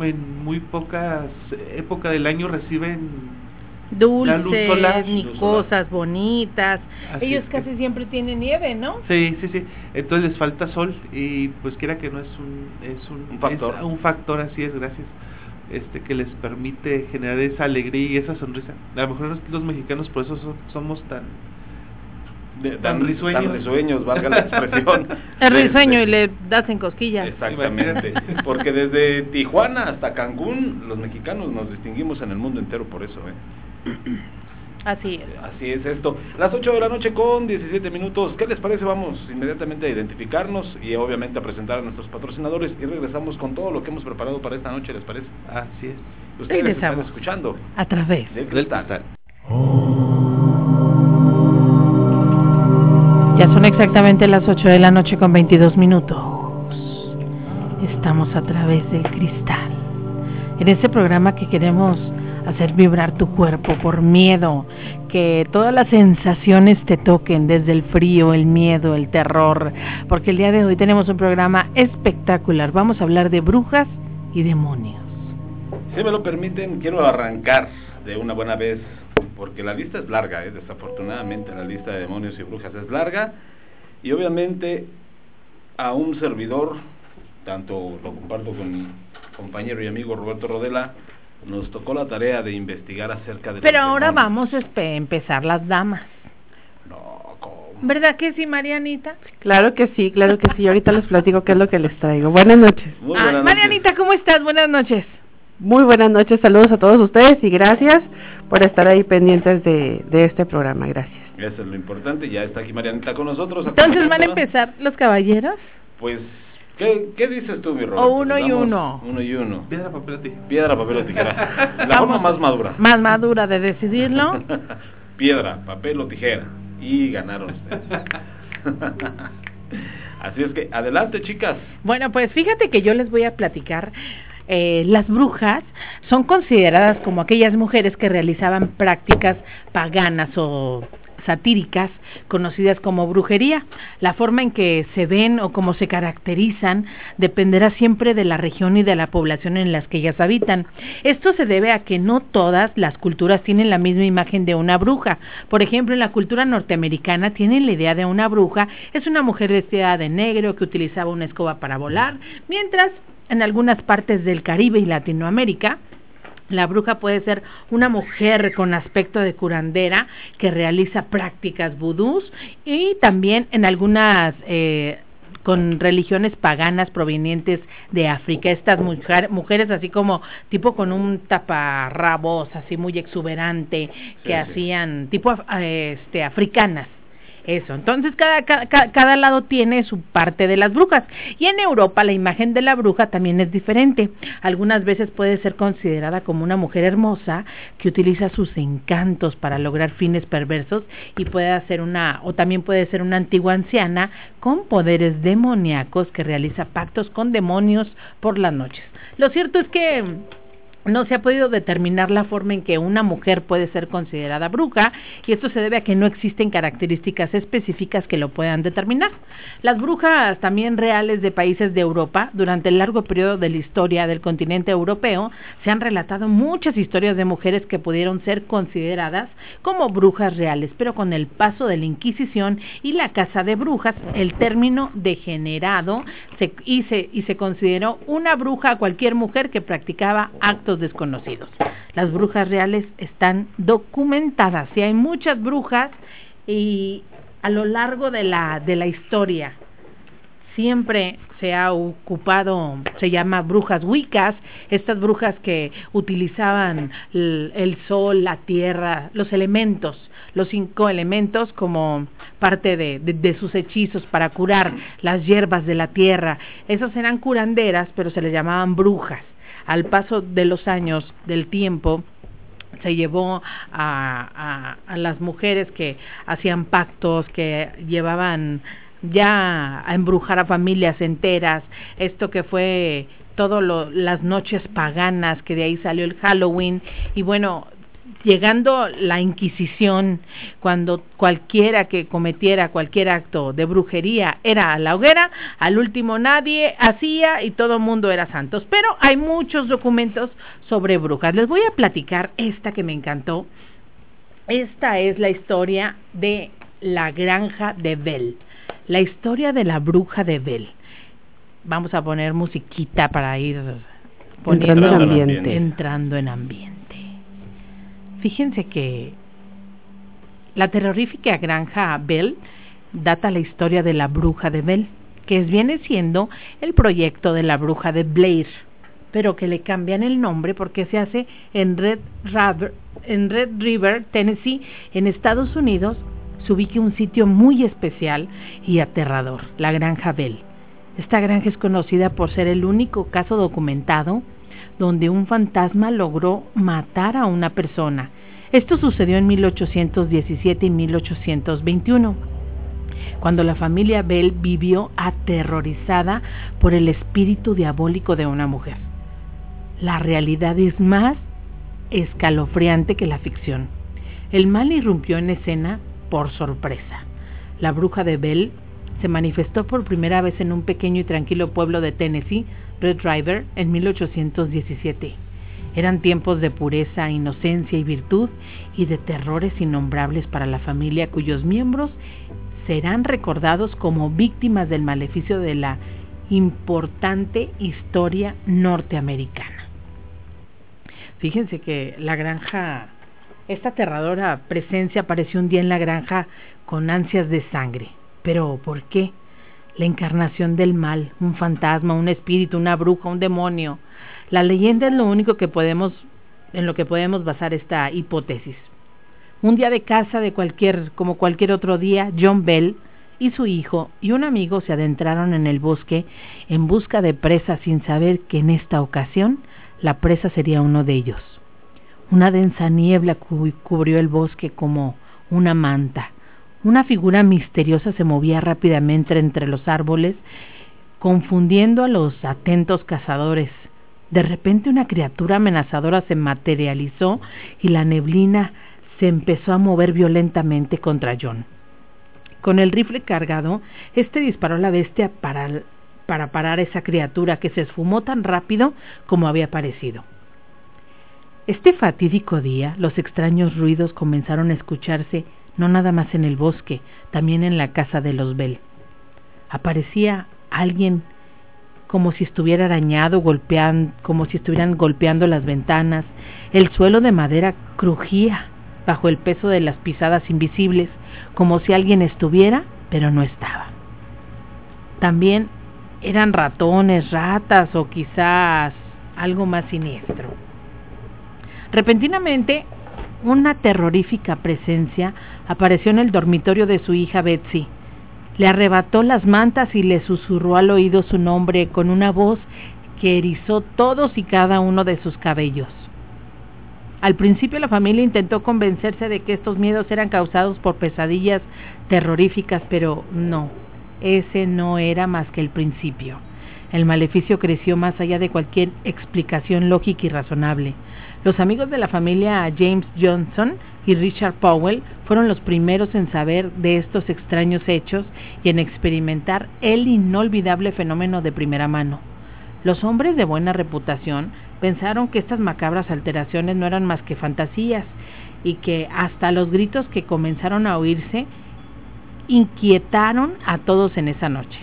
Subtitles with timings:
[0.00, 1.26] en muy pocas
[1.76, 3.10] época del año reciben
[3.90, 5.04] La luz Dulces, solar.
[5.06, 6.80] ni cosas bonitas.
[7.12, 8.96] Así Ellos que- casi siempre tienen nieve, ¿no?
[9.06, 9.66] Sí, sí, sí.
[9.92, 13.74] Entonces les falta sol y pues quiera que no es un es un, Un factor.
[13.76, 15.06] es un factor así es, gracias.
[15.70, 18.72] Este que les permite generar esa alegría y esa sonrisa.
[18.96, 21.22] A lo mejor los, los mexicanos por eso so- somos tan
[22.62, 23.44] de- Tan dan, risueños.
[23.44, 25.06] dan risueños, valga la expresión.
[25.40, 27.26] Es risueño y Este, le das en cosquillas.
[27.28, 28.12] Exactamente,
[28.44, 33.20] porque desde Tijuana hasta Cancún, los mexicanos nos distinguimos en el mundo entero por eso,
[33.28, 33.32] ¿eh?
[34.84, 35.38] Así es.
[35.42, 36.16] Así es esto.
[36.38, 38.34] Las 8 de la noche con 17 minutos.
[38.36, 38.84] ¿Qué les parece?
[38.84, 43.70] Vamos inmediatamente a identificarnos y obviamente a presentar a nuestros patrocinadores y regresamos con todo
[43.70, 45.26] lo que hemos preparado para esta noche, ¿les parece?
[45.48, 45.94] Así es.
[46.40, 47.56] Ustedes están escuchando.
[47.76, 48.26] A través.
[48.34, 48.86] Del Del cristal.
[48.86, 49.02] cristal.
[53.38, 56.18] Ya son exactamente las 8 de la noche con 22 minutos.
[57.94, 59.70] Estamos a través del cristal.
[60.58, 61.98] En este programa que queremos
[62.46, 64.66] hacer vibrar tu cuerpo por miedo,
[65.08, 69.72] que todas las sensaciones te toquen, desde el frío, el miedo, el terror,
[70.08, 72.72] porque el día de hoy tenemos un programa espectacular.
[72.72, 73.88] Vamos a hablar de brujas
[74.34, 75.00] y demonios.
[75.94, 77.68] Si me lo permiten, quiero arrancar
[78.04, 78.80] de una buena vez,
[79.36, 80.50] porque la lista es larga, ¿eh?
[80.50, 83.34] desafortunadamente la lista de demonios y brujas es larga,
[84.02, 84.86] y obviamente
[85.76, 86.76] a un servidor,
[87.44, 88.86] tanto lo comparto con mi
[89.36, 90.92] compañero y amigo Roberto Rodela,
[91.46, 93.60] nos tocó la tarea de investigar acerca de...
[93.60, 94.24] Pero ahora demonios.
[94.24, 96.02] vamos a espe- empezar las damas.
[96.88, 97.72] No, ¿cómo?
[97.82, 99.16] ¿Verdad que sí, Marianita?
[99.40, 100.66] Claro que sí, claro que sí.
[100.68, 102.30] Ahorita les platico qué es lo que les traigo.
[102.30, 102.94] Buenas noches.
[103.00, 104.42] Muy Ay, buenas Marianita, ¿cómo estás?
[104.42, 105.04] Buenas noches.
[105.58, 106.40] Muy buenas noches.
[106.40, 108.02] Saludos a todos ustedes y gracias
[108.48, 110.86] por estar ahí pendientes de, de este programa.
[110.86, 111.14] Gracias.
[111.36, 111.52] noches.
[111.52, 113.66] Eso es lo importante, ya está aquí Marianita con nosotros.
[113.66, 115.54] Entonces van a empezar los caballeros.
[115.98, 116.18] Pues,
[116.78, 118.02] ¿qué, qué dices tú, mi Roberto?
[118.04, 119.00] O uno y uno.
[119.04, 119.64] Uno y uno.
[119.68, 120.48] Piedra, papel o tijera.
[120.48, 121.74] Piedra, papel o tijera.
[121.78, 121.98] La Vamos.
[122.16, 122.74] forma más madura.
[122.78, 124.42] Más madura de decidirlo.
[125.16, 126.44] Piedra, papel o tijera.
[126.80, 127.82] Y ganaron ustedes.
[130.20, 131.56] Así es que, adelante, chicas.
[131.82, 133.92] Bueno, pues fíjate que yo les voy a platicar.
[134.48, 135.62] eh, las brujas
[136.08, 139.36] son consideradas como aquellas mujeres que realizaban prácticas
[139.72, 140.84] paganas o
[141.26, 141.90] satíricas
[142.28, 143.64] conocidas como brujería.
[144.00, 146.86] La forma en que se ven o cómo se caracterizan
[147.18, 150.66] dependerá siempre de la región y de la población en las que ellas habitan.
[151.04, 154.78] Esto se debe a que no todas las culturas tienen la misma imagen de una
[154.78, 155.18] bruja.
[155.48, 159.50] Por ejemplo, en la cultura norteamericana tienen la idea de una bruja es una mujer
[159.50, 162.16] vestida de negro que utilizaba una escoba para volar,
[162.48, 162.90] mientras
[163.28, 165.78] en algunas partes del Caribe y Latinoamérica
[166.52, 170.06] la bruja puede ser una mujer con aspecto de curandera
[170.38, 172.30] que realiza prácticas vudús
[172.64, 174.98] y también en algunas eh,
[175.42, 177.58] con religiones paganas provenientes
[177.90, 178.50] de África.
[178.50, 183.90] Estas mujer- mujeres así como tipo con un taparrabos así muy exuberante
[184.22, 184.32] que sí.
[184.32, 186.86] hacían tipo eh, este africanas.
[187.44, 191.02] Eso, entonces cada, ca- ca- cada lado tiene su parte de las brujas.
[191.40, 194.10] Y en Europa la imagen de la bruja también es diferente.
[194.42, 197.44] Algunas veces puede ser considerada como una mujer hermosa
[197.78, 200.84] que utiliza sus encantos para lograr fines perversos
[201.16, 206.22] y puede ser una, o también puede ser una antigua anciana con poderes demoníacos que
[206.22, 208.84] realiza pactos con demonios por las noches.
[209.16, 210.04] Lo cierto es que
[210.84, 214.92] no se ha podido determinar la forma en que una mujer puede ser considerada bruja
[215.26, 219.10] y esto se debe a que no existen características específicas que lo puedan determinar.
[219.62, 224.06] Las brujas también reales de países de Europa, durante el largo periodo de la historia
[224.06, 225.30] del continente europeo,
[225.64, 229.28] se han relatado muchas historias de mujeres que pudieron ser consideradas
[229.62, 233.94] como brujas reales, pero con el paso de la Inquisición y la Casa de Brujas,
[234.14, 236.04] el término degenerado
[236.38, 241.48] se, y, se, y se consideró una bruja a cualquier mujer que practicaba actos desconocidos.
[241.94, 245.90] Las brujas reales están documentadas y hay muchas brujas
[246.46, 247.02] y
[247.42, 249.54] a lo largo de la, de la historia
[250.54, 254.34] siempre se ha ocupado, se llama brujas wicas,
[254.70, 262.06] estas brujas que utilizaban el, sol, la tierra, los elementos, los cinco elementos como
[262.38, 266.38] parte de, de, de sus hechizos para curar las hierbas de la tierra.
[266.68, 269.31] Esas eran curanderas, pero se les llamaban brujas.
[269.66, 272.02] Al paso de los años, del tiempo,
[272.82, 273.42] se llevó
[273.72, 278.62] a, las mujeres que hacían pactos, que llevaban
[279.02, 281.62] ya a embrujar a familias enteras,
[281.98, 286.82] esto que fue todo lo, las noches paganas, que de ahí salió el Halloween,
[287.14, 287.66] y bueno,
[288.24, 290.20] llegando la Inquisición,
[290.60, 296.74] cuando cualquiera que cometiera cualquier acto de brujería era a la hoguera, al último nadie
[296.78, 298.66] hacía y todo el mundo era santos.
[298.68, 300.30] Pero hay muchos documentos
[300.68, 301.34] sobre brujas.
[301.34, 303.46] Les voy a platicar esta que me encantó.
[304.48, 308.36] Esta es la historia de la granja de Bell.
[308.88, 310.68] La historia de la bruja de Bell.
[311.64, 313.60] Vamos a poner musiquita para ir
[314.44, 315.56] Entrando en ambiente.
[315.56, 316.81] Entrando en ambiente.
[318.22, 319.12] Fíjense que
[320.54, 322.36] La terrorífica granja Bell
[322.92, 324.86] data la historia de la bruja de Bell,
[325.26, 326.28] que viene siendo
[326.60, 328.46] el proyecto de la bruja de Blair,
[329.10, 332.74] pero que le cambian el nombre porque se hace en Red, River,
[333.04, 334.62] en Red River, Tennessee,
[334.94, 335.96] en Estados Unidos,
[336.46, 338.28] se ubica un sitio muy especial
[338.66, 340.38] y aterrador, la Granja Bell.
[340.98, 344.22] Esta granja es conocida por ser el único caso documentado
[344.78, 348.10] donde un fantasma logró matar a una persona.
[348.52, 352.14] Esto sucedió en 1817 y 1821,
[353.20, 356.22] cuando la familia Bell vivió aterrorizada
[356.60, 358.76] por el espíritu diabólico de una mujer.
[359.80, 361.16] La realidad es más
[361.90, 363.68] escalofriante que la ficción.
[364.32, 365.78] El mal irrumpió en escena
[366.10, 367.04] por sorpresa.
[367.60, 368.52] La bruja de Bell
[369.00, 372.46] se manifestó por primera vez en un pequeño y tranquilo pueblo de Tennessee,
[372.82, 375.14] Red River, en 1817.
[375.76, 378.28] Eran tiempos de pureza, inocencia y virtud
[378.76, 381.90] y de terrores innombrables para la familia cuyos miembros
[382.66, 385.78] serán recordados como víctimas del maleficio de la
[386.28, 389.68] importante historia norteamericana.
[391.18, 392.88] Fíjense que la granja,
[393.46, 396.26] esta aterradora presencia apareció un día en la granja
[396.66, 397.90] con ansias de sangre.
[398.22, 399.12] Pero ¿por qué?
[399.76, 403.78] La encarnación del mal, un fantasma, un espíritu, una bruja, un demonio.
[404.28, 405.92] La leyenda es lo único que podemos
[406.52, 408.56] en lo que podemos basar esta hipótesis.
[409.40, 412.76] Un día de casa de cualquier como cualquier otro día, John Bell
[413.18, 416.04] y su hijo y un amigo se adentraron en el bosque
[416.48, 419.38] en busca de presa sin saber que en esta ocasión
[419.80, 421.22] la presa sería uno de ellos.
[422.10, 424.96] Una densa niebla cubrió el bosque como
[425.30, 426.10] una manta
[426.64, 430.14] una figura misteriosa se movía rápidamente entre los árboles,
[430.98, 433.50] confundiendo a los atentos cazadores.
[434.10, 437.20] De repente una criatura amenazadora se materializó
[437.60, 438.52] y la neblina
[439.00, 441.44] se empezó a mover violentamente contra John.
[442.40, 443.62] Con el rifle cargado,
[443.94, 445.62] este disparó a la bestia para,
[446.06, 448.74] para parar a esa criatura que se esfumó tan rápido
[449.06, 450.04] como había parecido.
[451.48, 455.24] Este fatídico día, los extraños ruidos comenzaron a escucharse
[455.56, 458.58] no nada más en el bosque, también en la casa de los Bell.
[459.50, 461.02] Aparecía alguien
[461.86, 466.06] como si estuviera arañado, golpeando, como si estuvieran golpeando las ventanas.
[466.52, 468.46] El suelo de madera crujía
[468.86, 470.88] bajo el peso de las pisadas invisibles,
[471.34, 473.66] como si alguien estuviera, pero no estaba.
[475.00, 475.48] También
[476.00, 478.72] eran ratones, ratas o quizás
[479.16, 480.30] algo más siniestro.
[481.72, 482.64] Repentinamente
[483.24, 485.14] una terrorífica presencia
[485.48, 487.66] apareció en el dormitorio de su hija Betsy.
[488.38, 492.38] Le arrebató las mantas y le susurró al oído su nombre con una voz
[493.00, 495.68] que erizó todos y cada uno de sus cabellos.
[497.00, 501.42] Al principio la familia intentó convencerse de que estos miedos eran causados por pesadillas
[501.88, 503.50] terroríficas, pero no,
[504.00, 506.18] ese no era más que el principio.
[506.70, 510.74] El maleficio creció más allá de cualquier explicación lógica y razonable.
[511.24, 513.54] Los amigos de la familia James Johnson
[513.86, 518.04] y Richard Powell fueron los primeros en saber de estos extraños hechos
[518.44, 522.00] y en experimentar el inolvidable fenómeno de primera mano.
[522.64, 527.84] Los hombres de buena reputación pensaron que estas macabras alteraciones no eran más que fantasías
[528.44, 531.26] y que hasta los gritos que comenzaron a oírse
[532.28, 534.58] inquietaron a todos en esa noche.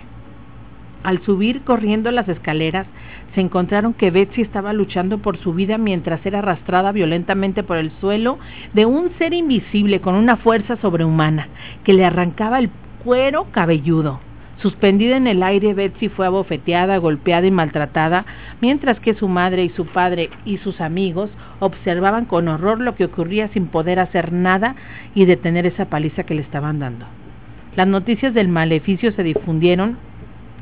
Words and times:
Al 1.04 1.22
subir 1.24 1.62
corriendo 1.62 2.12
las 2.12 2.28
escaleras, 2.30 2.88
se 3.36 3.42
encontraron 3.42 3.94
que 3.94 4.12
Betsy 4.12 4.42
estaba 4.42 4.74
luchando 4.74 5.20
por 5.20 5.38
su 5.38 5.54
vida 5.54 5.78
mientras 5.78 6.26
era 6.26 6.40
arrastrada 6.40 6.92
violentamente 6.92 7.64
por 7.64 7.78
el 7.78 7.92
suelo 8.00 8.40
de 8.74 8.86
un 8.86 9.12
ser 9.18 9.34
invisible 9.34 10.02
con 10.02 10.16
una 10.16 10.38
fuerza 10.38 10.78
sobrehumana 10.78 11.48
que 11.84 11.94
le 11.94 12.06
arrancaba 12.06 12.60
el 12.60 12.70
cuero 13.04 13.48
cabelludo. 13.52 14.20
Suspendida 14.62 15.16
en 15.16 15.28
el 15.28 15.42
aire, 15.42 15.74
Betsy 15.74 16.10
fue 16.10 16.26
abofeteada, 16.26 16.98
golpeada 16.98 17.48
y 17.48 17.52
maltratada, 17.52 18.26
mientras 18.60 19.00
que 19.00 19.14
su 19.14 19.30
madre 19.30 19.64
y 19.64 19.70
su 19.70 19.86
padre 19.86 20.30
y 20.44 20.58
sus 20.58 20.82
amigos 20.82 21.30
observaban 21.60 22.26
con 22.26 22.50
horror 22.50 22.82
lo 22.82 22.96
que 22.96 23.06
ocurría 23.06 23.48
sin 23.50 23.68
poder 23.68 24.00
hacer 24.00 24.34
nada 24.34 24.76
y 25.16 25.24
detener 25.24 25.66
esa 25.66 25.86
paliza 25.86 26.24
que 26.24 26.36
le 26.36 26.42
estaban 26.42 26.80
dando. 26.80 27.06
Las 27.78 27.88
noticias 27.88 28.34
del 28.34 28.50
maleficio 28.50 29.14
se 29.14 29.24
difundieron 29.24 29.98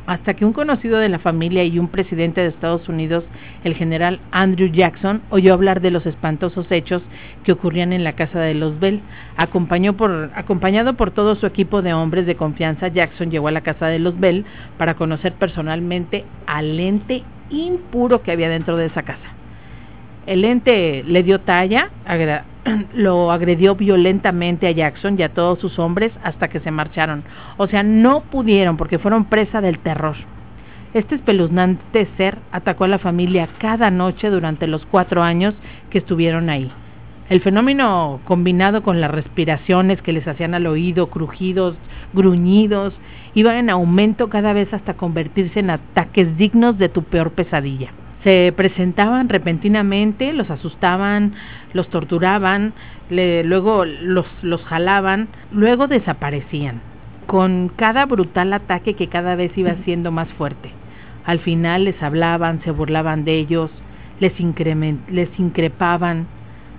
hasta 0.07 0.33
que 0.33 0.45
un 0.45 0.53
conocido 0.53 0.97
de 0.97 1.09
la 1.09 1.19
familia 1.19 1.65
y 1.65 1.77
un 1.77 1.89
presidente 1.89 2.41
de 2.41 2.47
Estados 2.47 2.87
Unidos, 2.87 3.25
el 3.65 3.75
general 3.75 4.19
Andrew 4.31 4.69
Jackson, 4.69 5.21
oyó 5.29 5.53
hablar 5.53 5.81
de 5.81 5.91
los 5.91 6.05
espantosos 6.05 6.65
hechos 6.71 7.03
que 7.43 7.51
ocurrían 7.51 7.91
en 7.91 8.05
la 8.05 8.13
casa 8.13 8.39
de 8.39 8.53
los 8.53 8.79
Bell. 8.79 9.01
acompañado 9.35 10.93
por 10.93 11.11
todo 11.11 11.35
su 11.35 11.45
equipo 11.45 11.81
de 11.81 11.93
hombres 11.93 12.25
de 12.25 12.35
confianza, 12.35 12.87
Jackson 12.87 13.29
llegó 13.29 13.49
a 13.49 13.51
la 13.51 13.61
casa 13.61 13.87
de 13.87 13.99
los 13.99 14.17
Bell 14.17 14.45
para 14.77 14.95
conocer 14.95 15.33
personalmente 15.33 16.23
al 16.45 16.79
ente 16.79 17.23
impuro 17.49 18.23
que 18.23 18.31
había 18.31 18.49
dentro 18.49 18.77
de 18.77 18.85
esa 18.85 19.03
casa. 19.03 19.33
El 20.25 20.43
ente 20.45 21.03
le 21.05 21.23
dio 21.23 21.39
talla, 21.41 21.89
lo 22.93 23.31
agredió 23.31 23.75
violentamente 23.75 24.67
a 24.67 24.71
Jackson 24.71 25.15
y 25.17 25.23
a 25.23 25.33
todos 25.33 25.59
sus 25.59 25.79
hombres 25.79 26.11
hasta 26.23 26.47
que 26.47 26.59
se 26.59 26.71
marcharon. 26.71 27.23
O 27.57 27.67
sea, 27.67 27.83
no 27.83 28.21
pudieron 28.21 28.77
porque 28.77 28.99
fueron 28.99 29.25
presa 29.25 29.61
del 29.61 29.79
terror. 29.79 30.15
Este 30.93 31.15
espeluznante 31.15 32.07
ser 32.17 32.39
atacó 32.51 32.85
a 32.85 32.87
la 32.87 32.99
familia 32.99 33.49
cada 33.59 33.91
noche 33.91 34.29
durante 34.29 34.67
los 34.67 34.85
cuatro 34.85 35.21
años 35.21 35.53
que 35.89 35.99
estuvieron 35.99 36.49
ahí. 36.49 36.71
El 37.29 37.41
fenómeno 37.41 38.21
combinado 38.23 38.83
con 38.83 39.01
las 39.01 39.11
respiraciones 39.11 40.01
que 40.01 40.13
les 40.13 40.25
hacían 40.27 40.53
al 40.53 40.65
oído, 40.65 41.07
crujidos, 41.07 41.75
gruñidos, 42.13 42.93
iba 43.33 43.59
en 43.59 43.69
aumento 43.69 44.29
cada 44.29 44.53
vez 44.53 44.73
hasta 44.73 44.93
convertirse 44.93 45.59
en 45.59 45.71
ataques 45.71 46.37
dignos 46.37 46.77
de 46.77 46.87
tu 46.87 47.03
peor 47.03 47.31
pesadilla. 47.31 47.91
Se 48.23 48.53
presentaban 48.55 49.29
repentinamente, 49.29 50.33
los 50.33 50.49
asustaban, 50.49 51.33
los 51.73 51.87
torturaban, 51.89 52.73
le- 53.09 53.43
luego 53.43 53.85
los, 53.85 54.25
los 54.41 54.63
jalaban, 54.65 55.27
luego 55.51 55.87
desaparecían, 55.87 56.81
con 57.27 57.69
cada 57.75 58.05
brutal 58.05 58.53
ataque 58.53 58.95
que 58.95 59.07
cada 59.07 59.35
vez 59.35 59.55
iba 59.57 59.75
siendo 59.85 60.11
más 60.11 60.27
fuerte. 60.33 60.71
Al 61.25 61.39
final 61.39 61.83
les 61.83 62.01
hablaban, 62.01 62.61
se 62.63 62.71
burlaban 62.71 63.23
de 63.23 63.37
ellos, 63.37 63.69
les 64.19 64.33
increpaban, 65.39 66.27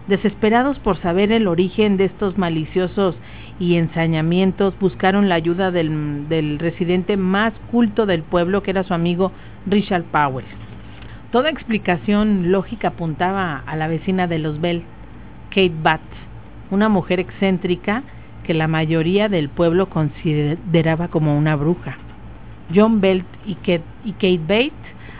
Desesperados 0.09 0.79
por 0.79 0.97
saber 0.97 1.33
el 1.33 1.47
origen 1.47 1.99
de 1.99 2.07
estos 2.07 2.39
maliciosos 2.39 3.15
y 3.61 3.75
ensañamientos, 3.77 4.73
buscaron 4.81 5.29
la 5.29 5.35
ayuda 5.35 5.71
del, 5.71 6.27
del 6.31 6.59
residente 6.59 7.19
más 7.19 7.53
culto 7.71 8.07
del 8.07 8.23
pueblo, 8.23 8.63
que 8.63 8.71
era 8.71 8.85
su 8.85 8.95
amigo 8.95 9.33
Richard 9.67 10.05
Powell. 10.05 10.47
Toda 11.31 11.51
explicación 11.51 12.51
lógica 12.51 12.89
apuntaba 12.89 13.63
a 13.67 13.77
la 13.77 13.87
vecina 13.87 14.27
de 14.27 14.39
los 14.39 14.63
Bell, 14.63 14.83
Kate 15.51 15.75
Batts, 15.83 16.03
una 16.71 16.89
mujer 16.89 17.21
excéntrica 17.21 18.03
que 18.45 18.55
la 18.55 18.67
mayoría 18.67 19.29
del 19.29 19.51
pueblo 19.51 19.91
consideraba 19.91 21.09
como 21.09 21.37
una 21.37 21.55
bruja. 21.55 21.99
John 22.75 23.03
Belt 23.03 23.27
y 23.45 23.57
Kate, 23.57 23.85
y 24.07 24.13
Kate 24.13 24.41
Bates 24.41 24.73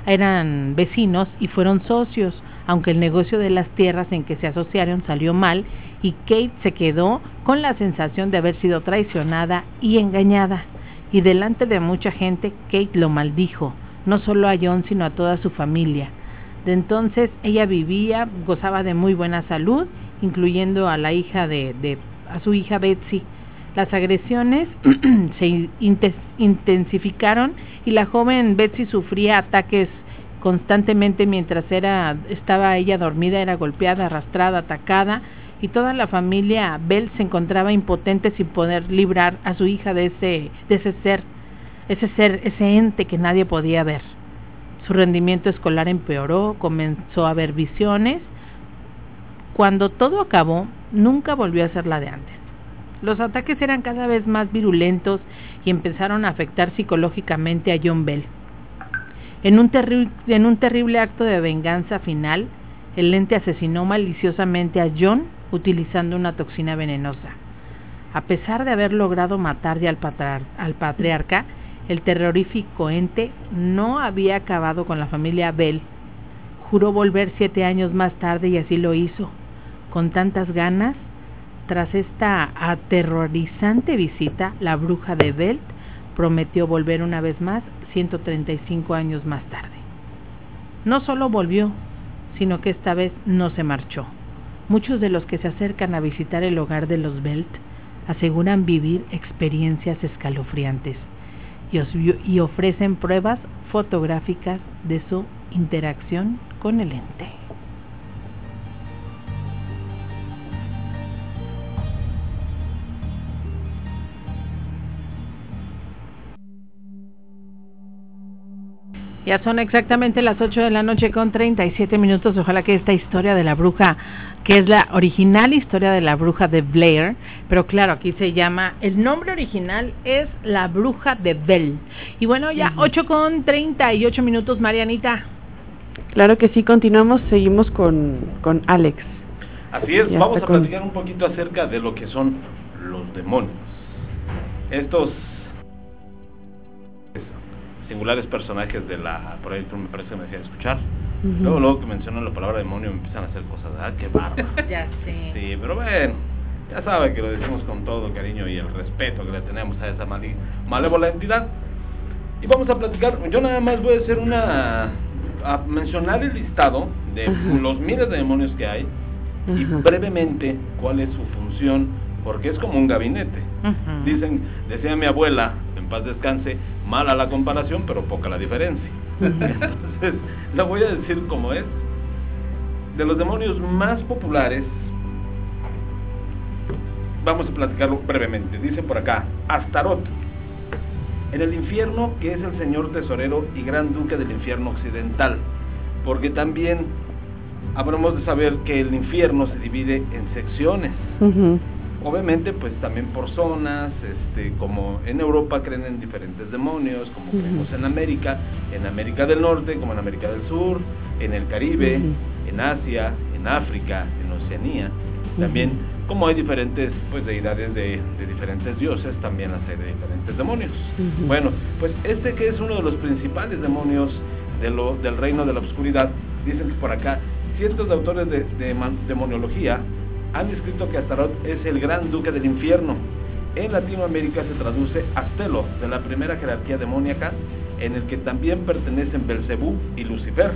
eran 0.07 0.73
vecinos 0.75 1.29
y 1.41 1.49
fueron 1.49 1.83
socios, 1.83 2.43
aunque 2.67 2.93
el 2.93 3.01
negocio 3.01 3.39
de 3.39 3.51
las 3.51 3.69
tierras 3.71 4.11
en 4.11 4.25
que 4.25 4.37
se 4.37 4.47
asociaron 4.47 5.03
salió 5.07 5.35
mal 5.35 5.67
y 6.01 6.13
Kate 6.25 6.53
se 6.63 6.73
quedó 6.73 7.21
con 7.45 7.61
la 7.61 7.75
sensación 7.75 8.31
de 8.31 8.39
haber 8.39 8.57
sido 8.61 8.81
traicionada 8.81 9.65
y 9.83 9.99
engañada. 9.99 10.65
Y 11.13 11.21
delante 11.21 11.67
de 11.67 11.81
mucha 11.81 12.11
gente, 12.13 12.55
Kate 12.71 12.91
lo 12.95 13.11
maldijo, 13.11 13.75
no 14.09 14.19
solo 14.21 14.49
a 14.49 14.57
John, 14.61 14.85
sino 14.89 15.05
a 15.05 15.11
toda 15.11 15.37
su 15.37 15.51
familia. 15.51 16.09
De 16.65 16.73
entonces 16.73 17.31
ella 17.43 17.67
vivía, 17.67 18.27
gozaba 18.47 18.83
de 18.83 18.95
muy 18.95 19.13
buena 19.13 19.43
salud, 19.49 19.87
incluyendo 20.23 20.89
a 20.89 20.97
la 20.97 21.13
hija 21.13 21.47
de, 21.47 21.75
de 21.81 21.99
a 22.31 22.41
su 22.41 22.55
hija 22.55 22.79
Betsy. 22.79 23.23
Las 23.77 23.93
agresiones 23.93 24.67
se 25.39 25.69
intensificaron 26.39 27.53
y 27.85 27.91
la 27.91 28.07
joven 28.07 28.57
Betsy 28.57 28.87
sufría 28.87 29.39
ataques 29.39 29.89
constantemente 30.41 31.27
mientras 31.27 31.71
era 31.71 32.17
estaba 32.31 32.77
ella 32.79 32.97
dormida, 32.97 33.41
era 33.41 33.57
golpeada, 33.57 34.07
arrastrada, 34.07 34.59
atacada 34.61 35.21
y 35.61 35.69
toda 35.69 35.93
la 35.93 36.07
familia 36.07 36.81
Bell 36.81 37.11
se 37.17 37.25
encontraba 37.25 37.73
impotente 37.73 38.31
sin 38.33 38.47
poder 38.47 38.91
librar 38.91 39.37
a 39.45 39.55
su 39.55 39.67
hija 39.67 39.93
de 39.93 40.07
ese 40.07 40.51
de 40.69 40.75
ese 40.75 40.95
ser, 41.03 41.23
ese 41.89 42.09
ser, 42.17 42.41
ese 42.45 42.77
ente 42.77 43.07
que 43.07 43.19
nadie 43.19 43.47
podía 43.47 43.83
ver. 43.83 44.03
Su 44.87 44.93
rendimiento 44.93 45.51
escolar 45.51 45.89
empeoró, 45.89 46.57
comenzó 46.59 47.27
a 47.27 47.35
ver 47.35 47.53
visiones. 47.53 48.23
Cuando 49.55 49.91
todo 49.91 50.21
acabó, 50.21 50.67
nunca 50.93 51.35
volvió 51.35 51.65
a 51.65 51.69
ser 51.69 51.87
la 51.87 52.01
de 52.01 52.09
antes. 52.09 52.35
Los 53.03 53.21
ataques 53.21 53.61
eran 53.63 53.83
cada 53.83 54.07
vez 54.07 54.27
más 54.27 54.51
virulentos 54.53 55.21
y 55.65 55.71
empezaron 55.71 56.25
a 56.25 56.31
afectar 56.31 56.71
psicológicamente 56.77 57.73
a 57.73 57.79
John 57.83 58.05
Bell. 58.05 58.25
En 59.43 59.59
un, 59.59 59.71
en 60.27 60.47
un 60.47 60.57
terrible 60.57 60.99
acto 60.99 61.25
de 61.25 61.41
venganza 61.41 62.01
final, 62.01 62.49
el 62.97 63.15
ente 63.15 63.37
asesinó 63.37 63.85
maliciosamente 63.85 64.81
a 64.81 64.91
John 64.99 65.25
utilizando 65.53 66.17
una 66.17 66.33
toxina 66.33 66.75
venenosa. 66.75 67.29
A 68.13 68.23
pesar 68.23 68.65
de 68.65 68.73
haber 68.73 68.93
logrado 68.93 69.39
matar 69.39 69.79
al 69.87 70.75
patriarca, 70.75 71.45
el 71.89 72.03
terrorífico 72.03 72.91
ente 72.91 73.31
no 73.51 73.99
había 73.99 74.37
acabado 74.37 74.85
con 74.85 75.01
la 75.01 75.07
familia 75.07 75.53
Bell. 75.53 75.81
Juró 76.71 76.93
volver 76.93 77.33
siete 77.39 77.65
años 77.65 77.95
más 77.95 78.13
tarde 78.15 78.49
y 78.49 78.59
así 78.59 78.77
lo 78.77 78.93
hizo, 78.93 79.31
con 79.91 80.11
tantas 80.11 80.53
ganas. 80.53 80.95
Tras 81.67 81.95
esta 81.95 82.51
aterrorizante 82.55 83.97
visita, 83.97 84.53
la 84.61 84.77
bruja 84.77 85.17
de 85.17 85.33
Belt 85.33 85.63
prometió 86.15 86.67
volver 86.67 87.03
una 87.03 87.23
vez 87.23 87.41
más 87.41 87.63
135 87.95 88.95
años 88.95 89.25
más 89.25 89.43
tarde. 89.45 89.77
No 90.85 91.01
solo 91.01 91.31
volvió, 91.31 91.73
sino 92.37 92.61
que 92.61 92.71
esta 92.71 92.93
vez 92.93 93.13
no 93.25 93.51
se 93.51 93.63
marchó. 93.63 94.07
Muchos 94.69 95.01
de 95.01 95.09
los 95.09 95.25
que 95.25 95.39
se 95.39 95.49
acercan 95.49 95.95
a 95.95 96.01
visitar 96.01 96.43
el 96.43 96.59
hogar 96.59 96.87
de 96.87 96.99
los 96.99 97.23
Belt 97.23 97.49
aseguran 98.07 98.67
vivir 98.67 99.05
experiencias 99.11 100.03
escalofriantes 100.05 100.97
y, 101.71 101.79
os- 101.79 101.95
y 101.95 102.41
ofrecen 102.41 102.97
pruebas 102.97 103.41
fotográficas 103.71 104.61
de 104.83 105.01
su 105.09 105.29
interacción 105.51 106.41
con 106.59 106.81
el 106.81 106.93
ente. 106.93 107.38
Ya 119.29 119.39
son 119.41 119.59
exactamente 119.59 120.23
las 120.23 120.41
8 120.41 120.59
de 120.63 120.71
la 120.71 120.83
noche 120.83 121.11
con 121.11 121.33
37 121.33 121.99
minutos. 121.99 122.35
Ojalá 122.39 122.63
que 122.63 122.75
esta 122.75 122.95
historia 122.95 123.35
de 123.35 123.45
la 123.45 123.55
bruja, 123.55 123.95
que 124.43 124.57
es 124.57 124.67
la 124.67 124.89
original 124.93 125.53
historia 125.53 125.93
de 125.93 126.01
la 126.01 126.17
bruja 126.17 126.49
de 126.49 126.63
Blair, 126.63 127.15
pero 127.47 127.67
claro, 127.67 127.93
aquí 127.93 128.13
se 128.13 128.33
llama, 128.33 128.77
el 128.81 129.03
nombre 129.03 129.33
original 129.33 129.93
es 130.07 130.29
La 130.45 130.67
bruja 130.69 131.15
de 131.15 131.35
Bell. 131.35 131.75
Y 132.19 132.25
bueno, 132.25 132.51
ya 132.53 132.73
8 132.77 133.05
con 133.05 133.45
38 133.45 134.23
minutos, 134.23 134.61
Marianita. 134.61 135.27
Claro 136.15 136.39
que 136.39 136.49
sí, 136.49 136.63
continuamos, 136.63 137.21
seguimos 137.29 137.71
con, 137.73 138.21
con 138.41 138.63
Alex. 138.67 138.97
Así 139.73 139.95
es, 139.95 140.11
vamos 140.11 140.39
a 140.39 140.41
con- 140.41 140.61
platicar 140.61 140.81
un 140.81 140.93
poquito 140.93 141.27
acerca 141.27 141.67
de 141.67 141.81
lo 141.81 141.95
que 141.95 142.07
son 142.07 142.37
los 142.83 143.15
demonios. 143.15 143.53
Estos 144.71 145.11
singulares 147.89 148.27
personajes 148.27 148.87
de 148.89 148.99
la... 148.99 149.37
Tú 149.71 149.77
me 149.77 149.89
parece 149.89 150.11
que 150.11 150.17
me 150.17 150.23
decían 150.25 150.43
escuchar. 150.43 150.79
Luego, 151.23 151.59
luego 151.59 151.81
que 151.81 151.87
mencionan 151.87 152.25
la 152.25 152.31
palabra 152.31 152.59
demonio 152.59 152.91
me 152.91 152.97
empiezan 152.97 153.25
a 153.25 153.27
hacer 153.27 153.43
cosas. 153.43 153.73
Ah, 153.81 153.91
qué 153.99 154.09
bárbaro. 154.09 154.47
Ya 154.71 154.87
sé. 155.05 155.33
Sí, 155.35 155.59
pero 155.61 155.75
bueno, 155.75 156.15
ya 156.71 156.83
sabe 156.83 157.13
que 157.13 157.23
lo 157.23 157.33
decimos 157.33 157.63
con 157.65 157.85
todo 157.85 158.13
cariño 158.15 158.47
y 158.47 158.59
el 158.59 158.73
respeto 158.73 159.25
que 159.25 159.33
le 159.33 159.41
tenemos 159.41 159.81
a 159.81 159.89
esa 159.89 160.07
malévola 160.69 161.09
entidad. 161.09 161.49
Y 162.41 162.47
vamos 162.47 162.71
a 162.71 162.79
platicar, 162.79 163.19
yo 163.31 163.41
nada 163.41 163.59
más 163.59 163.83
voy 163.83 163.95
a 163.95 163.99
hacer 163.99 164.19
una... 164.19 164.91
a 165.45 165.59
mencionar 165.67 166.23
el 166.23 166.35
listado 166.35 166.89
de 167.15 167.27
los 167.61 167.81
miles 167.81 168.09
de 168.11 168.17
demonios 168.19 168.53
que 168.53 168.67
hay 168.67 168.87
y 169.49 169.65
brevemente 169.65 170.57
cuál 170.81 171.01
es 171.01 171.09
su 171.11 171.25
función, 171.35 171.89
porque 172.23 172.51
es 172.51 172.59
como 172.59 172.79
un 172.79 172.87
gabinete. 172.87 173.43
Dicen, 174.05 174.43
decía 174.69 174.95
mi 174.95 175.07
abuela, 175.07 175.55
paz 175.89 176.05
descanse, 176.05 176.57
mala 176.87 177.15
la 177.15 177.29
comparación, 177.29 177.85
pero 177.87 178.03
poca 178.05 178.29
la 178.29 178.39
diferencia. 178.39 178.91
Entonces, 179.21 180.15
la 180.55 180.63
voy 180.63 180.83
a 180.83 180.95
decir 180.95 181.27
como 181.27 181.53
es. 181.53 181.65
De 182.97 183.05
los 183.05 183.17
demonios 183.17 183.61
más 183.61 184.01
populares, 184.03 184.65
vamos 187.25 187.49
a 187.49 187.51
platicarlo 187.51 188.01
brevemente. 188.07 188.59
Dice 188.59 188.83
por 188.83 188.99
acá, 188.99 189.25
Astaroth. 189.49 190.05
En 191.31 191.43
el 191.43 191.55
infierno, 191.55 192.13
que 192.21 192.33
es 192.33 192.41
el 192.41 192.59
señor 192.59 192.91
tesorero 192.93 193.45
y 193.55 193.63
gran 193.63 193.93
duque 193.93 194.17
del 194.17 194.31
infierno 194.31 194.71
occidental. 194.71 195.39
Porque 196.05 196.31
también 196.31 196.87
habremos 197.75 198.17
de 198.17 198.25
saber 198.25 198.57
que 198.65 198.81
el 198.81 198.95
infierno 198.95 199.47
se 199.47 199.59
divide 199.59 199.97
en 199.97 200.35
secciones. 200.35 200.93
Obviamente 202.05 202.53
pues 202.53 202.73
también 202.81 203.07
por 203.07 203.29
zonas 203.31 203.91
este 204.03 204.53
como 204.59 205.01
en 205.07 205.21
Europa 205.21 205.63
creen 205.63 205.85
en 205.85 206.01
diferentes 206.01 206.51
demonios 206.51 207.11
como 207.11 207.29
Ujú. 207.29 207.39
creemos 207.39 207.73
en 207.73 207.85
América 207.85 208.39
en 208.73 208.87
América 208.87 209.27
del 209.27 209.41
Norte 209.41 209.75
como 209.75 209.93
en 209.93 209.99
América 209.99 210.31
del 210.31 210.43
Sur 210.49 210.81
en 211.21 211.33
el 211.33 211.47
Caribe 211.49 212.01
en 212.49 212.61
Asia 212.61 213.13
en 213.35 213.47
África 213.47 214.07
en 214.25 214.33
Oceanía. 214.33 214.91
También 215.39 215.71
como 216.07 216.27
hay 216.27 216.35
diferentes 216.35 216.91
pues 217.11 217.25
deidades 217.27 217.75
de, 217.75 218.01
de 218.19 218.27
diferentes 218.27 218.79
dioses 218.79 219.15
también 219.21 219.53
las 219.53 219.61
hay 219.69 219.77
de 219.77 219.87
diferentes 219.89 220.37
demonios. 220.37 220.73
Bueno 221.27 221.51
pues 221.81 221.93
este 222.05 222.35
que 222.35 222.49
es 222.49 222.61
uno 222.61 222.77
de 222.77 222.83
los 222.83 222.95
principales 222.97 223.61
demonios 223.61 224.11
de 224.63 224.71
lo, 224.71 224.97
del 224.97 225.17
reino 225.17 225.45
de 225.45 225.53
la 225.53 225.61
oscuridad 225.61 226.11
dicen 226.45 226.69
que 226.69 226.75
por 226.75 226.91
acá 226.93 227.19
ciertos 227.57 227.91
autores 227.91 228.29
de, 228.31 228.45
de 228.59 228.75
demoniología 229.09 229.81
han 230.39 230.51
escrito 230.51 230.89
que 230.89 230.99
Astaroth 230.99 231.45
es 231.45 231.65
el 231.67 231.81
gran 231.81 232.11
duque 232.11 232.31
del 232.31 232.47
infierno. 232.47 232.97
En 233.57 233.73
Latinoamérica 233.73 234.43
se 234.45 234.55
traduce 234.55 235.05
Astelo, 235.15 235.65
de 235.81 235.89
la 235.89 236.01
primera 236.01 236.37
jerarquía 236.37 236.79
demoníaca, 236.79 237.33
en 237.81 237.95
el 237.95 238.03
que 238.05 238.19
también 238.19 238.61
pertenecen 238.61 239.27
Belcebú 239.27 239.75
y 239.97 240.05
Lucifer. 240.05 240.53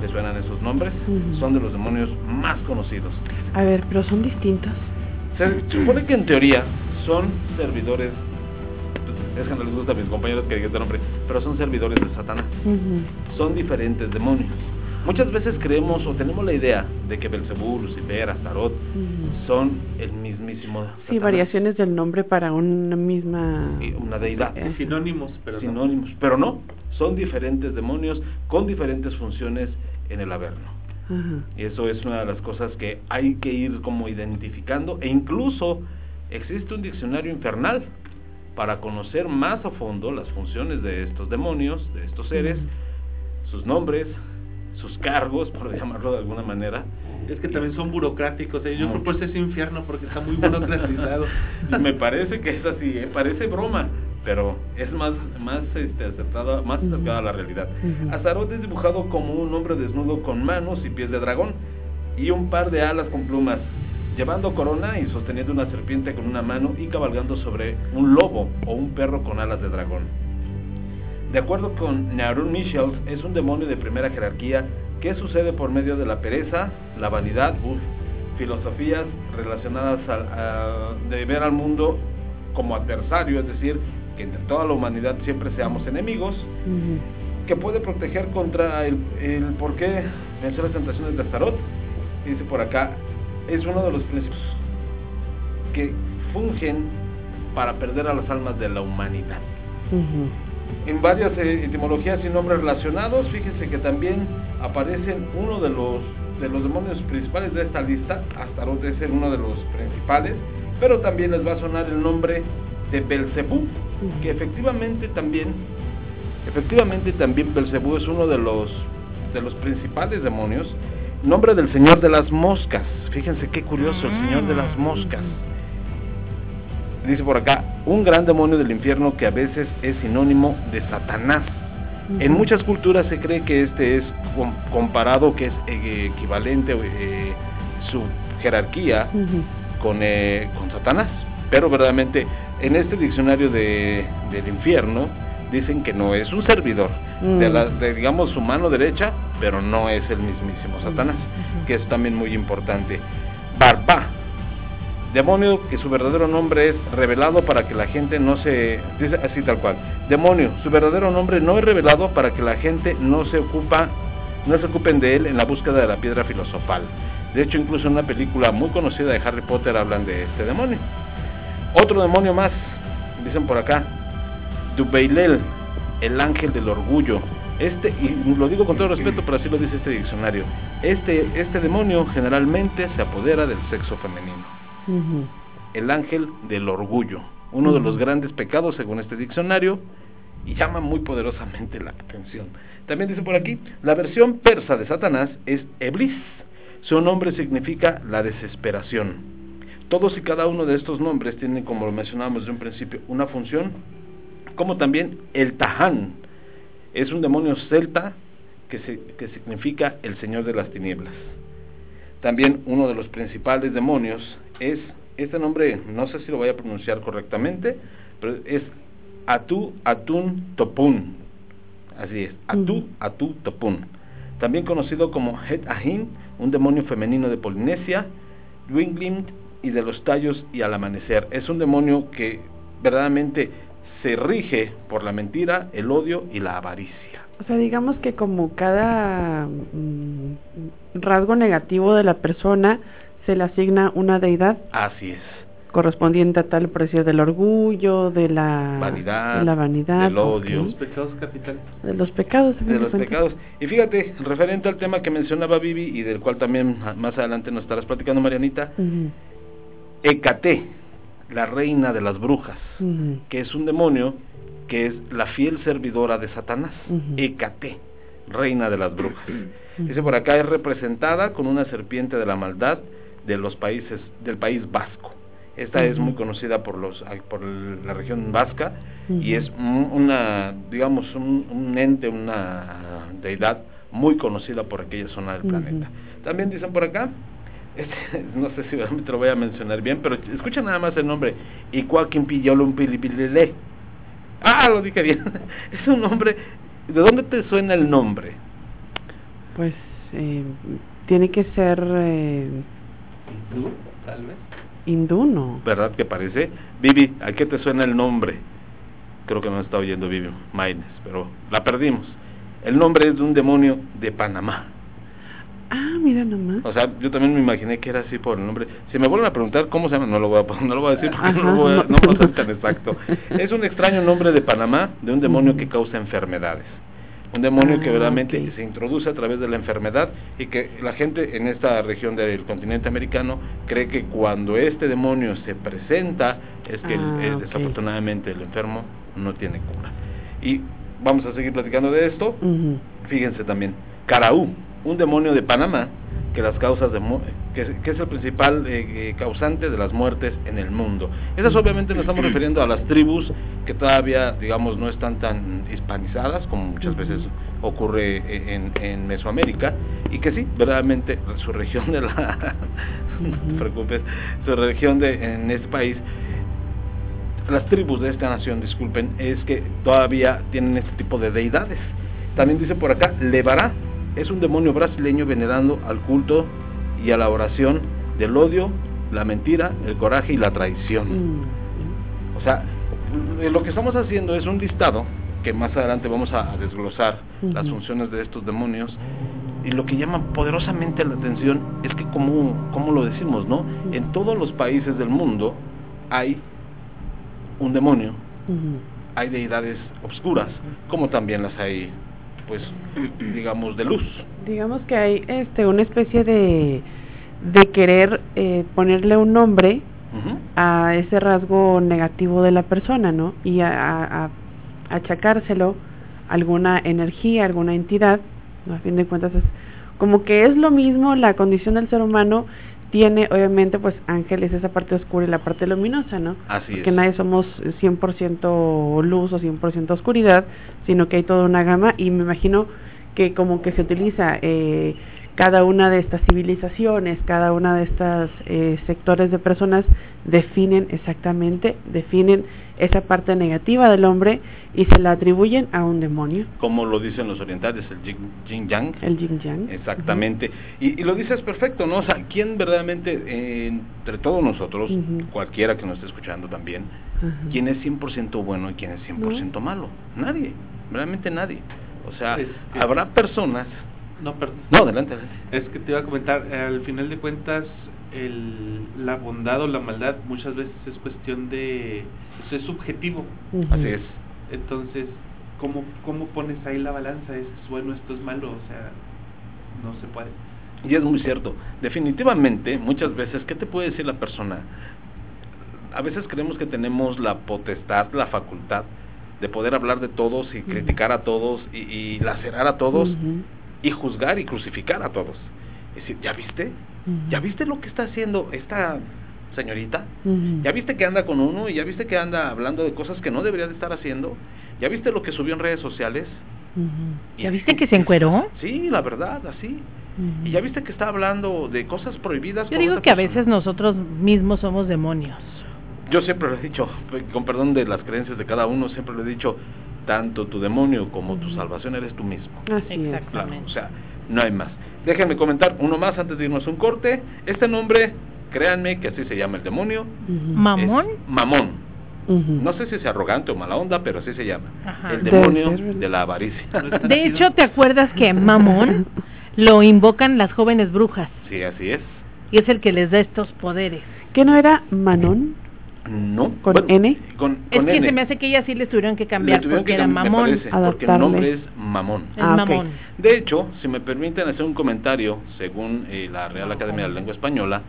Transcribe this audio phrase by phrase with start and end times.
[0.00, 0.92] ¿Les suenan esos nombres?
[1.38, 3.12] Son de los demonios más conocidos.
[3.54, 4.72] A ver, pero son distintos.
[5.38, 6.64] Se supone que en teoría
[7.06, 8.10] son servidores,
[9.38, 11.98] es que no les gusta a mis compañeros que digan este nombre, pero son servidores
[12.00, 12.44] de Satanás
[13.36, 14.50] son diferentes demonios.
[15.06, 18.72] Muchas veces creemos o tenemos la idea de que Belcebú, Lucifer, Astaroth
[19.46, 20.84] son el mismísimo.
[21.08, 23.78] Sí, variaciones del nombre para una misma...
[24.00, 24.58] Una deidad.
[24.58, 25.60] Eh, Sinónimos, pero no.
[25.60, 26.10] Sinónimos.
[26.18, 26.60] Pero no,
[26.98, 29.70] son diferentes demonios con diferentes funciones
[30.08, 30.70] en el Averno.
[31.04, 31.44] Ajá.
[31.56, 35.82] Y eso es una de las cosas que hay que ir como identificando e incluso
[36.30, 37.84] existe un diccionario infernal
[38.56, 42.58] para conocer más a fondo las funciones de estos demonios, de estos seres,
[43.52, 44.08] sus nombres,
[44.76, 46.84] sus cargos, por llamarlo de alguna manera.
[47.28, 48.64] Es que también son burocráticos.
[48.66, 48.76] ¿eh?
[48.76, 49.02] Yo Mucho.
[49.02, 51.26] por eso es infierno, porque está muy burocratizado.
[51.80, 53.08] Me parece que es así, ¿eh?
[53.12, 53.88] parece broma,
[54.24, 57.68] pero es más, más este, acertada, más acercada a la realidad.
[57.82, 58.14] Ujú.
[58.14, 61.54] Astaroth es dibujado como un hombre desnudo con manos y pies de dragón
[62.16, 63.58] y un par de alas con plumas,
[64.16, 68.74] llevando corona y sosteniendo una serpiente con una mano y cabalgando sobre un lobo o
[68.74, 70.25] un perro con alas de dragón.
[71.36, 74.64] De acuerdo con Narun Michels, es un demonio de primera jerarquía
[75.02, 77.76] que sucede por medio de la pereza, la vanidad, uf,
[78.38, 79.04] filosofías
[79.36, 81.98] relacionadas al- a- de ver al mundo
[82.54, 83.78] como adversario, es decir,
[84.16, 86.34] que entre toda la humanidad siempre seamos enemigos,
[87.46, 90.04] que puede proteger contra el, el por qué
[90.42, 91.56] vencer las tentaciones de Astaroth.
[92.24, 92.92] Dice por acá,
[93.46, 94.40] es uno de los principios
[95.74, 95.92] que
[96.32, 96.86] fungen
[97.54, 99.40] para perder a las almas de la humanidad.
[100.86, 104.26] En varias eh, etimologías y nombres relacionados, fíjense que también
[104.60, 106.02] aparecen uno de los
[106.40, 110.34] de los demonios principales de esta lista, Astaroth es uno de los principales,
[110.80, 112.42] pero también les va a sonar el nombre
[112.90, 113.66] de Belcebú,
[114.22, 115.54] que efectivamente también
[116.46, 118.70] efectivamente también Belcebú es uno de los
[119.32, 120.66] de los principales demonios,
[121.22, 122.84] nombre del señor de las moscas.
[123.10, 125.22] Fíjense qué curioso, el señor de las moscas.
[127.06, 131.42] Dice por acá, un gran demonio del infierno que a veces es sinónimo de Satanás.
[132.20, 134.04] En muchas culturas se cree que este es
[134.36, 137.32] com- comparado, que es eh, equivalente eh,
[137.90, 138.02] su
[138.42, 139.08] jerarquía
[139.80, 141.08] con, eh, con Satanás.
[141.50, 142.26] Pero verdaderamente
[142.60, 145.08] en este diccionario de, del infierno
[145.52, 146.90] dicen que no es un servidor
[147.20, 147.52] de, Mm.
[147.52, 151.16] la, de, digamos su mano derecha, pero no es el mismísimo Satanás,
[151.66, 153.00] que es también muy importante.
[153.58, 154.06] Barba,
[155.16, 159.40] demonio que su verdadero nombre es revelado para que la gente no se dice así
[159.40, 159.76] tal cual.
[160.10, 163.88] Demonio, su verdadero nombre no es revelado para que la gente no se ocupa
[164.44, 166.82] no se ocupen de él en la búsqueda de la piedra filosofal.
[167.34, 170.78] De hecho, incluso en una película muy conocida de Harry Potter hablan de este demonio.
[171.74, 172.52] Otro demonio más,
[173.24, 173.84] dicen por acá,
[174.76, 175.40] Dubeilel,
[176.02, 177.20] el ángel del orgullo.
[177.58, 180.44] Este, y lo digo con todo respeto, pero así lo dice este diccionario.
[180.82, 184.55] Este, este demonio generalmente se apodera del sexo femenino.
[185.74, 187.20] El ángel del orgullo,
[187.52, 189.78] uno de los grandes pecados según este diccionario,
[190.44, 192.46] y llama muy poderosamente la atención.
[192.86, 196.14] También dice por aquí, la versión persa de Satanás es Eblis.
[196.82, 199.16] Su nombre significa la desesperación.
[199.88, 203.26] Todos y cada uno de estos nombres tienen, como lo mencionábamos de un principio, una
[203.26, 203.72] función,
[204.54, 206.12] como también el Tahán.
[206.94, 208.12] Es un demonio celta
[208.68, 211.12] que, se- que significa el Señor de las Tinieblas.
[212.20, 214.22] También uno de los principales demonios
[214.60, 214.78] es,
[215.16, 217.76] este nombre no sé si lo voy a pronunciar correctamente,
[218.20, 218.62] pero es
[219.26, 221.16] Atu Atun Topun.
[221.98, 222.88] Así es, Atu.
[223.00, 223.86] Atu Topun.
[224.38, 228.06] También conocido como Het Ahin, un demonio femenino de Polinesia,
[228.68, 229.24] Dwinglim
[229.62, 231.26] y de los tallos y al amanecer.
[231.30, 232.40] Es un demonio que
[232.82, 233.50] verdaderamente
[234.02, 236.94] se rige por la mentira, el odio y la avaricia.
[237.40, 240.36] O sea, digamos que como cada mm,
[240.94, 242.80] rasgo negativo de la persona
[243.26, 245.20] se le asigna una deidad Así es.
[245.72, 250.62] correspondiente a tal precio del orgullo, de la Vanidad, de la vanidad, del odio.
[250.64, 251.60] Los ok, pecados capitales.
[251.82, 253.34] de los pecados, fin de los pecados.
[253.60, 257.64] Y fíjate, referente al tema que mencionaba Vivi y del cual también más adelante nos
[257.64, 259.10] estarás platicando, Marianita, Ujú,
[260.02, 260.62] Hecate,
[261.30, 262.58] la reina de las brujas,
[263.28, 264.14] que es un demonio
[264.68, 266.72] que es la fiel servidora de Satanás.
[266.88, 267.14] Ujú.
[267.16, 267.78] Hecate,
[268.28, 269.26] reina de las brujas.
[269.78, 272.78] Dice por acá es representada con una serpiente de la maldad
[273.26, 275.12] de los países del país vasco.
[275.56, 278.72] Esta es muy conocida por los por la región vasca
[279.08, 285.32] y es un- una digamos un, un ente, una deidad muy conocida por aquella zona
[285.38, 285.90] del planeta.
[286.24, 287.08] También dicen por acá
[287.76, 291.06] este, no sé si te lo voy a mencionar bien, pero escucha nada más el
[291.06, 291.34] nombre.
[291.72, 293.54] Icuaquin Pillolum Pilipilele.
[294.42, 295.22] Ah, lo dije bien.
[295.72, 296.36] Es un nombre.
[296.88, 298.32] ¿De dónde te suena el nombre?
[299.56, 299.72] Pues
[300.12, 300.44] eh,
[301.06, 302.62] tiene que ser eh,
[303.54, 303.70] ¿Tú?
[304.04, 304.36] Tal vez.
[304.86, 305.60] hindú, ¿no?
[305.64, 306.50] ¿Verdad que parece?
[306.80, 308.38] Vivi, ¿a qué te suena el nombre?
[309.26, 312.06] Creo que no está oyendo Vivi Maines, pero la perdimos.
[312.64, 314.66] El nombre es de un demonio de Panamá.
[315.70, 316.64] Ah, mira nomás.
[316.64, 318.68] O sea, yo también me imaginé que era así por el nombre.
[318.92, 320.92] Si me vuelven a preguntar cómo se llama, no lo voy a, no lo voy
[320.92, 322.16] a decir porque no, lo voy a, Ajá, no no.
[322.18, 322.96] sé tan exacto.
[323.30, 326.64] Es un extraño nombre de Panamá de un demonio que causa enfermedades.
[327.36, 328.54] Un demonio que Ah, verdaderamente ok.
[328.54, 332.42] se introduce a través de la enfermedad y que la gente en esta región del
[332.44, 336.38] continente americano cree que cuando este demonio se presenta
[336.70, 338.82] es que Ah, eh, desafortunadamente el enfermo
[339.16, 339.90] no tiene cura.
[340.42, 340.60] Y
[341.02, 342.34] vamos a seguir platicando de esto.
[343.08, 343.74] Fíjense también,
[344.06, 344.48] Caraú,
[344.84, 345.88] un demonio de Panamá
[346.34, 347.00] que las causas de
[347.56, 351.10] que, es- que es el principal eh, eh, causante de las muertes en el mundo.
[351.38, 353.32] Esas obviamente nos estamos refiriendo a las tribus
[353.64, 357.22] que todavía, digamos, no están tan hispanizadas como muchas veces
[357.62, 359.72] ocurre eh, en, en Mesoamérica
[360.10, 362.54] y que sí, verdaderamente su región de la
[363.20, 364.02] no te preocupes,
[364.44, 365.96] su región de en este país
[367.48, 371.78] las tribus de esta nación, disculpen, es que todavía tienen este tipo de deidades.
[372.34, 373.72] También dice por acá, Levará,
[374.16, 376.44] es un demonio brasileño venerando al culto
[377.06, 377.82] y a la oración
[378.18, 378.68] del odio,
[379.12, 381.38] la mentira, el coraje y la traición.
[381.38, 381.44] Mm.
[382.36, 382.64] O sea,
[383.40, 385.04] eh, lo que estamos haciendo es un listado
[385.44, 388.96] que más adelante vamos a, desglosar las funciones de estos demonios
[389.64, 393.64] y lo que llama poderosamente la atención es que como, como lo decimos, ¿no?
[393.92, 395.54] En todos los países del mundo
[396.10, 396.36] hay
[397.60, 398.12] un demonio,
[399.14, 400.48] hay deidades obscuras,
[400.88, 401.90] como también las hay,
[402.46, 402.62] pues,
[403.34, 404.02] digamos, de luz.
[404.46, 406.82] Digamos que hay este una especie de
[407.52, 409.80] de querer eh, ponerle un nombre
[410.56, 413.34] a ese rasgo negativo de la persona, ¿no?
[413.44, 414.30] Y a, a- a-
[414.88, 415.74] achacárselo
[416.28, 418.20] a alguna energía, alguna entidad,
[418.64, 418.74] ¿no?
[418.74, 419.42] a fin de cuentas es
[419.98, 422.46] como que es lo mismo, la condición del ser humano
[422.90, 426.36] tiene obviamente pues ángeles, esa parte oscura y la parte luminosa, ¿no?
[426.48, 426.96] Así Porque es.
[426.96, 427.46] nadie somos
[427.80, 430.44] 100% luz o 100% oscuridad,
[430.86, 432.66] sino que hay toda una gama y me imagino
[433.14, 434.94] que como que se utiliza eh,
[435.34, 439.84] cada una de estas civilizaciones, cada una de estas eh, sectores de personas
[440.24, 442.44] definen exactamente, definen
[442.78, 444.40] esa parte negativa del hombre
[444.74, 448.16] y se la atribuyen a un demonio, Como lo dicen los orientales, el yin,
[448.48, 448.94] yin yang.
[449.00, 449.70] el yin yang.
[449.70, 450.50] Exactamente.
[450.80, 451.96] Y, y lo dices perfecto, ¿no?
[451.98, 454.90] O sea, ¿quién verdaderamente, eh, entre todos nosotros,
[455.32, 456.84] cualquiera que nos esté escuchando también,
[457.50, 459.88] quién es 100% bueno y quién es 100% malo?
[460.16, 460.52] Nadie,
[460.92, 461.58] realmente nadie.
[462.06, 463.66] O sea, Es que- habrá personas...
[464.22, 464.56] No, perdón.
[464.70, 465.36] No, adelante, adelante.
[465.52, 467.64] Es que te iba a comentar, al final de cuentas,
[468.16, 472.00] el, la bondad o la maldad muchas veces es cuestión de...
[472.46, 473.24] Eso es subjetivo.
[473.70, 474.00] Así es.
[474.50, 475.06] Entonces,
[475.58, 477.36] ¿cómo, ¿cómo pones ahí la balanza?
[477.36, 478.48] ¿Esto es bueno, esto es malo?
[478.48, 478.90] O sea,
[479.84, 480.28] no se puede.
[480.88, 481.54] Y es muy cierto.
[481.82, 484.60] Definitivamente, muchas veces, ¿qué te puede decir la persona?
[485.94, 488.84] A veces creemos que tenemos la potestad, la facultad
[489.40, 493.08] de poder hablar de todos y criticar a todos y, y lacerar a todos
[493.82, 495.36] y juzgar y crucificar a todos.
[495.96, 496.72] Es decir, ¿ya viste?
[497.30, 498.98] ¿Ya viste lo que está haciendo esta
[499.54, 500.04] señorita?
[500.62, 503.30] ¿Ya viste que anda con uno y ya viste que anda hablando de cosas que
[503.30, 504.36] no debería de estar haciendo?
[504.80, 506.28] ¿Ya viste lo que subió en redes sociales?
[507.38, 508.46] ¿Ya viste que se encueró?
[508.60, 509.80] Sí, la verdad, así.
[510.44, 512.68] ¿Y ya viste que está hablando de cosas prohibidas?
[512.70, 515.36] Yo digo que a veces nosotros mismos somos demonios.
[516.10, 516.88] Yo siempre lo he dicho,
[517.32, 519.56] con perdón de las creencias de cada uno, siempre lo he dicho,
[520.06, 522.62] tanto tu demonio como tu salvación eres tú mismo.
[522.70, 523.06] Así es.
[523.06, 523.30] Exacto.
[523.32, 523.90] Claro, o sea,
[524.28, 524.70] no hay más.
[525.06, 527.22] Déjenme comentar uno más antes de irnos a un corte.
[527.46, 528.12] Este nombre,
[528.50, 530.04] créanme que así se llama el demonio.
[530.28, 531.06] ¿Mamón?
[531.06, 531.86] es mamón.
[532.28, 534.64] No sé si es arrogante o mala onda, pero así se llama.
[534.84, 535.12] Ajá.
[535.12, 535.94] El demonio ¿verdad?
[535.94, 536.82] de la avaricia.
[537.08, 539.06] De hecho, ¿te acuerdas que mamón
[539.56, 541.30] lo invocan las jóvenes brujas?
[541.48, 542.00] Sí, así es.
[542.50, 544.02] Y es el que les da estos poderes.
[544.32, 545.54] ¿Qué no era Manon?
[546.08, 546.50] No.
[546.62, 547.18] ¿Con N?
[547.36, 548.06] Con, Es con que N.
[548.06, 550.08] se me hace que ellas sí les tuvieron que cambiar tuvieron porque que era cam-
[550.08, 550.40] me mamón.
[550.42, 552.22] parece, porque el nombre es mamón.
[552.36, 552.88] Es Ah, mamón.
[553.18, 557.14] De hecho, si me permiten hacer un comentario, según eh, la Real Academia de la
[557.14, 557.82] Lengua Española,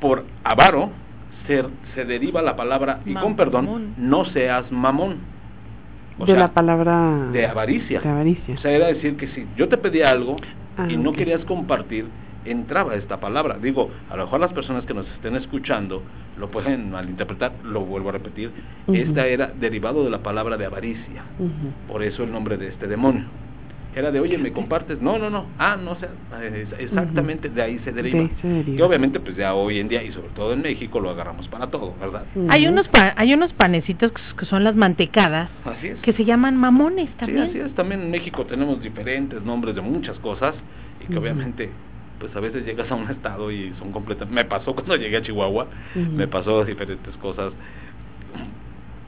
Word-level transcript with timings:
por 0.00 0.24
avaro 0.44 0.90
se, 1.46 1.64
se 1.94 2.04
deriva 2.04 2.42
la 2.42 2.56
palabra, 2.56 3.00
y 3.04 3.12
con 3.14 3.14
Mamón. 3.14 3.36
perdón, 3.36 3.94
no 3.96 4.24
seas 4.26 4.70
mamón. 4.72 5.18
O 6.18 6.24
de 6.26 6.32
sea, 6.32 6.40
la 6.40 6.48
palabra 6.52 7.28
de 7.32 7.46
avaricia. 7.46 8.00
de 8.00 8.08
avaricia. 8.08 8.54
O 8.54 8.58
sea, 8.58 8.70
era 8.72 8.86
decir 8.88 9.16
que 9.16 9.28
si 9.28 9.46
yo 9.56 9.68
te 9.68 9.76
pedía 9.76 10.10
algo 10.10 10.36
Ah, 10.78 10.86
y 10.90 10.96
no 10.96 11.10
ok. 11.10 11.16
querías 11.16 11.42
compartir, 11.46 12.06
entraba 12.50 12.94
esta 12.94 13.18
palabra. 13.20 13.58
Digo, 13.60 13.90
a 14.10 14.16
lo 14.16 14.24
mejor 14.24 14.40
las 14.40 14.52
personas 14.52 14.84
que 14.84 14.94
nos 14.94 15.06
estén 15.08 15.36
escuchando 15.36 16.02
lo 16.38 16.50
pueden 16.50 16.90
malinterpretar, 16.90 17.52
lo 17.64 17.80
vuelvo 17.80 18.10
a 18.10 18.12
repetir. 18.12 18.50
Ujú. 18.86 18.96
Esta 18.96 19.26
era 19.26 19.52
derivado 19.58 20.04
de 20.04 20.10
la 20.10 20.18
palabra 20.18 20.56
de 20.56 20.66
avaricia. 20.66 21.22
Ujú. 21.38 21.92
Por 21.92 22.02
eso 22.02 22.24
el 22.24 22.32
nombre 22.32 22.56
de 22.56 22.68
este 22.68 22.86
demonio. 22.86 23.24
Era 23.94 24.10
de, 24.10 24.20
oye, 24.20 24.36
¿me 24.36 24.52
compartes? 24.52 25.00
No, 25.00 25.16
no, 25.16 25.30
no. 25.30 25.46
Ah, 25.58 25.78
no, 25.82 25.92
o 25.92 25.96
sea, 25.96 26.10
es- 26.44 26.68
exactamente 26.78 27.48
de 27.48 27.62
ahí 27.62 27.78
se 27.78 27.92
deriva. 27.92 28.18
De 28.18 28.24
ahí 28.24 28.30
se 28.42 28.46
deriva. 28.48 28.76
Que 28.76 28.82
obviamente, 28.82 29.18
pues 29.20 29.34
ya 29.36 29.54
hoy 29.54 29.78
en 29.78 29.88
día, 29.88 30.02
y 30.02 30.12
sobre 30.12 30.28
todo 30.34 30.52
en 30.52 30.60
México, 30.60 31.00
lo 31.00 31.08
agarramos 31.08 31.48
para 31.48 31.68
todo, 31.68 31.94
¿verdad? 31.98 32.24
Hay 32.50 32.66
unos 32.66 32.86
pa- 32.88 33.14
hay 33.16 33.32
unos 33.32 33.54
panecitos 33.54 34.12
que 34.38 34.44
son 34.44 34.64
las 34.64 34.76
mantecadas 34.76 35.48
Así 35.64 35.86
es. 35.86 35.96
que 36.00 36.12
se 36.12 36.26
llaman 36.26 36.58
mamones 36.58 37.08
Sí, 37.08 37.14
también. 37.16 37.42
así 37.44 37.58
es. 37.58 37.74
También 37.74 38.02
en 38.02 38.10
México 38.10 38.44
tenemos 38.44 38.82
diferentes 38.82 39.42
nombres 39.42 39.74
de 39.74 39.80
muchas 39.80 40.18
cosas 40.18 40.54
y 41.02 41.10
que 41.10 41.16
obviamente, 41.18 41.70
pues 42.18 42.34
a 42.34 42.40
veces 42.40 42.64
llegas 42.64 42.90
a 42.90 42.94
un 42.94 43.10
estado 43.10 43.50
y 43.50 43.74
son 43.78 43.92
completas. 43.92 44.28
Me 44.28 44.44
pasó 44.44 44.74
cuando 44.74 44.96
llegué 44.96 45.18
a 45.18 45.22
Chihuahua, 45.22 45.68
me 45.94 46.26
pasó 46.28 46.64
diferentes 46.64 47.14
cosas 47.16 47.52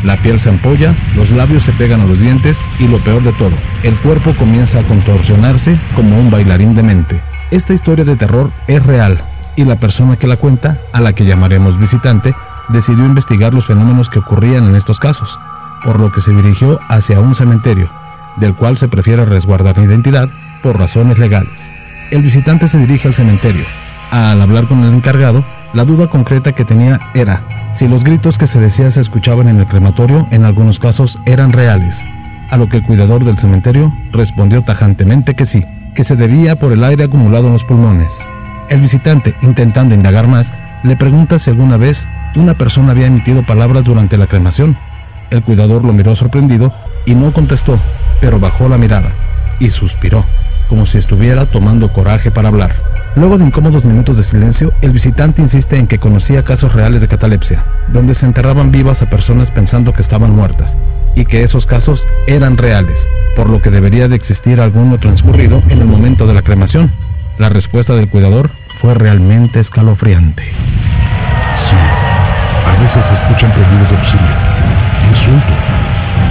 La 0.06 0.16
piel 0.22 0.42
se 0.42 0.48
ampolla, 0.48 0.96
los 1.14 1.30
labios 1.30 1.62
se 1.64 1.74
pegan 1.74 2.00
a 2.00 2.06
los 2.06 2.18
dientes 2.18 2.56
y 2.80 2.88
lo 2.88 3.04
peor 3.04 3.22
de 3.22 3.34
todo, 3.34 3.58
el 3.84 3.98
cuerpo 3.98 4.34
comienza 4.36 4.80
a 4.80 4.84
contorsionarse 4.84 5.78
como 5.94 6.18
un 6.18 6.32
bailarín 6.32 6.74
demente. 6.74 7.20
Esta 7.52 7.74
historia 7.74 8.06
de 8.06 8.16
terror 8.16 8.50
es 8.70 8.82
real 8.86 9.22
y 9.58 9.66
la 9.66 9.76
persona 9.76 10.16
que 10.16 10.26
la 10.26 10.38
cuenta, 10.38 10.78
a 10.94 11.02
la 11.02 11.12
que 11.12 11.26
llamaremos 11.26 11.78
visitante, 11.78 12.34
decidió 12.70 13.04
investigar 13.04 13.54
los 13.54 13.66
fenómenos 13.66 14.10
que 14.10 14.20
ocurrían 14.20 14.70
en 14.70 14.76
estos 14.76 14.98
casos, 15.00 15.28
por 15.84 16.00
lo 16.00 16.12
que 16.12 16.22
se 16.22 16.32
dirigió 16.32 16.80
hacia 16.90 17.20
un 17.20 17.36
cementerio, 17.36 17.90
del 18.38 18.56
cual 18.56 18.78
se 18.78 18.88
prefiere 18.88 19.26
resguardar 19.26 19.78
la 19.78 19.86
identidad 19.86 20.30
por 20.64 20.78
razones 20.78 21.18
legales. 21.18 21.52
El 22.12 22.22
visitante 22.22 22.70
se 22.70 22.78
dirige 22.78 23.08
al 23.08 23.16
cementerio. 23.16 23.66
Al 24.12 24.42
hablar 24.42 24.68
con 24.68 24.84
el 24.84 24.94
encargado, 24.94 25.44
la 25.74 25.86
duda 25.86 26.08
concreta 26.08 26.54
que 26.54 26.66
tenía 26.66 27.00
era 27.14 27.42
si 27.80 27.88
los 27.88 28.04
gritos 28.04 28.38
que 28.38 28.48
se 28.48 28.60
decía 28.60 28.92
se 28.92 29.00
escuchaban 29.00 29.48
en 29.48 29.60
el 29.60 29.68
crematorio 29.68 30.28
en 30.32 30.44
algunos 30.44 30.78
casos 30.80 31.18
eran 31.26 31.54
reales, 31.54 31.96
a 32.50 32.58
lo 32.58 32.68
que 32.68 32.78
el 32.78 32.84
cuidador 32.84 33.24
del 33.24 33.40
cementerio 33.40 33.94
respondió 34.12 34.62
tajantemente 34.64 35.34
que 35.34 35.46
sí, 35.46 35.64
que 35.96 36.04
se 36.04 36.18
debía 36.18 36.58
por 36.58 36.74
el 36.74 36.84
aire 36.84 37.06
acumulado 37.06 37.48
en 37.48 37.54
los 37.54 37.64
pulmones. 37.64 38.10
El 38.70 38.82
visitante, 38.82 39.34
intentando 39.42 39.96
indagar 39.96 40.28
más, 40.28 40.46
le 40.84 40.98
pregunta 40.98 41.40
si 41.40 41.50
alguna 41.50 41.78
vez 41.78 41.98
una 42.36 42.54
persona 42.56 42.92
había 42.92 43.08
emitido 43.08 43.46
palabras 43.46 43.86
durante 43.86 44.18
la 44.18 44.28
cremación. 44.28 44.78
El 45.32 45.44
cuidador 45.44 45.86
lo 45.86 45.94
miró 45.94 46.16
sorprendido 46.16 46.74
y 47.06 47.14
no 47.14 47.32
contestó, 47.32 47.80
pero 48.20 48.40
bajó 48.40 48.68
la 48.68 48.78
mirada 48.78 49.12
y 49.60 49.70
suspiró, 49.72 50.26
como 50.68 50.86
si 50.88 50.98
estuviera 50.98 51.46
tomando 51.48 51.92
coraje 51.92 52.32
para 52.32 52.48
hablar. 52.48 52.76
Luego 53.16 53.38
de 53.38 53.46
incómodos 53.46 53.84
minutos 53.84 54.18
de 54.18 54.24
silencio, 54.26 54.72
el 54.82 54.92
visitante 54.92 55.42
insiste 55.42 55.78
en 55.78 55.88
que 55.88 56.00
conocía 56.00 56.44
casos 56.44 56.74
reales 56.74 57.02
de 57.02 57.08
catalepsia, 57.08 57.64
donde 57.90 58.16
se 58.16 58.26
enterraban 58.26 58.72
vivas 58.72 59.02
a 59.02 59.10
personas 59.10 59.50
pensando 59.52 59.94
que 59.94 60.02
estaban 60.02 60.36
muertas, 60.36 60.72
y 61.16 61.26
que 61.26 61.44
esos 61.44 61.66
casos 61.66 62.02
eran 62.28 62.58
reales, 62.58 62.96
por 63.36 63.50
lo 63.50 63.62
que 63.62 63.72
debería 63.72 64.08
de 64.08 64.16
existir 64.16 64.62
alguno 64.62 65.00
transcurrido 65.00 65.62
en 65.70 65.80
el 65.80 65.88
momento 65.88 66.28
de 66.28 66.34
la 66.34 66.44
cremación. 66.44 66.92
La 67.40 67.50
respuesta 67.50 67.94
del 67.96 68.10
cuidador 68.10 68.52
fue 68.80 68.94
realmente 68.94 69.60
escalofriante. 69.60 70.44
Sí, 70.44 71.76
a 72.66 72.72
veces 72.80 73.04
se 73.06 73.14
escuchan 73.16 73.52
pedidos 73.54 73.90
de 73.90 73.98
auxilio, 73.98 74.36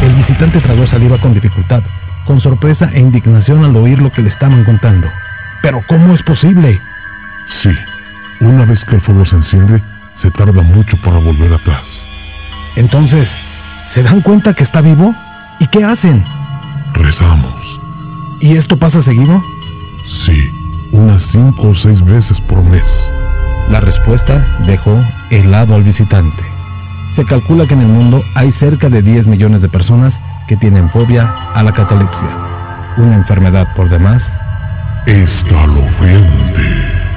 El 0.02 0.14
visitante 0.14 0.60
tragó 0.60 0.86
saliva 0.86 1.18
con 1.18 1.34
dificultad, 1.34 1.82
con 2.24 2.40
sorpresa 2.40 2.90
e 2.92 3.00
indignación 3.00 3.64
al 3.64 3.76
oír 3.76 4.00
lo 4.00 4.12
que 4.12 4.22
le 4.22 4.30
estaban 4.30 4.64
contando. 4.64 5.08
¿Pero 5.62 5.82
cómo 5.88 6.14
es 6.14 6.22
posible? 6.22 6.80
Sí, 7.62 7.70
una 8.40 8.64
vez 8.64 8.82
que 8.84 8.96
el 8.96 9.00
fuego 9.02 9.24
se 9.26 9.36
enciende, 9.36 9.82
se 10.22 10.30
tarda 10.32 10.62
mucho 10.62 10.96
para 10.98 11.18
volver 11.18 11.52
atrás. 11.52 11.82
Entonces, 12.76 13.28
¿se 13.94 14.02
dan 14.02 14.20
cuenta 14.20 14.54
que 14.54 14.64
está 14.64 14.80
vivo? 14.80 15.14
¿Y 15.58 15.66
qué 15.68 15.84
hacen? 15.84 16.24
Rezamos. 16.92 17.54
¿Y 18.40 18.56
esto 18.56 18.78
pasa 18.78 19.02
seguido? 19.02 19.42
Sí, 20.24 20.50
unas 20.92 21.22
cinco 21.32 21.70
o 21.70 21.74
seis 21.74 22.00
veces 22.04 22.40
por 22.42 22.62
mes. 22.62 22.84
La 23.68 23.80
respuesta 23.80 24.46
dejó 24.66 25.02
helado 25.30 25.74
al 25.74 25.82
visitante. 25.82 26.57
Se 27.18 27.24
calcula 27.24 27.66
que 27.66 27.74
en 27.74 27.80
el 27.80 27.88
mundo 27.88 28.22
hay 28.36 28.52
cerca 28.60 28.88
de 28.88 29.02
10 29.02 29.26
millones 29.26 29.60
de 29.60 29.68
personas 29.68 30.14
que 30.46 30.56
tienen 30.56 30.88
fobia 30.90 31.28
a 31.52 31.64
la 31.64 31.72
catalepsia, 31.72 32.94
una 32.96 33.16
enfermedad 33.16 33.66
por 33.74 33.90
demás 33.90 34.22
Escalofriante. 35.04 37.07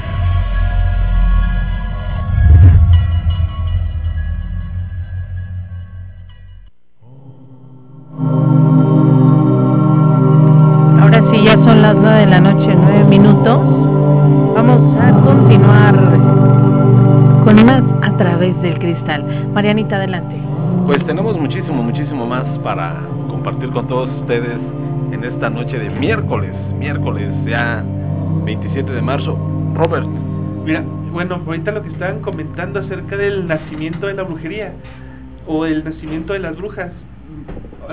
Marianita, 19.72 19.96
adelante. 19.96 20.36
Pues 20.86 21.06
tenemos 21.08 21.40
muchísimo, 21.40 21.82
muchísimo 21.82 22.28
más 22.28 22.44
para 22.60 23.08
compartir 23.30 23.70
con 23.70 23.88
todos 23.88 24.10
ustedes 24.20 24.58
en 25.14 25.24
esta 25.24 25.50
noche 25.50 25.80
de 25.80 25.90
miércoles, 25.92 26.52
miércoles 26.78 27.30
ya 27.46 27.82
27 28.44 28.92
de 28.92 29.02
marzo. 29.02 29.38
Robert. 29.74 30.08
Mira, 30.66 30.82
bueno, 31.14 31.42
ahorita 31.48 31.72
lo 31.72 31.84
que 31.84 31.88
estaban 31.88 32.20
comentando 32.20 32.82
acerca 32.82 33.16
del 33.16 33.48
nacimiento 33.48 34.08
de 34.08 34.16
la 34.16 34.24
brujería 34.24 34.74
o 35.48 35.66
el 35.66 35.86
nacimiento 35.86 36.34
de 36.34 36.40
las 36.40 36.58
brujas, 36.58 36.92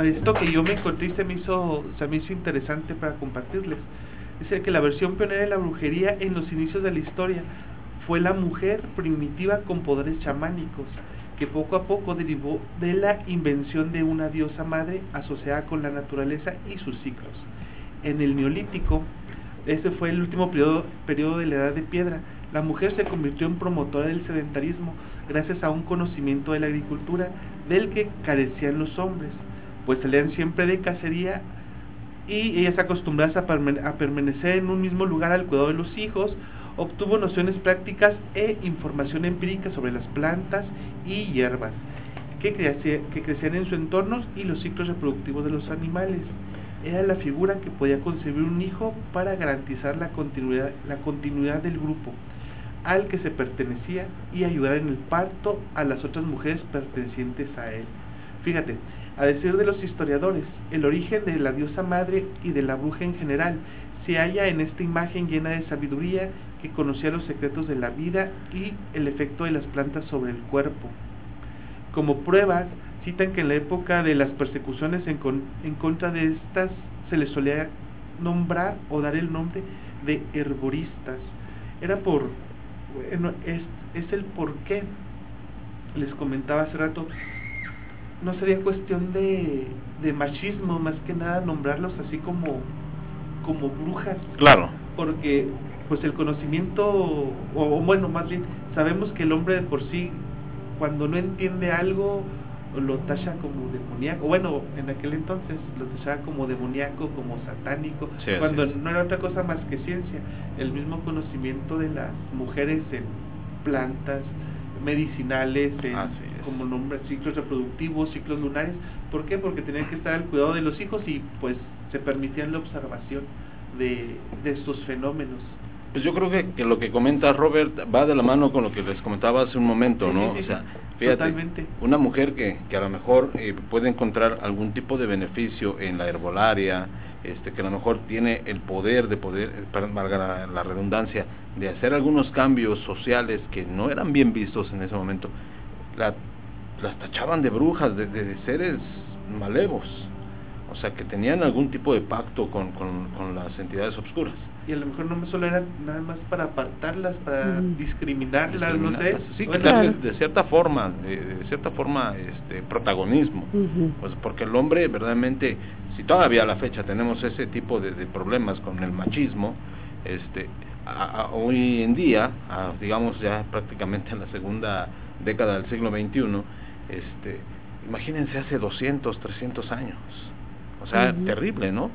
esto 0.03 0.35
que 0.35 0.51
yo 0.51 0.65
me 0.65 0.73
encontré 0.73 1.07
y 1.07 1.11
se 1.13 1.23
me 1.23 1.35
hizo, 1.35 1.85
se 1.97 2.09
me 2.09 2.17
hizo 2.17 2.33
interesante 2.33 2.93
para 2.97 3.15
compartirles. 3.15 3.79
Dice 4.41 4.63
que 4.63 4.73
la 4.73 4.81
versión 4.81 5.15
pionera 5.15 5.43
de 5.43 5.49
la 5.51 5.59
brujería 5.59 6.17
en 6.19 6.35
los 6.35 6.51
inicios 6.51 6.83
de 6.83 6.91
la 6.91 6.99
historia 6.99 7.45
fue 8.09 8.19
la 8.19 8.33
mujer 8.33 8.81
primitiva 8.97 9.59
con 9.59 9.83
poderes 9.83 10.19
chamánicos, 10.21 10.87
que 11.39 11.47
poco 11.47 11.77
a 11.77 11.85
poco 11.85 12.15
derivó 12.15 12.61
de 12.81 12.95
la 12.95 13.21
invención 13.27 13.93
de 13.93 14.03
una 14.03 14.29
diosa 14.29 14.65
madre 14.65 15.03
asociada 15.13 15.67
con 15.67 15.83
la 15.83 15.91
naturaleza 15.91 16.55
y 16.69 16.79
sus 16.79 16.99
ciclos. 17.03 17.33
En 18.03 18.21
el 18.21 18.35
neolítico, 18.35 19.03
ese 19.67 19.91
fue 19.93 20.11
el 20.11 20.21
último 20.21 20.51
periodo, 20.51 21.39
de 21.39 21.47
la 21.47 21.55
edad 21.55 21.75
de 21.75 21.83
piedra, 21.83 22.21
la 22.53 22.63
mujer 22.63 22.95
se 22.97 23.05
convirtió 23.05 23.47
en 23.47 23.57
promotora 23.57 24.09
del 24.09 24.27
sedentarismo 24.27 24.95
gracias 25.29 25.63
a 25.63 25.71
un 25.71 25.83
conocimiento 25.83 26.53
de 26.53 26.61
la 26.61 26.67
agricultura 26.67 27.29
del 27.69 27.91
que 27.91 28.09
carecían 28.25 28.79
los 28.79 28.99
hombres, 28.99 29.31
pues 29.85 30.01
salían 30.01 30.33
siempre 30.33 30.67
de 30.67 30.81
cacería 30.81 31.43
y 32.27 32.59
ellas 32.61 32.79
acostumbradas 32.79 33.37
a 33.37 33.47
permanecer 33.99 34.57
en 34.57 34.71
un 34.71 34.81
mismo 34.81 35.05
lugar 35.05 35.33
al 35.33 35.45
cuidado 35.45 35.69
de 35.69 35.75
los 35.75 35.99
hijos, 35.99 36.35
obtuvo 36.79 37.19
nociones 37.19 37.57
prácticas 37.57 38.15
e 38.35 38.57
información 38.63 39.25
empírica 39.25 39.71
sobre 39.73 39.93
las 39.93 40.05
plantas 40.15 40.65
y 41.05 41.27
hierbas 41.27 41.73
que, 42.41 42.53
crecían 42.55 43.57
en 43.57 43.69
su 43.69 43.75
entorno 43.75 44.25
y 44.37 44.45
los 44.45 44.63
ciclos 44.63 44.89
reproductivos 44.89 45.45
de 45.45 45.51
los 45.51 45.69
animales. 45.71 46.21
Era 46.85 47.03
la 47.03 47.17
figura 47.17 47.57
que 47.61 47.71
podía 47.71 48.01
concebir 48.01 48.43
un 48.43 48.63
hijo 48.63 48.95
para 49.13 49.35
garantizar 49.35 49.97
la 49.97 50.11
continuidad, 50.11 50.71
la 50.87 50.97
continuidad 50.99 51.63
del 51.63 51.79
grupo 51.79 52.13
al 52.85 53.09
que 53.09 53.19
se 53.19 53.31
pertenecía 53.31 54.07
y 54.33 54.45
ayudar 54.45 54.77
en 54.77 54.89
el 54.89 54.95
parto 54.95 55.61
a 55.75 55.83
las 55.83 56.05
otras 56.05 56.25
mujeres 56.25 56.61
pertenecientes 56.73 57.49
a 57.59 57.73
él. 57.73 57.85
Fíjate, 58.45 58.77
a 59.17 59.27
decir 59.27 59.57
de 59.57 59.67
los 59.67 59.83
historiadores, 59.83 60.45
el 60.71 60.85
origen 60.85 61.25
de 61.25 61.41
la 61.41 61.51
diosa 61.51 61.83
madre 61.83 62.25
y 62.45 62.53
de 62.53 62.63
la 62.63 62.77
bruja 62.77 63.05
en 63.05 63.19
general 63.19 63.59
se 64.09 64.17
halla 64.17 64.47
en 64.47 64.63
esta 64.63 64.83
imagen 64.83 65.29
llena 65.29 65.51
de 65.51 65.69
sabiduría 65.69 66.31
que 66.63 66.71
conocía 66.71 67.11
los 67.11 67.25
secretos 67.25 67.69
de 67.69 67.75
la 67.75 67.91
vida 67.91 68.31
y 68.55 68.73
el 68.95 69.07
efecto 69.07 69.45
de 69.45 69.51
las 69.51 69.65
plantas 69.65 70.03
sobre 70.07 70.31
el 70.31 70.39
cuerpo. 70.45 70.89
Como 71.93 72.21
pruebas, 72.21 72.65
citan 73.05 73.35
que 73.35 73.43
en 73.43 73.49
la 73.49 73.57
época 73.57 74.03
de 74.03 74.15
las 74.15 74.31
persecuciones 74.31 75.07
en, 75.07 75.19
en 75.63 75.75
contra 75.75 76.11
de 76.11 76.29
estas 76.29 76.71
se 77.11 77.19
les 77.19 77.29
solía 77.33 77.69
nombrar 78.23 78.77
o 78.89 79.03
dar 79.03 79.15
el 79.15 79.31
nombre 79.31 79.63
de 80.07 80.23
herboristas. 80.33 81.19
Era 81.83 81.99
por 81.99 82.31
bueno, 82.95 83.33
es, 83.45 83.61
es 83.93 84.11
el 84.15 84.25
por 84.25 84.55
qué. 84.67 84.85
Les 85.97 86.15
comentaba 86.15 86.63
hace 86.63 86.79
rato, 86.79 87.07
no 88.23 88.33
sería 88.39 88.59
cuestión 88.61 89.13
de, 89.13 89.67
de 90.03 90.13
machismo, 90.15 90.79
más 90.79 90.95
que 91.07 91.13
nada 91.13 91.43
nombrarlos 91.43 91.93
así 92.07 92.17
como, 92.19 92.63
como 93.49 93.71
brujas. 93.71 94.19
Claro. 94.37 94.69
Porque 94.95 95.49
pues 95.89 96.05
el 96.05 96.13
conocimiento, 96.13 96.87
o, 96.87 97.33
o, 97.55 97.81
bueno, 97.81 98.11
más 98.11 98.29
bien, 98.29 98.45
sabemos 98.75 99.11
que 99.13 99.23
el 99.23 99.33
hombre 99.33 99.55
de 99.55 99.63
por 99.63 99.83
sí, 99.85 100.11
cuando 100.79 101.09
no 101.09 101.17
entiende 101.17 101.73
algo, 101.73 102.23
lo 102.79 102.99
tacha 102.99 103.33
como 103.41 103.73
demoníaco, 103.73 104.27
bueno, 104.27 104.61
en 104.77 104.91
aquel 104.91 105.15
entonces 105.15 105.57
lo 105.79 105.87
tachaba 105.87 106.19
como 106.27 106.47
demoníaco, 106.47 107.09
como 107.17 107.39
satánico, 107.47 108.11
cuando 108.39 108.67
no 108.67 108.91
era 108.91 109.05
otra 109.05 109.17
cosa 109.17 109.43
más 109.43 109.57
que 109.71 109.79
ciencia, 109.79 110.21
el 110.59 110.73
mismo 110.73 111.01
conocimiento 111.01 111.79
de 111.79 111.89
las 111.89 112.13
mujeres 112.35 112.83
en 112.93 113.05
plantas 113.65 114.21
medicinales, 114.85 115.73
en, 115.83 115.97
como 116.45 116.67
nombre, 116.67 117.01
ciclos 117.09 117.35
reproductivos, 117.35 118.11
ciclos 118.11 118.39
lunares, 118.39 118.75
¿por 119.11 119.25
qué? 119.25 119.39
Porque 119.39 119.63
tenían 119.63 119.89
que 119.89 119.97
estar 119.97 120.13
al 120.13 120.25
cuidado 120.25 120.53
de 120.53 120.61
los 120.61 120.79
hijos 120.79 121.03
y 121.09 121.23
pues 121.41 121.57
se 121.93 121.99
permitían 121.99 122.53
la 122.53 122.59
observación 122.59 123.23
de, 123.79 124.17
de 124.43 124.51
estos 124.53 124.79
fenómenos. 124.85 125.41
Pues 125.93 126.05
yo 126.05 126.13
creo 126.13 126.31
que, 126.31 126.51
que, 126.51 126.65
lo 126.65 126.79
que 126.79 126.91
comenta 126.91 127.33
Robert 127.33 127.73
va 127.93 128.05
de 128.05 128.15
la 128.15 128.23
mano 128.23 128.53
con 128.53 128.63
lo 128.63 128.73
que 128.73 128.83
les 128.83 129.01
comentaba 129.01 129.43
hace 129.43 129.57
un 129.57 129.65
momento, 129.65 130.13
¿no? 130.13 130.33
o 130.33 130.43
sea, 130.43 130.63
fíjate, 130.99 131.33
una 131.81 131.97
mujer 131.97 132.35
que, 132.35 132.59
que 132.69 132.77
a 132.77 132.81
lo 132.81 132.91
mejor 132.91 133.31
eh, 133.35 133.55
puede 133.71 133.89
encontrar 133.89 134.41
algún 134.43 134.73
tipo 134.75 134.99
de 134.99 135.07
beneficio 135.07 135.81
en 135.81 135.97
la 135.97 136.07
herbolaria, 136.07 136.89
este, 137.25 137.53
que 137.53 137.63
a 137.63 137.65
lo 137.65 137.71
mejor 137.71 138.01
tiene 138.07 138.43
el 138.45 138.61
poder 138.61 139.09
de 139.09 139.17
poder, 139.17 139.51
para 139.73 139.87
valga 139.87 140.47
la, 140.47 140.63
redundancia, 140.63 141.25
de 141.59 141.71
hacer 141.71 141.95
algunos 141.95 142.31
cambios 142.33 142.79
sociales 142.81 143.41
que 143.51 143.65
no 143.65 143.91
eran 143.91 144.13
bien 144.13 144.35
vistos 144.35 144.71
en 144.73 144.83
ese 144.83 144.95
momento, 144.95 145.31
la, 145.97 146.13
las 146.83 146.99
tachaban 146.99 147.41
de 147.41 147.49
brujas, 147.49 147.97
de, 147.97 148.07
de 148.07 148.37
seres 148.45 148.77
malevos, 149.39 149.87
o 150.71 150.77
sea, 150.77 150.93
que 150.93 151.05
tenían 151.05 151.43
algún 151.43 151.71
tipo 151.71 151.95
de 151.95 152.01
pacto 152.01 152.51
con, 152.51 152.73
con, 152.73 153.09
con 153.17 153.35
las 153.35 153.59
entidades 153.59 153.97
obscuras. 153.99 154.35
Y 154.69 154.73
a 154.73 154.77
lo 154.77 154.85
mejor 154.85 155.07
no 155.07 155.27
solo 155.29 155.47
era 155.47 155.63
nada 155.87 156.03
más 156.03 156.19
para 156.29 156.45
apartarlas, 156.45 157.17
para 157.25 157.59
discriminarlas, 157.79 158.77
no 158.77 158.99
sé. 158.99 159.17
Sí, 159.39 159.47
de, 159.47 160.15
cierta 160.19 160.45
forma, 160.45 160.91
de, 160.91 161.43
cierta 161.49 161.71
forma, 161.71 162.15
este 162.19 162.61
protagonismo, 162.69 163.47
pues 163.99 164.13
porque 164.23 164.45
el 164.45 164.55
hombre 164.55 164.87
verdaderamente, 164.89 165.57
si 165.97 166.05
todavía 166.05 166.43
a 166.43 166.47
la 166.47 166.57
fecha 166.57 166.83
tenemos 166.83 167.25
ese 167.25 167.47
tipo 167.47 167.81
de, 167.81 167.93
problemas 168.13 168.61
con 168.61 168.83
el 168.83 168.93
machismo, 168.93 169.55
este, 170.05 170.51
hoy 171.33 171.83
en 171.83 171.95
día, 171.95 172.31
digamos 172.79 173.19
ya 173.21 173.45
prácticamente 173.51 174.11
en 174.11 174.21
la 174.21 174.27
segunda 174.27 174.89
década 175.25 175.61
del 175.61 175.71
siglo 175.71 175.91
XXI, 175.91 176.43
este, 176.91 177.41
imagínense 177.87 178.37
hace 178.37 178.59
200, 178.59 179.19
300 179.19 179.73
años, 179.73 179.97
o 180.83 180.87
sea, 180.87 181.13
terrible, 181.13 181.73
¿no? 181.73 181.91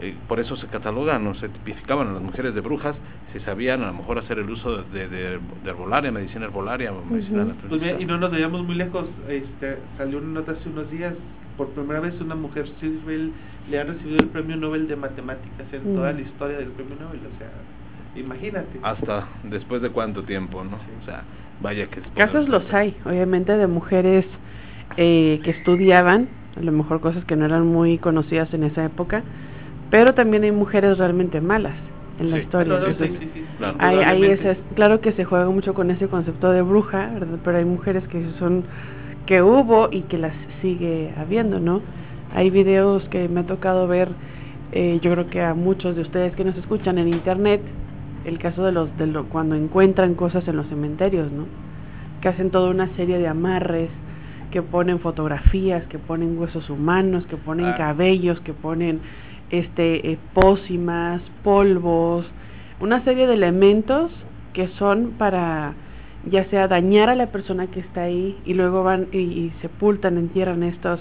Eh, 0.00 0.14
por 0.26 0.40
eso 0.40 0.56
se 0.56 0.66
catalogan 0.66 1.24
o 1.26 1.34
se 1.36 1.48
tipificaban 1.48 2.08
a 2.08 2.12
las 2.14 2.22
mujeres 2.22 2.52
de 2.54 2.60
brujas 2.60 2.96
si 3.32 3.40
sabían 3.40 3.82
a 3.82 3.88
lo 3.88 3.94
mejor 3.94 4.18
hacer 4.18 4.38
el 4.38 4.50
uso 4.50 4.82
de, 4.82 5.08
de, 5.08 5.38
de 5.38 5.70
herbolaria, 5.70 6.12
medicina 6.12 6.46
herbolaria 6.46 6.92
o 6.92 7.04
medicina 7.04 7.46
pues 7.68 8.00
y 8.00 8.04
no 8.04 8.18
nos 8.18 8.30
veíamos 8.30 8.64
muy 8.64 8.76
lejos, 8.76 9.06
este, 9.28 9.78
salió 9.98 10.18
una 10.18 10.40
nota 10.40 10.52
hace 10.52 10.68
unos 10.68 10.90
días, 10.90 11.14
por 11.56 11.68
primera 11.70 12.00
vez 12.00 12.20
una 12.20 12.34
mujer 12.34 12.66
le 13.70 13.80
ha 13.80 13.84
recibido 13.84 14.18
el 14.18 14.28
premio 14.28 14.56
Nobel 14.56 14.86
de 14.86 14.96
Matemáticas 14.96 15.66
en 15.72 15.94
toda 15.94 16.12
la 16.12 16.20
historia 16.20 16.58
del 16.58 16.68
premio 16.68 16.96
Nobel, 17.00 17.20
o 17.34 17.38
sea, 17.38 17.50
imagínate. 18.14 18.78
Hasta 18.82 19.26
después 19.44 19.82
de 19.82 19.90
cuánto 19.90 20.22
tiempo, 20.22 20.62
¿no? 20.62 20.76
O 20.76 21.04
sea, 21.04 21.24
vaya 21.60 21.86
que... 21.86 22.02
Casos 22.16 22.48
los 22.48 22.72
hay, 22.72 22.96
obviamente, 23.04 23.56
de 23.56 23.66
mujeres 23.66 24.26
eh, 24.96 25.40
que 25.42 25.50
estudiaban, 25.50 26.28
a 26.56 26.60
lo 26.60 26.72
mejor 26.72 27.00
cosas 27.00 27.24
que 27.24 27.36
no 27.36 27.44
eran 27.44 27.66
muy 27.66 27.98
conocidas 27.98 28.52
en 28.54 28.64
esa 28.64 28.84
época, 28.84 29.22
pero 29.90 30.14
también 30.14 30.44
hay 30.44 30.52
mujeres 30.52 30.98
realmente 30.98 31.40
malas 31.40 31.76
en 32.18 32.30
la 32.30 32.38
historia. 32.38 32.78
claro, 33.58 33.76
hay, 33.78 34.24
es, 34.24 34.58
claro 34.74 35.00
que 35.00 35.12
se 35.12 35.24
juega 35.24 35.48
mucho 35.50 35.74
con 35.74 35.90
ese 35.90 36.08
concepto 36.08 36.50
de 36.52 36.62
bruja, 36.62 37.10
pero 37.44 37.58
hay 37.58 37.64
mujeres 37.64 38.06
que 38.08 38.24
son 38.38 38.64
que 39.26 39.42
hubo 39.42 39.88
y 39.90 40.02
que 40.02 40.18
las 40.18 40.34
sigue 40.60 41.12
habiendo, 41.16 41.58
¿no? 41.58 41.80
Hay 42.34 42.50
videos 42.50 43.02
que 43.08 43.28
me 43.28 43.40
ha 43.40 43.46
tocado 43.46 43.86
ver, 43.86 44.08
eh, 44.72 44.98
yo 45.02 45.12
creo 45.12 45.30
que 45.30 45.40
a 45.40 45.54
muchos 45.54 45.96
de 45.96 46.02
ustedes 46.02 46.34
que 46.34 46.44
nos 46.44 46.56
escuchan 46.56 46.98
en 46.98 47.08
internet, 47.08 47.62
el 48.24 48.38
caso 48.38 48.64
de 48.64 48.72
los 48.72 48.96
de 48.98 49.06
lo, 49.06 49.24
cuando 49.26 49.54
encuentran 49.54 50.14
cosas 50.14 50.46
en 50.48 50.56
los 50.56 50.66
cementerios, 50.66 51.30
¿no? 51.32 51.46
Que 52.20 52.28
hacen 52.28 52.50
toda 52.50 52.70
una 52.70 52.88
serie 52.96 53.18
de 53.18 53.28
amarres, 53.28 53.90
que 54.54 54.62
ponen 54.62 55.00
fotografías, 55.00 55.82
que 55.88 55.98
ponen 55.98 56.38
huesos 56.38 56.70
humanos, 56.70 57.26
que 57.26 57.36
ponen 57.36 57.66
ah. 57.66 57.76
cabellos, 57.76 58.38
que 58.42 58.52
ponen 58.52 59.00
este 59.50 60.12
eh, 60.12 60.18
pócimas, 60.32 61.20
polvos, 61.42 62.24
una 62.78 63.02
serie 63.02 63.26
de 63.26 63.34
elementos 63.34 64.12
que 64.52 64.68
son 64.78 65.14
para 65.18 65.74
ya 66.30 66.44
sea 66.50 66.68
dañar 66.68 67.10
a 67.10 67.16
la 67.16 67.32
persona 67.32 67.66
que 67.66 67.80
está 67.80 68.02
ahí 68.04 68.38
y 68.44 68.54
luego 68.54 68.84
van 68.84 69.08
y, 69.10 69.50
sepultan, 69.60 70.18
entierran 70.18 70.62
estos 70.62 71.00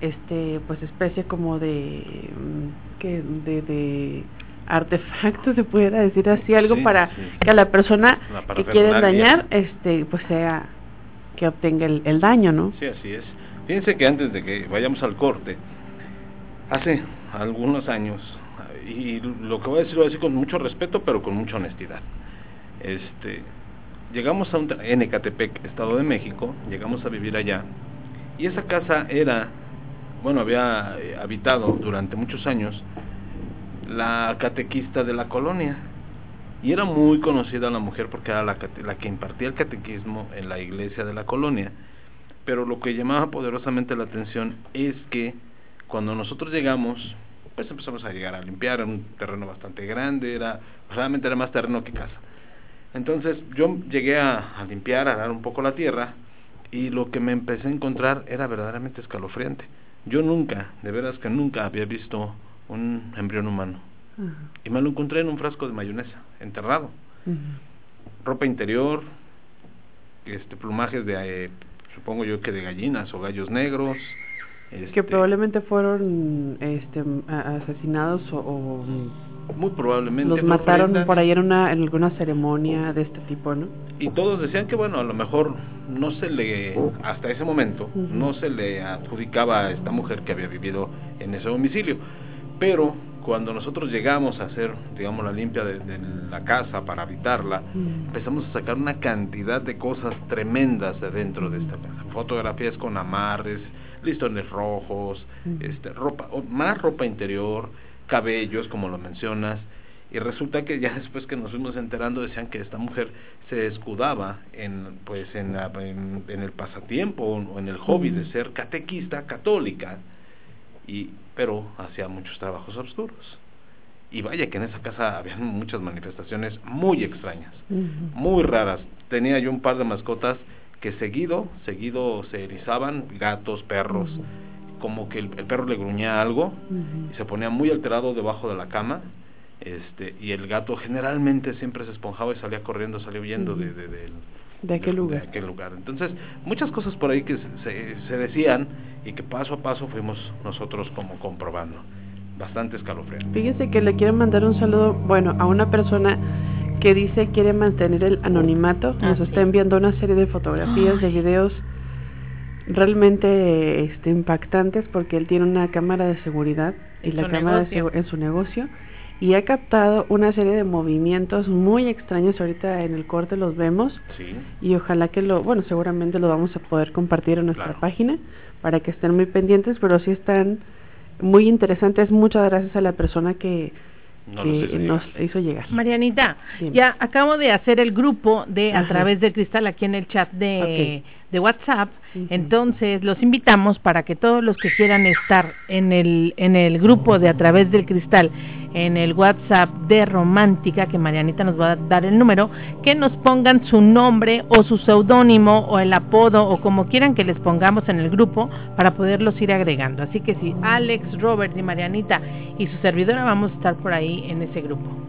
este 0.00 0.60
pues 0.66 0.82
especie 0.82 1.24
como 1.24 1.58
de 1.58 2.30
mm, 2.40 3.00
que 3.00 3.22
de, 3.44 3.60
de 3.60 4.22
artefactos 4.66 5.56
se 5.56 5.64
pudiera 5.64 6.00
decir 6.00 6.26
así 6.30 6.54
algo 6.54 6.82
para 6.82 7.10
que 7.38 7.50
a 7.50 7.54
la 7.54 7.66
persona 7.66 8.18
que 8.56 8.64
quieren 8.64 9.02
dañar 9.02 9.44
este 9.50 10.06
pues 10.06 10.22
sea 10.26 10.70
que 11.36 11.48
obtenga 11.48 11.86
el, 11.86 12.02
el 12.04 12.20
daño 12.20 12.52
no 12.52 12.72
sí 12.78 12.86
así 12.86 13.12
es. 13.12 13.24
Fíjense 13.66 13.96
que 13.96 14.06
antes 14.06 14.32
de 14.32 14.44
que 14.44 14.66
vayamos 14.66 15.02
al 15.02 15.16
corte 15.16 15.56
hace 16.70 17.02
algunos 17.32 17.88
años, 17.88 18.20
y 18.86 19.20
lo 19.20 19.60
que 19.60 19.68
voy 19.68 19.80
a 19.80 19.82
decir 19.82 19.94
lo 19.94 20.02
voy 20.02 20.06
a 20.06 20.10
decir 20.10 20.20
con 20.20 20.34
mucho 20.34 20.58
respeto, 20.58 21.02
pero 21.02 21.22
con 21.22 21.34
mucha 21.34 21.56
honestidad. 21.56 22.00
Este, 22.80 23.42
llegamos 24.12 24.52
a 24.52 24.58
un 24.58 24.74
en 24.82 25.02
Ecatepec, 25.02 25.64
Estado 25.64 25.96
de 25.96 26.02
México, 26.02 26.54
llegamos 26.68 27.04
a 27.04 27.08
vivir 27.08 27.36
allá 27.36 27.64
y 28.36 28.46
esa 28.46 28.62
casa 28.62 29.06
era, 29.08 29.48
bueno, 30.22 30.40
había 30.40 30.96
eh, 30.98 31.16
habitado 31.20 31.78
durante 31.80 32.16
muchos 32.16 32.46
años 32.46 32.82
la 33.88 34.36
catequista 34.38 35.04
de 35.04 35.14
la 35.14 35.28
colonia 35.28 35.76
y 36.62 36.72
era 36.72 36.84
muy 36.84 37.20
conocida 37.20 37.70
la 37.70 37.78
mujer 37.78 38.08
porque 38.08 38.30
era 38.30 38.42
la, 38.42 38.56
la 38.82 38.94
que 38.96 39.08
impartía 39.08 39.48
el 39.48 39.54
catequismo 39.54 40.28
en 40.34 40.48
la 40.48 40.58
iglesia 40.58 41.04
de 41.04 41.12
la 41.12 41.24
colonia. 41.24 41.72
Pero 42.44 42.66
lo 42.66 42.80
que 42.80 42.94
llamaba 42.94 43.30
poderosamente 43.30 43.96
la 43.96 44.04
atención 44.04 44.56
es 44.72 44.94
que 45.10 45.34
cuando 45.86 46.14
nosotros 46.14 46.52
llegamos, 46.52 47.14
pues 47.54 47.70
empezamos 47.70 48.04
a 48.04 48.12
llegar 48.12 48.34
a 48.34 48.42
limpiar, 48.42 48.80
era 48.80 48.84
un 48.84 49.04
terreno 49.18 49.46
bastante 49.46 49.86
grande, 49.86 50.34
era 50.34 50.60
realmente 50.90 51.26
era 51.26 51.36
más 51.36 51.52
terreno 51.52 51.84
que 51.84 51.92
casa. 51.92 52.16
Entonces 52.94 53.38
yo 53.56 53.76
llegué 53.90 54.18
a, 54.18 54.58
a, 54.58 54.64
limpiar, 54.64 55.08
a 55.08 55.16
dar 55.16 55.30
un 55.30 55.42
poco 55.42 55.62
la 55.62 55.74
tierra 55.74 56.14
y 56.70 56.90
lo 56.90 57.10
que 57.10 57.20
me 57.20 57.32
empecé 57.32 57.68
a 57.68 57.72
encontrar 57.72 58.24
era 58.28 58.46
verdaderamente 58.46 59.00
escalofriante. 59.00 59.64
Yo 60.06 60.22
nunca, 60.22 60.72
de 60.82 60.90
veras 60.90 61.18
que 61.18 61.30
nunca 61.30 61.64
había 61.64 61.86
visto 61.86 62.34
un 62.68 63.12
embrión 63.16 63.46
humano. 63.46 63.93
Y 64.64 64.70
me 64.70 64.80
lo 64.80 64.90
encontré 64.90 65.20
en 65.20 65.28
un 65.28 65.38
frasco 65.38 65.66
de 65.66 65.72
mayonesa, 65.72 66.22
enterrado. 66.40 66.90
Ropa 68.24 68.46
interior, 68.46 69.02
este 70.26 70.56
plumajes 70.56 71.04
de, 71.04 71.44
eh, 71.46 71.50
supongo 71.94 72.24
yo 72.24 72.40
que 72.40 72.52
de 72.52 72.62
gallinas 72.62 73.12
o 73.14 73.20
gallos 73.20 73.50
negros. 73.50 73.96
que 74.70 74.84
este 74.84 75.02
probablemente 75.02 75.60
fueron 75.60 76.56
este, 76.60 77.02
asesinados 77.28 78.22
o, 78.32 78.84
muy 79.56 79.70
probablemente 79.70 80.36
los 80.36 80.42
mataron 80.42 81.04
por 81.04 81.18
ahí 81.18 81.30
en 81.30 81.38
una 81.38 81.70
en 81.70 81.82
alguna 81.82 82.10
ceremonia 82.12 82.94
de 82.94 83.02
este 83.02 83.18
tipo 83.28 83.54
no 83.54 83.66
y 83.98 84.08
todos 84.08 84.40
decían 84.40 84.66
que 84.66 84.74
bueno 84.74 84.98
a 84.98 85.04
lo 85.04 85.12
mejor 85.12 85.54
no 85.90 86.12
se 86.12 86.30
le 86.30 86.74
hasta 87.02 87.30
ese 87.30 87.44
momento 87.44 87.90
no 87.94 88.32
se 88.32 88.48
le 88.48 88.82
adjudicaba 88.82 89.66
a 89.66 89.70
esta 89.72 89.90
mujer 89.90 90.22
que 90.22 90.32
había 90.32 90.48
vivido 90.48 90.88
en 91.20 91.34
ese 91.34 91.48
domicilio. 91.48 91.96
Pero 92.58 92.94
cuando 93.24 93.54
nosotros 93.54 93.90
llegamos 93.90 94.38
a 94.38 94.44
hacer, 94.44 94.72
digamos, 94.96 95.24
la 95.24 95.32
limpia 95.32 95.64
de, 95.64 95.80
la 96.30 96.44
casa 96.44 96.84
para 96.84 97.02
habitarla, 97.02 97.62
mm. 97.72 98.06
empezamos 98.06 98.44
a 98.46 98.52
sacar 98.52 98.76
una 98.76 99.00
cantidad 99.00 99.60
de 99.62 99.78
cosas 99.78 100.14
tremendas 100.28 101.00
de 101.00 101.10
dentro 101.10 101.48
de 101.50 101.58
esta 101.58 101.76
casa. 101.76 102.04
Fotografías 102.12 102.76
con 102.76 102.96
amarres, 102.96 103.60
listones 104.02 104.48
rojos, 104.50 105.24
mm. 105.44 105.56
este, 105.60 105.92
ropa, 105.94 106.28
más 106.48 106.80
ropa 106.80 107.06
interior, 107.06 107.70
cabellos, 108.06 108.68
como 108.68 108.88
lo 108.88 108.98
mencionas. 108.98 109.58
Y 110.12 110.18
resulta 110.18 110.64
que 110.64 110.78
ya 110.78 110.94
después 110.98 111.26
que 111.26 111.36
nos 111.36 111.50
fuimos 111.50 111.76
enterando 111.76 112.20
decían 112.20 112.48
que 112.48 112.60
esta 112.60 112.76
mujer 112.76 113.08
se 113.48 113.66
escudaba 113.66 114.40
en 114.52 114.98
pues 115.04 115.34
en, 115.34 115.56
en, 115.56 116.42
el 116.42 116.52
pasatiempo 116.52 117.24
o 117.24 117.58
en 117.58 117.68
el 117.68 117.78
hobby 117.78 118.10
de 118.10 118.22
mm. 118.22 118.32
ser 118.32 118.52
catequista 118.52 119.26
católica 119.26 119.98
y 120.86 121.10
pero 121.34 121.66
hacía 121.78 122.08
muchos 122.08 122.38
trabajos 122.38 122.76
oscuros. 122.76 123.38
Y 124.10 124.22
vaya 124.22 124.48
que 124.48 124.58
en 124.58 124.64
esa 124.64 124.80
casa 124.80 125.18
había 125.18 125.36
muchas 125.36 125.80
manifestaciones 125.80 126.58
muy 126.64 127.02
extrañas, 127.02 127.52
muy 127.68 128.44
raras. 128.44 128.80
Tenía 129.08 129.38
yo 129.40 129.50
un 129.50 129.60
par 129.60 129.76
de 129.76 129.84
mascotas 129.84 130.38
que 130.80 130.92
seguido, 130.92 131.48
seguido 131.64 132.22
se 132.30 132.44
erizaban, 132.44 133.06
gatos, 133.18 133.62
perros, 133.64 134.08
como 134.80 135.08
que 135.08 135.18
el, 135.18 135.30
perro 135.30 135.64
le 135.64 135.76
gruñía 135.76 136.20
algo 136.20 136.52
y 137.10 137.16
se 137.16 137.24
ponía 137.24 137.50
muy 137.50 137.70
alterado 137.70 138.14
debajo 138.14 138.48
de 138.48 138.54
la 138.54 138.66
cama. 138.66 139.00
Este, 139.60 140.14
y 140.20 140.32
el 140.32 140.46
gato 140.46 140.76
generalmente 140.76 141.54
siempre 141.54 141.86
se 141.86 141.92
esponjaba 141.92 142.34
y 142.34 142.36
salía 142.36 142.62
corriendo, 142.62 143.00
salía 143.00 143.20
huyendo 143.20 143.54
de, 143.56 143.72
de, 143.72 143.88
de, 143.88 144.10
aquel 144.74 144.96
lugar. 144.96 145.22
de 145.22 145.28
aquel 145.28 145.46
lugar. 145.46 145.72
Entonces, 145.76 146.10
muchas 146.44 146.70
cosas 146.70 146.94
por 146.96 147.10
ahí 147.10 147.22
que 147.22 147.36
se, 147.62 147.96
se 148.08 148.16
decían 148.16 148.68
y 149.04 149.12
que 149.12 149.22
paso 149.22 149.54
a 149.54 149.56
paso 149.58 149.86
fuimos 149.88 150.18
nosotros 150.42 150.90
como 150.94 151.18
comprobando. 151.18 151.76
Bastante 152.38 152.76
escalofriante. 152.76 153.26
Fíjese 153.32 153.70
que 153.70 153.80
le 153.80 153.94
quiero 153.94 154.12
mandar 154.12 154.44
un 154.44 154.58
saludo, 154.58 154.94
bueno, 154.94 155.36
a 155.38 155.46
una 155.46 155.70
persona 155.70 156.18
que 156.80 156.92
dice 156.92 157.28
quiere 157.28 157.52
mantener 157.52 158.02
el 158.02 158.18
anonimato. 158.24 158.94
Nos 158.94 159.20
ah, 159.20 159.24
está 159.24 159.40
enviando 159.40 159.76
una 159.76 159.92
serie 160.00 160.16
de 160.16 160.26
fotografías, 160.26 161.00
de 161.00 161.08
videos 161.08 161.52
realmente 162.66 163.84
este, 163.84 164.10
impactantes 164.10 164.84
porque 164.92 165.16
él 165.16 165.26
tiene 165.26 165.44
una 165.44 165.70
cámara 165.70 166.06
de 166.06 166.16
seguridad 166.22 166.74
y 167.02 167.12
la 167.12 167.28
cámara 167.28 167.64
de 167.64 167.90
en 167.92 168.06
su 168.06 168.16
negocio 168.16 168.68
y 169.24 169.34
ha 169.34 169.44
captado 169.46 170.04
una 170.10 170.32
serie 170.32 170.52
de 170.52 170.64
movimientos 170.64 171.48
muy 171.48 171.88
extraños 171.88 172.38
ahorita 172.38 172.82
en 172.82 172.94
el 172.94 173.06
corte 173.06 173.38
los 173.38 173.56
vemos 173.56 173.98
sí. 174.18 174.36
y 174.60 174.74
ojalá 174.74 175.08
que 175.08 175.22
lo 175.22 175.42
bueno 175.42 175.62
seguramente 175.62 176.18
lo 176.18 176.28
vamos 176.28 176.54
a 176.54 176.58
poder 176.58 176.92
compartir 176.92 177.38
en 177.38 177.46
nuestra 177.46 177.80
página 177.80 178.18
para 178.60 178.80
que 178.80 178.90
estén 178.90 179.14
muy 179.14 179.24
pendientes, 179.24 179.78
pero 179.80 179.98
sí 179.98 180.10
están 180.10 180.58
muy 181.20 181.48
interesantes. 181.48 182.10
Muchas 182.10 182.50
gracias 182.50 182.76
a 182.76 182.80
la 182.82 182.92
persona 182.92 183.34
que, 183.34 183.72
nos 184.26 185.02
hizo 185.20 185.38
llegar. 185.38 185.70
Marianita, 185.70 186.38
ya 186.72 186.96
acabo 186.98 187.36
de 187.36 187.52
hacer 187.52 187.78
el 187.78 187.92
grupo 187.92 188.44
de 188.46 188.72
A 188.72 188.88
través 188.88 189.20
del 189.20 189.34
cristal 189.34 189.66
aquí 189.66 189.84
en 189.84 189.94
el 189.94 190.08
chat 190.08 190.30
de, 190.32 191.02
de 191.34 191.40
WhatsApp. 191.40 191.90
Entonces, 192.30 193.02
los 193.02 193.20
invitamos 193.20 193.80
para 193.80 194.04
que 194.04 194.14
todos 194.14 194.42
los 194.42 194.56
que 194.56 194.70
quieran 194.76 195.04
estar 195.04 195.52
en 195.66 195.92
el, 195.92 196.32
en 196.36 196.54
el 196.54 196.78
grupo 196.78 197.18
de 197.18 197.28
A 197.28 197.34
través 197.34 197.70
del 197.72 197.84
cristal 197.84 198.30
en 198.72 198.96
el 198.96 199.12
WhatsApp 199.12 199.70
de 199.88 200.04
Romántica, 200.04 200.86
que 200.86 200.98
Marianita 200.98 201.44
nos 201.44 201.58
va 201.58 201.72
a 201.72 201.76
dar 201.76 202.04
el 202.04 202.18
número, 202.18 202.50
que 202.82 202.94
nos 202.94 203.12
pongan 203.18 203.64
su 203.66 203.80
nombre 203.80 204.44
o 204.48 204.64
su 204.64 204.78
seudónimo 204.78 205.60
o 205.68 205.78
el 205.78 205.92
apodo 205.92 206.48
o 206.48 206.60
como 206.60 206.88
quieran 206.88 207.14
que 207.14 207.24
les 207.24 207.38
pongamos 207.38 207.88
en 207.88 208.00
el 208.00 208.10
grupo 208.10 208.50
para 208.76 208.94
poderlos 208.94 209.40
ir 209.40 209.52
agregando. 209.52 210.02
Así 210.02 210.20
que 210.20 210.34
si 210.36 210.54
Alex, 210.62 211.20
Robert 211.20 211.56
y 211.56 211.62
Marianita 211.62 212.20
y 212.58 212.66
su 212.66 212.76
servidora 212.78 213.24
vamos 213.24 213.52
a 213.52 213.54
estar 213.54 213.74
por 213.76 213.92
ahí 213.92 214.24
en 214.28 214.42
ese 214.42 214.60
grupo. 214.60 215.03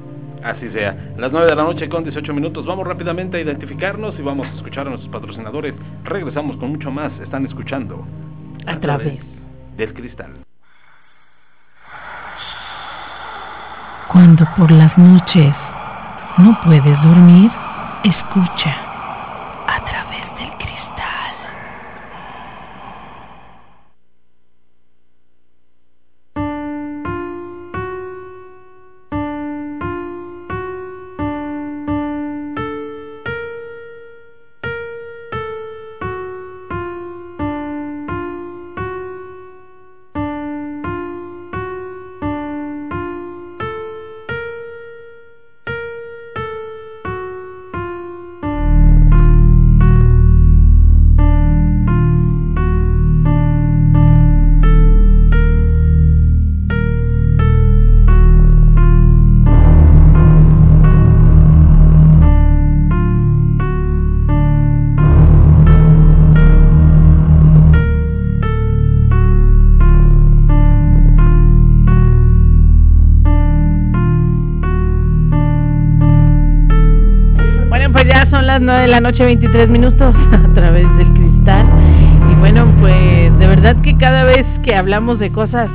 Así 0.45 0.69
sea. 0.69 0.95
Las 1.17 1.31
9 1.31 1.47
de 1.47 1.55
la 1.55 1.63
noche 1.63 1.89
con 1.89 2.03
18 2.03 2.31
minutos. 2.31 2.67
Vamos 2.67 2.85
rápidamente 2.85 3.37
a 3.37 3.41
identificarnos 3.41 4.13
y 4.19 4.21
vamos 4.21 4.47
a 4.47 4.53
escuchar 4.53 4.85
a 4.85 4.91
nuestros 4.91 5.11
patrocinadores. 5.11 5.73
Regresamos 6.03 6.55
con 6.57 6.69
mucho 6.69 6.91
más. 6.91 7.11
Están 7.19 7.47
escuchando. 7.47 8.05
A, 8.67 8.79
través 8.79 9.19
del 9.75 9.91
cristal. 9.95 10.33
Cuando 14.11 14.45
por 14.55 14.69
las 14.69 14.95
noches 14.99 15.55
no 16.37 16.55
puedes 16.63 17.01
dormir, 17.01 17.49
escucha 18.03 18.84
de 78.73 78.87
la 78.87 78.99
noche, 78.99 79.23
23 79.23 79.69
minutos 79.69 80.15
a 80.31 80.53
través 80.55 80.87
del 80.97 81.07
cristal. 81.13 81.67
Y 82.31 82.35
bueno, 82.39 82.67
pues 82.79 83.37
de 83.37 83.47
verdad 83.47 83.79
que 83.83 83.95
cada 83.97 84.23
vez 84.23 84.45
que 84.63 84.73
hablamos 84.73 85.19
de 85.19 85.31
cosas 85.31 85.69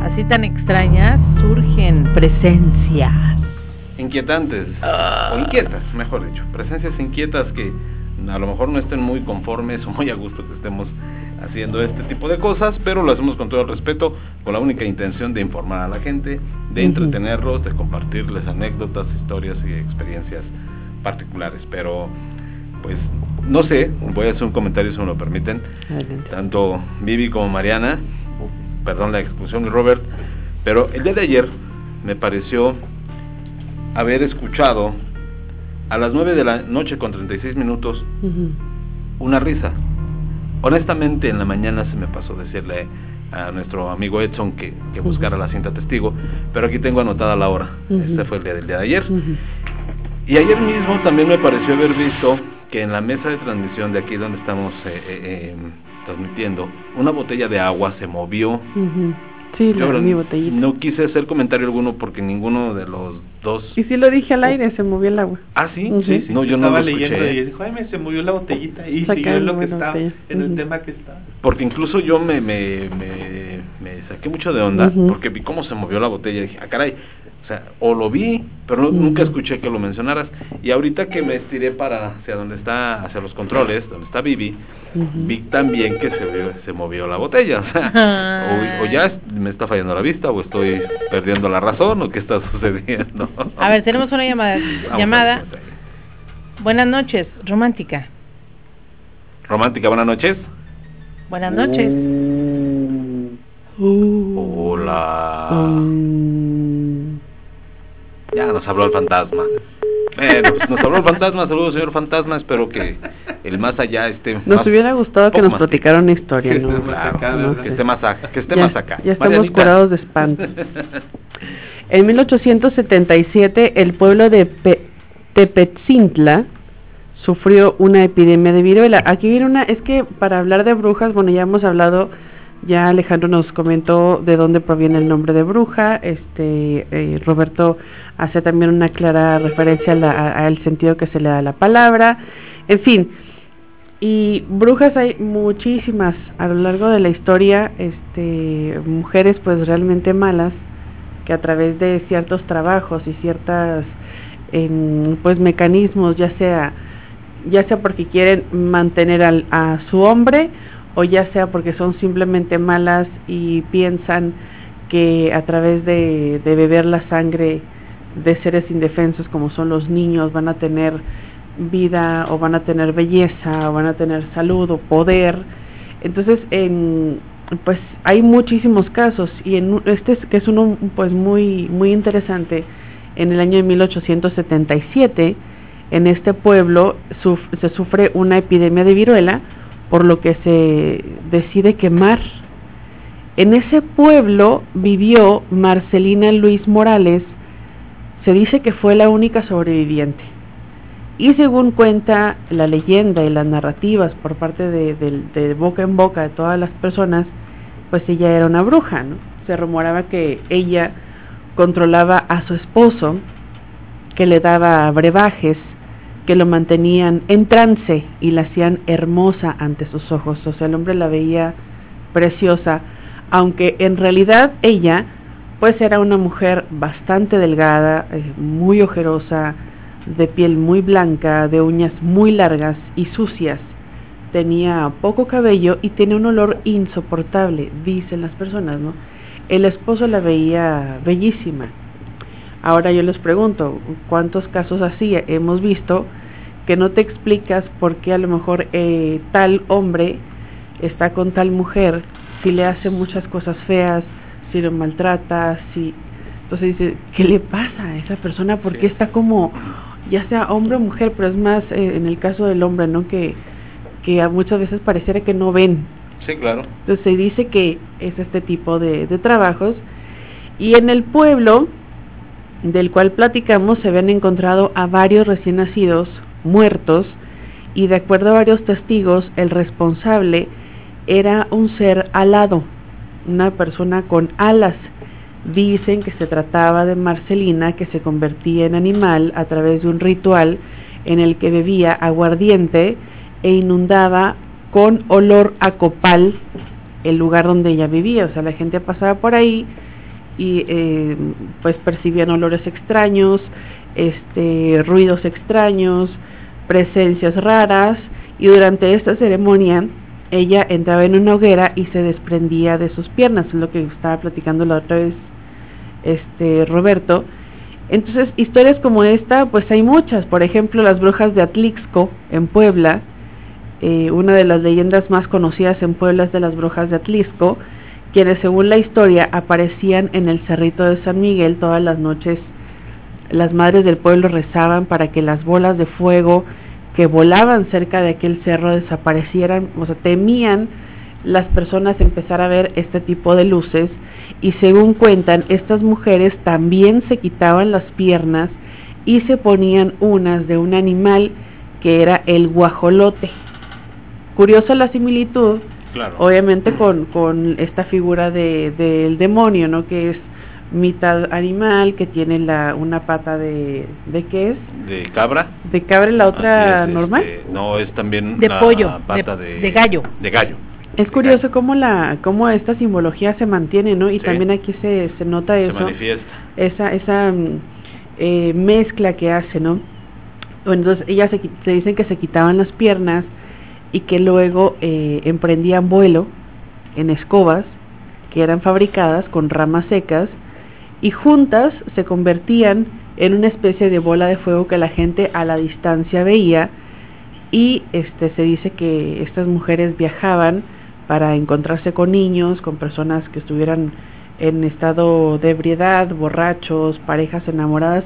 así 0.00 0.24
tan 0.24 0.44
extrañas, 0.44 1.18
surgen 1.40 2.12
presencias. 2.12 3.12
Inquietantes, 3.96 4.68
o 4.68 4.84
ah. 4.84 5.36
inquietas, 5.38 5.82
mejor 5.94 6.30
dicho. 6.30 6.44
Presencias 6.52 6.92
inquietas 7.00 7.46
que 7.52 7.72
a 8.28 8.38
lo 8.38 8.46
mejor 8.46 8.68
no 8.68 8.78
estén 8.78 9.00
muy 9.00 9.20
conformes 9.22 9.84
o 9.86 9.90
muy 9.90 10.10
a 10.10 10.14
gusto 10.14 10.46
que 10.46 10.54
estemos 10.54 10.86
haciendo 11.42 11.80
este 11.80 12.02
tipo 12.04 12.28
de 12.28 12.38
cosas, 12.38 12.74
pero 12.84 13.02
lo 13.02 13.12
hacemos 13.12 13.36
con 13.36 13.48
todo 13.48 13.62
el 13.62 13.68
respeto, 13.68 14.14
con 14.44 14.52
la 14.52 14.58
única 14.58 14.84
intención 14.84 15.32
de 15.32 15.40
informar 15.40 15.80
a 15.80 15.88
la 15.88 16.00
gente, 16.00 16.38
de 16.74 16.84
entretenerlos, 16.84 17.64
de 17.64 17.70
compartirles 17.70 18.46
anécdotas, 18.46 19.06
historias 19.22 19.56
y 19.66 19.72
experiencias 19.72 20.42
particulares, 21.02 21.60
pero 21.70 22.08
pues 22.82 22.96
no 23.48 23.62
sé, 23.64 23.90
voy 24.14 24.26
a 24.28 24.30
hacer 24.32 24.44
un 24.44 24.52
comentario 24.52 24.92
si 24.92 24.98
me 24.98 25.06
lo 25.06 25.16
permiten. 25.16 25.62
Adelante. 25.90 26.30
Tanto 26.30 26.80
Vivi 27.02 27.30
como 27.30 27.48
Mariana, 27.48 27.98
perdón 28.84 29.12
la 29.12 29.20
exclusión 29.20 29.62
de 29.64 29.70
Robert, 29.70 30.02
pero 30.64 30.90
el 30.92 31.02
día 31.02 31.14
de 31.14 31.22
ayer 31.22 31.48
me 32.04 32.14
pareció 32.14 32.74
haber 33.94 34.22
escuchado 34.22 34.92
a 35.88 35.98
las 35.98 36.12
9 36.12 36.34
de 36.34 36.44
la 36.44 36.62
noche 36.62 36.98
con 36.98 37.12
36 37.12 37.56
minutos 37.56 38.02
Ujú. 38.22 38.50
una 39.18 39.40
risa. 39.40 39.72
Honestamente, 40.60 41.28
en 41.28 41.38
la 41.38 41.44
mañana 41.44 41.84
se 41.86 41.96
me 41.96 42.06
pasó 42.08 42.34
decirle 42.34 42.86
a 43.30 43.52
nuestro 43.52 43.90
amigo 43.90 44.20
Edson 44.20 44.52
que, 44.52 44.72
que 44.94 45.00
buscara 45.00 45.36
la 45.36 45.48
cinta 45.48 45.70
testigo, 45.70 46.12
pero 46.52 46.66
aquí 46.66 46.78
tengo 46.78 47.00
anotada 47.00 47.36
la 47.36 47.48
hora. 47.48 47.68
Ujú. 47.88 48.02
Ese 48.14 48.24
fue 48.24 48.38
el 48.38 48.44
día 48.44 48.54
del 48.54 48.66
día 48.66 48.78
de 48.78 48.84
ayer. 48.84 49.04
Y 50.28 50.36
ayer 50.36 50.60
mismo 50.60 51.00
también 51.02 51.26
me 51.28 51.38
pareció 51.38 51.72
haber 51.74 51.94
visto 51.94 52.38
que 52.70 52.82
en 52.82 52.92
la 52.92 53.00
mesa 53.00 53.30
de 53.30 53.38
transmisión 53.38 53.92
de 53.94 54.00
aquí 54.00 54.16
donde 54.16 54.36
estamos 54.38 54.74
eh, 54.84 54.88
eh, 55.08 55.20
eh, 55.52 55.56
transmitiendo, 56.04 56.68
una 56.96 57.10
botella 57.10 57.48
de 57.48 57.58
agua 57.58 57.94
se 57.98 58.06
movió. 58.06 58.50
Ujú. 58.76 59.14
Sí, 59.56 59.72
la- 59.72 59.86
Yo 59.86 59.92
mi 60.00 60.12
botellita. 60.12 60.54
no 60.54 60.78
quise 60.78 61.04
hacer 61.04 61.26
comentario 61.26 61.66
alguno 61.66 61.94
porque 61.94 62.20
ninguno 62.20 62.74
de 62.74 62.86
los 62.86 63.16
dos... 63.42 63.72
Y 63.76 63.84
sí 63.84 63.96
lo 63.96 64.10
dije 64.10 64.34
al 64.34 64.44
aire, 64.44 64.70
se 64.72 64.82
movió 64.82 65.08
el 65.08 65.18
agua. 65.18 65.38
Ah, 65.54 65.70
sí, 65.74 65.90
sí, 66.04 66.24
sí. 66.26 66.32
No, 66.32 66.44
yo 66.44 66.58
no 66.58 66.66
estaba 66.66 66.80
lo 66.80 66.84
leyendo 66.86 67.16
escuché. 67.16 67.32
y 67.40 67.44
dijo, 67.46 67.62
ay, 67.62 67.72
me 67.72 67.84
se 67.88 67.98
movió 67.98 68.22
la 68.22 68.32
botellita 68.32 68.86
y 68.86 69.00
Sacando 69.06 69.14
siguió 69.14 69.36
en 69.38 69.46
lo 69.46 69.58
que 69.58 69.64
estaba, 69.64 69.86
botella. 69.92 70.12
en 70.28 70.42
el 70.42 70.54
tema 70.54 70.78
que 70.82 70.90
estaba. 70.90 71.18
Porque 71.40 71.64
incluso 71.64 71.98
yo 72.00 72.20
me, 72.20 72.42
me, 72.42 72.90
me, 72.90 73.60
me 73.82 74.02
saqué 74.08 74.28
mucho 74.28 74.52
de 74.52 74.60
onda 74.60 74.92
porque 75.08 75.30
vi 75.30 75.40
cómo 75.40 75.64
se 75.64 75.74
movió 75.74 75.98
la 75.98 76.08
botella 76.08 76.40
y 76.40 76.42
dije, 76.42 76.58
ah, 76.60 76.66
caray. 76.68 76.94
O 77.48 77.50
sea, 77.50 77.62
o 77.80 77.94
lo 77.94 78.10
vi, 78.10 78.44
pero 78.66 78.82
no- 78.82 78.90
nunca 78.90 79.22
escuché 79.22 79.58
que 79.58 79.70
lo 79.70 79.78
mencionaras. 79.78 80.26
Y 80.62 80.70
ahorita 80.70 81.06
que 81.06 81.22
me 81.22 81.36
estiré 81.36 81.70
para 81.70 82.08
hacia 82.08 82.36
donde 82.36 82.56
está, 82.56 83.04
hacia 83.04 83.22
los 83.22 83.32
controles, 83.32 83.88
donde 83.88 84.04
está 84.04 84.20
Vivi, 84.20 84.54
vi 84.94 85.38
también 85.50 85.98
que 85.98 86.10
se, 86.64 86.72
movió 86.74 87.06
la 87.06 87.16
botella. 87.16 87.60
O 87.60 87.72
sea, 87.72 88.78
o, 88.80 88.82
o 88.82 88.86
ya 88.86 89.06
es- 89.06 89.32
me 89.32 89.48
está 89.48 89.66
fallando 89.66 89.94
la 89.94 90.02
vista, 90.02 90.30
o 90.30 90.42
estoy 90.42 90.82
perdiendo 91.10 91.48
la 91.48 91.58
razón, 91.60 92.02
o 92.02 92.10
qué 92.10 92.18
está 92.18 92.38
sucediendo. 92.52 93.30
A 93.56 93.70
ver, 93.70 93.82
tenemos 93.82 94.12
una 94.12 94.26
llamada. 94.26 94.58
Llamada. 94.98 95.44
Buenas 96.60 96.86
noches, 96.86 97.26
romántica. 97.46 98.08
Romántica, 99.48 99.88
buenas 99.88 100.04
noches. 100.04 100.36
Buenas 101.30 101.52
noches. 101.54 101.90
Hola. 103.80 105.48
Mm, 105.52 106.47
Ya 108.34 108.46
nos 108.46 108.66
habló 108.68 108.86
el 108.86 108.92
fantasma. 108.92 109.42
Bueno, 110.16 110.54
pues 110.56 110.70
nos 110.70 110.80
habló 110.80 110.96
el 110.98 111.04
fantasma. 111.04 111.46
Saludos, 111.48 111.74
señor 111.74 111.92
fantasma. 111.92 112.36
Espero 112.36 112.68
que 112.68 112.96
el 113.44 113.58
más 113.58 113.78
allá 113.78 114.08
esté 114.08 114.34
Nos 114.34 114.46
más- 114.58 114.66
hubiera 114.66 114.92
gustado 114.92 115.30
que 115.30 115.40
nos 115.42 115.54
platicara 115.54 115.98
una 116.00 116.12
historia, 116.12 116.52
Que 116.52 116.58
¿no? 116.58 116.70
esté 116.70 116.82
más 116.82 117.14
acá. 117.14 117.36
Que 117.62 117.68
esté 117.68 117.84
más 117.84 118.04
acá. 118.04 118.28
Que 118.32 118.40
esté 118.40 118.56
ya, 118.56 118.62
más 118.62 118.76
acá. 118.76 119.00
ya 119.04 119.12
estamos 119.12 119.30
Marianita. 119.36 119.54
curados 119.62 119.90
de 119.90 119.96
espanto. 119.96 120.42
En 121.90 122.06
1877, 122.06 123.80
el 123.80 123.94
pueblo 123.94 124.28
de 124.28 124.44
Pe- 124.46 124.80
Tepetzintla 125.34 126.44
sufrió 127.24 127.76
una 127.78 128.04
epidemia 128.04 128.52
de 128.52 128.62
viruela. 128.62 129.02
Aquí 129.06 129.28
viene 129.28 129.46
una, 129.46 129.62
es 129.62 129.80
que 129.82 130.04
para 130.04 130.38
hablar 130.40 130.64
de 130.64 130.74
brujas, 130.74 131.14
bueno, 131.14 131.30
ya 131.30 131.42
hemos 131.42 131.64
hablado, 131.64 132.10
ya 132.68 132.88
Alejandro 132.88 133.28
nos 133.28 133.50
comentó 133.52 134.22
de 134.24 134.36
dónde 134.36 134.60
proviene 134.60 134.98
el 134.98 135.08
nombre 135.08 135.32
de 135.32 135.42
bruja, 135.42 135.96
este 135.96 136.86
eh, 136.90 137.20
Roberto 137.24 137.76
hace 138.18 138.42
también 138.42 138.70
una 138.72 138.90
clara 138.90 139.38
referencia 139.38 139.92
a 139.94 139.96
la- 139.96 140.10
a- 140.12 140.46
al 140.46 140.62
sentido 140.62 140.96
que 140.96 141.06
se 141.08 141.18
le 141.18 141.28
da 141.28 141.38
a 141.38 141.42
la 141.42 141.54
palabra, 141.54 142.18
en 142.68 142.80
fin. 142.80 143.08
Y 144.00 144.44
brujas 144.48 144.96
hay 144.96 145.16
muchísimas 145.18 146.14
a 146.38 146.46
lo 146.46 146.54
largo 146.54 146.88
de 146.88 147.00
la 147.00 147.08
historia, 147.08 147.72
este, 147.78 148.78
mujeres 148.86 149.36
pues 149.42 149.66
realmente 149.66 150.12
malas 150.12 150.52
que 151.24 151.32
a 151.32 151.40
través 151.40 151.78
de 151.80 152.04
ciertos 152.08 152.42
trabajos 152.46 153.02
y 153.06 153.12
ciertas 153.14 153.84
em, 154.52 155.16
pues 155.22 155.38
mecanismos, 155.40 156.16
ya 156.16 156.30
sea 156.38 156.72
ya 157.50 157.62
sea 157.68 157.78
porque 157.80 158.06
quieren 158.06 158.44
mantener 158.52 159.22
al, 159.22 159.44
a 159.50 159.78
su 159.90 160.00
hombre 160.00 160.50
o 160.94 161.04
ya 161.04 161.26
sea 161.32 161.48
porque 161.48 161.72
son 161.74 161.94
simplemente 162.00 162.58
malas 162.58 163.06
y 163.26 163.62
piensan 163.70 164.32
que 164.88 165.32
a 165.34 165.42
través 165.42 165.84
de, 165.84 166.40
beber 166.44 166.86
la 166.86 167.02
sangre 167.08 167.60
de 168.24 168.36
seres 168.42 168.64
indefensos 168.70 169.28
como 169.28 169.50
son 169.50 169.68
los 169.68 169.88
niños 169.88 170.32
van 170.32 170.48
a 170.48 170.54
tener 170.54 170.94
vida 171.70 172.26
o 172.30 172.38
van 172.38 172.54
a 172.54 172.60
tener 172.60 172.92
belleza 172.92 173.70
o 173.70 173.72
van 173.74 173.86
a 173.86 173.94
tener 173.94 174.24
salud 174.34 174.70
o 174.70 174.78
poder. 174.78 175.36
Entonces, 176.00 176.38
en, 176.50 177.18
pues 177.64 177.78
hay 178.04 178.22
muchísimos 178.22 178.88
casos 178.90 179.30
y 179.44 179.56
en 179.56 179.80
este 179.84 180.12
es, 180.12 180.26
que 180.26 180.36
es 180.38 180.48
uno 180.48 180.76
pues 180.96 181.12
muy 181.12 181.68
muy 181.70 181.92
interesante 181.92 182.64
en 183.16 183.32
el 183.32 183.40
año 183.40 183.56
de 183.56 183.62
1877 183.64 185.36
en 185.90 186.06
este 186.06 186.34
pueblo 186.34 186.96
suf- 187.22 187.58
se 187.60 187.68
sufre 187.70 188.10
una 188.14 188.38
epidemia 188.38 188.84
de 188.84 188.94
viruela 188.94 189.40
por 189.90 190.04
lo 190.04 190.20
que 190.20 190.34
se 190.44 191.04
decide 191.30 191.74
quemar. 191.74 192.20
En 193.36 193.54
ese 193.54 193.82
pueblo 193.82 194.62
vivió 194.74 195.42
Marcelina 195.50 196.32
Luis 196.32 196.66
Morales. 196.66 197.22
Se 198.24 198.32
dice 198.32 198.60
que 198.60 198.72
fue 198.72 198.94
la 198.94 199.08
única 199.08 199.42
sobreviviente. 199.44 200.24
Y 201.18 201.34
según 201.34 201.72
cuenta 201.72 202.36
la 202.50 202.66
leyenda 202.68 203.24
y 203.24 203.30
las 203.30 203.44
narrativas 203.44 204.12
por 204.22 204.36
parte 204.36 204.70
de, 204.70 205.54
boca 205.58 205.82
en 205.82 205.96
boca 205.96 206.22
de 206.22 206.28
todas 206.30 206.58
las 206.58 206.70
personas, 206.70 207.26
pues 207.90 208.02
ella 208.08 208.30
era 208.36 208.46
una 208.46 208.62
bruja, 208.62 209.02
¿no? 209.02 209.16
Se 209.46 209.56
rumoraba 209.56 210.04
que 210.04 210.40
ella 210.48 210.92
controlaba 211.56 212.18
a 212.18 212.42
su 212.42 212.54
esposo, 212.54 213.16
que 214.14 214.26
le 214.26 214.38
daba 214.38 214.88
brebajes, 214.92 215.58
que 216.28 216.36
lo 216.36 216.44
mantenían 216.44 217.22
en 217.28 217.46
trance 217.46 218.04
y 218.20 218.32
la 218.32 218.42
hacían 218.42 218.80
hermosa 218.86 219.56
ante 219.58 219.86
sus 219.86 220.12
ojos. 220.12 220.46
O 220.46 220.52
sea, 220.52 220.66
el 220.66 220.74
hombre 220.74 220.92
la 220.92 221.08
veía 221.08 221.54
preciosa, 222.12 222.82
aunque 223.30 223.76
en 223.78 223.96
realidad 223.96 224.52
ella, 224.60 225.06
pues 225.58 225.80
era 225.80 226.00
una 226.00 226.18
mujer 226.18 226.66
bastante 226.68 227.38
delgada, 227.38 228.08
eh, 228.12 228.34
muy 228.36 228.82
ojerosa, 228.82 229.54
de 230.04 230.26
piel 230.26 230.58
muy 230.58 230.82
blanca, 230.82 231.48
de 231.48 231.62
uñas 231.62 231.92
muy 232.02 232.30
largas 232.30 232.76
y 232.94 233.06
sucias. 233.06 233.58
Tenía 234.30 234.92
poco 235.00 235.28
cabello 235.28 235.78
y 235.80 235.88
tenía 235.88 236.16
un 236.16 236.26
olor 236.26 236.58
insoportable, 236.64 237.72
dicen 237.86 238.20
las 238.20 238.32
personas, 238.32 238.78
¿no? 238.78 238.92
El 239.48 239.64
esposo 239.64 240.06
la 240.06 240.20
veía 240.20 241.00
bellísima. 241.06 241.68
Ahora 242.62 242.92
yo 242.92 243.02
les 243.02 243.18
pregunto, 243.18 243.78
¿cuántos 244.08 244.46
casos 244.48 244.82
así 244.82 245.16
hemos 245.26 245.60
visto 245.60 246.06
que 246.66 246.76
no 246.76 246.90
te 246.90 247.00
explicas 247.00 247.64
por 247.80 247.96
qué 247.96 248.12
a 248.12 248.18
lo 248.18 248.28
mejor 248.28 248.66
eh, 248.72 249.20
tal 249.32 249.62
hombre 249.68 250.18
está 250.82 251.14
con 251.14 251.30
tal 251.30 251.50
mujer, 251.50 252.02
si 252.42 252.50
le 252.50 252.64
hace 252.64 252.90
muchas 252.90 253.26
cosas 253.28 253.56
feas, 253.66 254.04
si 254.52 254.60
lo 254.60 254.70
maltrata, 254.70 255.58
si... 255.72 255.94
Entonces 256.42 256.78
dice, 256.78 256.96
¿qué 257.16 257.24
le 257.24 257.40
pasa 257.40 257.84
a 257.84 257.96
esa 257.96 258.16
persona? 258.16 258.58
¿Por 258.58 258.76
qué 258.78 258.86
está 258.86 259.08
como, 259.08 259.52
ya 260.10 260.26
sea 260.28 260.44
hombre 260.52 260.76
o 260.76 260.80
mujer, 260.80 261.12
pero 261.16 261.28
es 261.28 261.36
más 261.36 261.62
eh, 261.70 261.96
en 261.96 262.06
el 262.06 262.18
caso 262.18 262.46
del 262.46 262.62
hombre, 262.62 262.86
¿no? 262.86 263.06
Que, 263.06 263.34
que 264.02 264.20
a 264.20 264.28
muchas 264.28 264.58
veces 264.58 264.80
pareciera 264.80 265.20
que 265.20 265.34
no 265.34 265.52
ven. 265.52 265.86
Sí, 266.26 266.36
claro. 266.36 266.62
Entonces 266.80 267.04
se 267.04 267.16
dice 267.16 267.46
que 267.46 267.78
es 268.00 268.18
este 268.18 268.40
tipo 268.40 268.78
de, 268.78 269.06
de 269.06 269.18
trabajos. 269.18 269.74
Y 270.58 270.74
en 270.74 270.90
el 270.90 271.04
pueblo 271.04 271.68
del 272.62 272.90
cual 272.90 273.12
platicamos 273.12 273.78
se 273.78 273.88
habían 273.88 274.10
encontrado 274.10 274.72
a 274.74 274.86
varios 274.86 275.26
recién 275.26 275.56
nacidos 275.56 276.08
muertos 276.44 277.06
y 277.74 277.86
de 277.86 277.96
acuerdo 277.96 278.30
a 278.30 278.34
varios 278.34 278.64
testigos 278.64 279.30
el 279.36 279.50
responsable 279.50 280.48
era 281.06 281.46
un 281.50 281.68
ser 281.78 282.10
alado, 282.12 282.64
una 283.26 283.52
persona 283.52 284.02
con 284.02 284.30
alas. 284.36 284.74
Dicen 285.54 286.02
que 286.02 286.10
se 286.12 286.26
trataba 286.26 286.84
de 286.84 286.96
Marcelina 286.96 287.76
que 287.76 287.86
se 287.86 288.00
convertía 288.00 288.66
en 288.66 288.74
animal 288.74 289.32
a 289.36 289.44
través 289.44 289.82
de 289.82 289.88
un 289.88 290.00
ritual 290.00 290.58
en 291.04 291.20
el 291.20 291.36
que 291.36 291.50
bebía 291.50 291.92
aguardiente 291.92 292.96
e 293.42 293.52
inundaba 293.52 294.34
con 294.72 295.04
olor 295.08 295.54
a 295.60 295.72
copal 295.72 296.34
el 297.04 297.16
lugar 297.16 297.46
donde 297.46 297.70
ella 297.70 297.86
vivía. 297.86 298.26
O 298.26 298.28
sea, 298.30 298.42
la 298.42 298.52
gente 298.52 298.80
pasaba 298.80 299.14
por 299.14 299.34
ahí 299.34 299.66
y 300.38 300.64
eh, 300.68 301.16
pues 301.60 301.76
percibían 301.84 302.30
olores 302.30 302.66
extraños, 302.66 303.42
este, 303.94 304.82
ruidos 304.86 305.24
extraños, 305.24 306.10
presencias 306.66 307.34
raras 307.36 307.98
y 308.38 308.46
durante 308.46 308.94
esta 308.94 309.16
ceremonia 309.16 309.84
ella 310.30 310.64
entraba 310.68 311.04
en 311.04 311.16
una 311.16 311.34
hoguera 311.34 311.72
y 311.74 311.86
se 311.86 312.02
desprendía 312.02 312.78
de 312.78 312.90
sus 312.90 313.08
piernas, 313.10 313.46
es 313.46 313.54
lo 313.54 313.70
que 313.70 313.82
estaba 313.82 314.20
platicando 314.20 314.64
la 314.64 314.76
otra 314.76 314.96
vez 314.96 315.14
este 316.02 316.64
Roberto 316.66 317.24
Entonces, 317.88 318.28
historias 318.36 318.78
como 318.80 319.02
esta, 319.02 319.46
pues 319.46 319.68
hay 319.70 319.82
muchas. 319.82 320.26
Por 320.26 320.42
ejemplo, 320.42 320.82
las 320.82 321.00
brujas 321.00 321.34
de 321.34 321.42
Atlixco, 321.42 322.10
en 322.30 322.46
Puebla. 322.46 323.00
Eh, 323.80 324.10
una 324.10 324.34
de 324.34 324.44
las 324.44 324.60
leyendas 324.60 325.08
más 325.08 325.26
conocidas 325.28 325.80
en 325.82 325.94
Puebla 325.94 326.24
es 326.24 326.32
de 326.32 326.40
las 326.40 326.54
brujas 326.54 326.90
de 326.90 326.96
Atlixco, 326.96 327.58
quienes 328.12 328.38
según 328.40 328.68
la 328.68 328.78
historia 328.78 329.28
aparecían 329.32 330.10
en 330.12 330.28
el 330.28 330.40
cerrito 330.46 330.84
de 330.84 331.02
San 331.04 331.20
Miguel 331.20 331.56
todas 331.58 331.82
las 331.82 331.98
noches. 331.98 332.38
Las 333.30 333.52
madres 333.52 333.84
del 333.84 333.98
pueblo 333.98 334.28
rezaban 334.28 334.86
para 334.86 335.12
que 335.12 335.22
las 335.22 335.44
bolas 335.44 335.76
de 335.76 335.86
fuego 335.86 336.44
que 336.96 337.06
volaban 337.06 337.66
cerca 337.70 338.00
de 338.00 338.10
aquel 338.10 338.40
cerro 338.44 338.74
desaparecieran, 338.74 339.68
o 339.78 339.86
sea, 339.86 339.94
temían 339.96 340.68
las 341.24 341.46
personas 341.48 342.00
empezar 342.00 342.40
a 342.40 342.48
ver 342.48 342.72
este 342.76 343.00
tipo 343.00 343.34
de 343.36 343.44
luces 343.44 343.90
y 344.40 344.52
según 344.52 344.94
cuentan, 344.94 345.44
estas 345.48 345.82
mujeres 345.82 346.32
también 346.44 347.02
se 347.08 347.16
quitaban 347.16 347.72
las 347.72 347.84
piernas 347.96 348.50
y 349.04 349.20
se 349.22 349.36
ponían 349.36 349.94
unas 350.00 350.46
de 350.46 350.58
un 350.58 350.74
animal 350.74 351.32
que 351.80 352.02
era 352.02 352.22
el 352.26 352.48
guajolote. 352.48 353.30
Curiosa 354.36 354.74
la 354.74 354.88
similitud, 354.88 355.58
obviamente 356.18 356.74
con, 356.74 357.06
con 357.06 357.56
esta 357.58 357.84
figura 357.84 358.30
de, 358.30 358.72
del 358.72 359.18
demonio, 359.18 359.68
¿no? 359.68 359.86
Que 359.86 360.10
es 360.10 360.16
mitad 360.70 361.32
animal, 361.32 361.94
que 361.94 362.06
tiene 362.06 362.38
la, 362.38 362.74
una 362.74 363.00
pata 363.06 363.38
de, 363.38 363.86
¿de 364.06 364.24
qué 364.24 364.50
es? 364.50 364.56
De 364.86 365.10
cabra. 365.12 365.48
De 365.72 365.82
cabra 365.82 366.10
y 366.10 366.16
la 366.16 366.28
otra 366.28 366.86
normal. 366.86 367.22
Este, 367.22 367.52
no, 367.52 367.78
es 367.78 367.90
también 367.92 368.38
de 368.38 368.50
pollo, 368.60 369.00
pata 369.06 369.36
de, 369.36 369.60
de 369.60 369.70
gallo. 369.70 370.02
De 370.20 370.30
gallo. 370.30 370.56
Es 370.96 371.08
curioso 371.10 371.50
cómo 371.52 371.74
la 371.74 372.18
cómo 372.22 372.48
esta 372.48 372.74
simbología 372.74 373.34
se 373.34 373.46
mantiene, 373.46 373.94
¿no? 373.94 374.10
Y 374.10 374.18
también 374.18 374.50
aquí 374.50 374.74
se, 374.82 375.10
se 375.16 375.24
nota 375.24 375.58
eso. 375.58 375.78
Se 375.78 375.84
manifiesta. 375.84 376.24
Esa 376.56 376.92
esa 376.92 377.32
mm, 377.32 377.60
eh, 378.18 378.52
mezcla 378.54 379.12
que 379.12 379.30
hace, 379.30 379.60
¿no? 379.60 379.78
Bueno, 380.64 380.82
entonces 380.82 381.08
ellas 381.08 381.30
se, 381.30 381.40
se, 381.64 381.70
dicen 381.70 381.94
que 381.94 382.04
se 382.04 382.16
quitaban 382.16 382.58
las 382.58 382.70
piernas 382.72 383.24
y 383.92 384.00
que 384.00 384.18
luego 384.18 384.76
eh, 384.80 385.20
emprendían 385.24 385.88
vuelo 385.88 386.26
en 386.96 387.10
escobas 387.10 387.64
que 388.30 388.42
eran 388.42 388.60
fabricadas 388.60 389.26
con 389.28 389.50
ramas 389.50 389.86
secas 389.86 390.28
y 391.00 391.10
juntas 391.10 391.72
se 391.94 392.04
convertían 392.04 392.86
en 393.16 393.34
una 393.34 393.48
especie 393.48 393.90
de 393.90 393.98
bola 393.98 394.26
de 394.26 394.36
fuego 394.36 394.66
que 394.66 394.78
la 394.78 394.88
gente 394.88 395.30
a 395.32 395.44
la 395.44 395.56
distancia 395.56 396.24
veía 396.24 396.70
y 397.50 397.82
este 397.92 398.30
se 398.30 398.42
dice 398.42 398.70
que 398.70 399.22
estas 399.22 399.46
mujeres 399.46 399.96
viajaban 399.96 400.62
para 401.06 401.34
encontrarse 401.34 401.92
con 401.92 402.12
niños, 402.12 402.60
con 402.60 402.76
personas 402.76 403.26
que 403.30 403.38
estuvieran 403.38 403.92
en 404.38 404.62
estado 404.62 405.38
de 405.38 405.50
ebriedad, 405.50 406.14
borrachos, 406.14 406.98
parejas 407.00 407.42
enamoradas, 407.48 408.04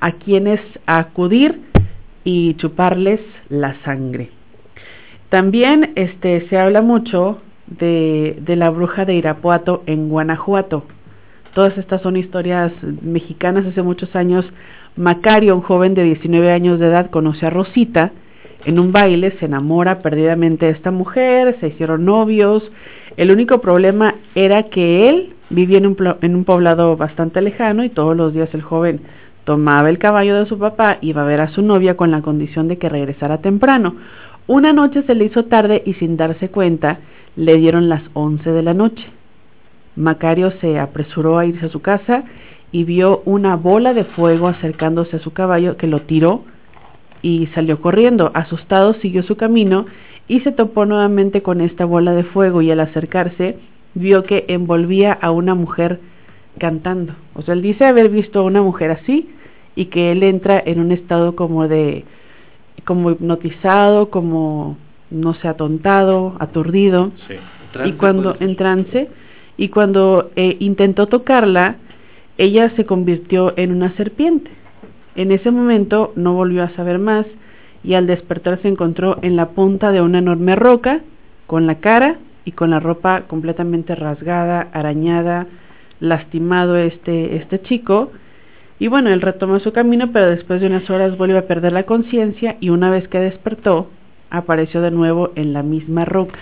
a 0.00 0.12
quienes 0.12 0.60
acudir 0.86 1.60
y 2.22 2.54
chuparles 2.54 3.20
la 3.48 3.74
sangre. 3.84 4.30
También 5.34 5.94
este, 5.96 6.46
se 6.48 6.56
habla 6.56 6.80
mucho 6.80 7.38
de, 7.66 8.40
la 8.46 8.70
bruja 8.70 9.04
de 9.04 9.14
Irapuato 9.14 9.82
en 9.86 10.08
Guanajuato. 10.08 10.84
Todas 11.54 11.76
estas 11.76 12.02
son 12.02 12.16
historias 12.16 12.70
mexicanas. 13.02 13.66
Hace 13.66 13.82
muchos 13.82 14.14
años, 14.14 14.44
Macario, 14.94 15.56
un 15.56 15.62
joven 15.62 15.94
de 15.94 16.04
19 16.04 16.52
años 16.52 16.78
de 16.78 16.86
edad, 16.86 17.10
conoce 17.10 17.46
a 17.46 17.50
Rosita, 17.50 18.12
en 18.64 18.78
un 18.78 18.92
baile 18.92 19.32
se 19.40 19.46
enamora 19.46 20.02
perdidamente 20.02 20.66
de 20.66 20.70
esta 20.70 20.92
mujer, 20.92 21.56
se 21.58 21.66
hicieron 21.66 22.04
novios. 22.04 22.62
El 23.16 23.32
único 23.32 23.60
problema 23.60 24.14
era 24.36 24.68
que 24.70 25.08
él 25.08 25.34
vivía 25.50 25.78
en 25.78 25.86
un, 25.86 25.96
en 26.22 26.36
un 26.36 26.44
poblado 26.44 26.96
bastante 26.96 27.40
lejano 27.40 27.82
y 27.82 27.88
todos 27.88 28.16
los 28.16 28.34
días 28.34 28.54
el 28.54 28.62
joven 28.62 29.00
tomaba 29.42 29.90
el 29.90 29.98
caballo 29.98 30.36
de 30.36 30.46
su 30.46 30.60
papá, 30.60 30.98
iba 31.00 31.22
a 31.22 31.26
ver 31.26 31.40
a 31.40 31.48
su 31.48 31.60
novia 31.60 31.96
con 31.96 32.12
la 32.12 32.22
condición 32.22 32.68
de 32.68 32.78
que 32.78 32.88
regresara 32.88 33.38
temprano. 33.38 33.96
Una 34.46 34.74
noche 34.74 35.02
se 35.04 35.14
le 35.14 35.24
hizo 35.24 35.46
tarde 35.46 35.82
y 35.86 35.94
sin 35.94 36.18
darse 36.18 36.50
cuenta 36.50 36.98
le 37.34 37.56
dieron 37.56 37.88
las 37.88 38.02
once 38.12 38.50
de 38.50 38.62
la 38.62 38.74
noche. 38.74 39.06
Macario 39.96 40.50
se 40.60 40.78
apresuró 40.78 41.38
a 41.38 41.46
irse 41.46 41.66
a 41.66 41.70
su 41.70 41.80
casa 41.80 42.24
y 42.70 42.84
vio 42.84 43.22
una 43.24 43.56
bola 43.56 43.94
de 43.94 44.04
fuego 44.04 44.48
acercándose 44.48 45.16
a 45.16 45.20
su 45.20 45.32
caballo 45.32 45.78
que 45.78 45.86
lo 45.86 46.02
tiró 46.02 46.44
y 47.22 47.46
salió 47.54 47.80
corriendo. 47.80 48.32
Asustado 48.34 48.92
siguió 48.94 49.22
su 49.22 49.36
camino 49.36 49.86
y 50.28 50.40
se 50.40 50.52
topó 50.52 50.84
nuevamente 50.84 51.42
con 51.42 51.62
esta 51.62 51.86
bola 51.86 52.12
de 52.12 52.24
fuego 52.24 52.60
y 52.60 52.70
al 52.70 52.80
acercarse 52.80 53.56
vio 53.94 54.24
que 54.24 54.44
envolvía 54.48 55.12
a 55.12 55.30
una 55.30 55.54
mujer 55.54 56.00
cantando. 56.58 57.14
O 57.34 57.40
sea, 57.40 57.54
él 57.54 57.62
dice 57.62 57.86
haber 57.86 58.10
visto 58.10 58.40
a 58.40 58.44
una 58.44 58.60
mujer 58.60 58.90
así 58.90 59.30
y 59.74 59.86
que 59.86 60.12
él 60.12 60.22
entra 60.22 60.62
en 60.64 60.80
un 60.80 60.92
estado 60.92 61.34
como 61.34 61.66
de 61.66 62.04
como 62.84 63.10
hipnotizado, 63.10 64.10
como 64.10 64.76
no 65.10 65.34
sé, 65.34 65.48
atontado, 65.48 66.34
aturdido. 66.38 67.12
Sí. 67.28 67.34
y 67.84 67.92
cuando 67.92 68.36
en 68.40 68.56
trance 68.56 69.08
y 69.56 69.68
cuando 69.68 70.30
eh, 70.36 70.56
intentó 70.60 71.06
tocarla, 71.06 71.76
ella 72.38 72.70
se 72.76 72.84
convirtió 72.84 73.54
en 73.56 73.72
una 73.72 73.94
serpiente. 73.96 74.50
En 75.14 75.30
ese 75.30 75.50
momento 75.50 76.12
no 76.16 76.34
volvió 76.34 76.64
a 76.64 76.70
saber 76.70 76.98
más 76.98 77.26
y 77.84 77.94
al 77.94 78.06
despertar 78.06 78.60
se 78.62 78.68
encontró 78.68 79.18
en 79.22 79.36
la 79.36 79.50
punta 79.50 79.92
de 79.92 80.00
una 80.00 80.18
enorme 80.18 80.56
roca, 80.56 81.02
con 81.46 81.66
la 81.66 81.76
cara 81.76 82.18
y 82.44 82.52
con 82.52 82.70
la 82.70 82.80
ropa 82.80 83.22
completamente 83.28 83.94
rasgada, 83.94 84.68
arañada, 84.72 85.46
lastimado 86.00 86.76
este, 86.76 87.36
este 87.36 87.60
chico. 87.60 88.10
Y 88.84 88.88
bueno, 88.88 89.08
él 89.08 89.22
retomó 89.22 89.60
su 89.60 89.72
camino, 89.72 90.10
pero 90.12 90.28
después 90.28 90.60
de 90.60 90.66
unas 90.66 90.90
horas 90.90 91.16
volvió 91.16 91.38
a 91.38 91.46
perder 91.46 91.72
la 91.72 91.84
conciencia 91.84 92.58
y 92.60 92.68
una 92.68 92.90
vez 92.90 93.08
que 93.08 93.18
despertó, 93.18 93.88
apareció 94.28 94.82
de 94.82 94.90
nuevo 94.90 95.30
en 95.36 95.54
la 95.54 95.62
misma 95.62 96.04
roca. 96.04 96.38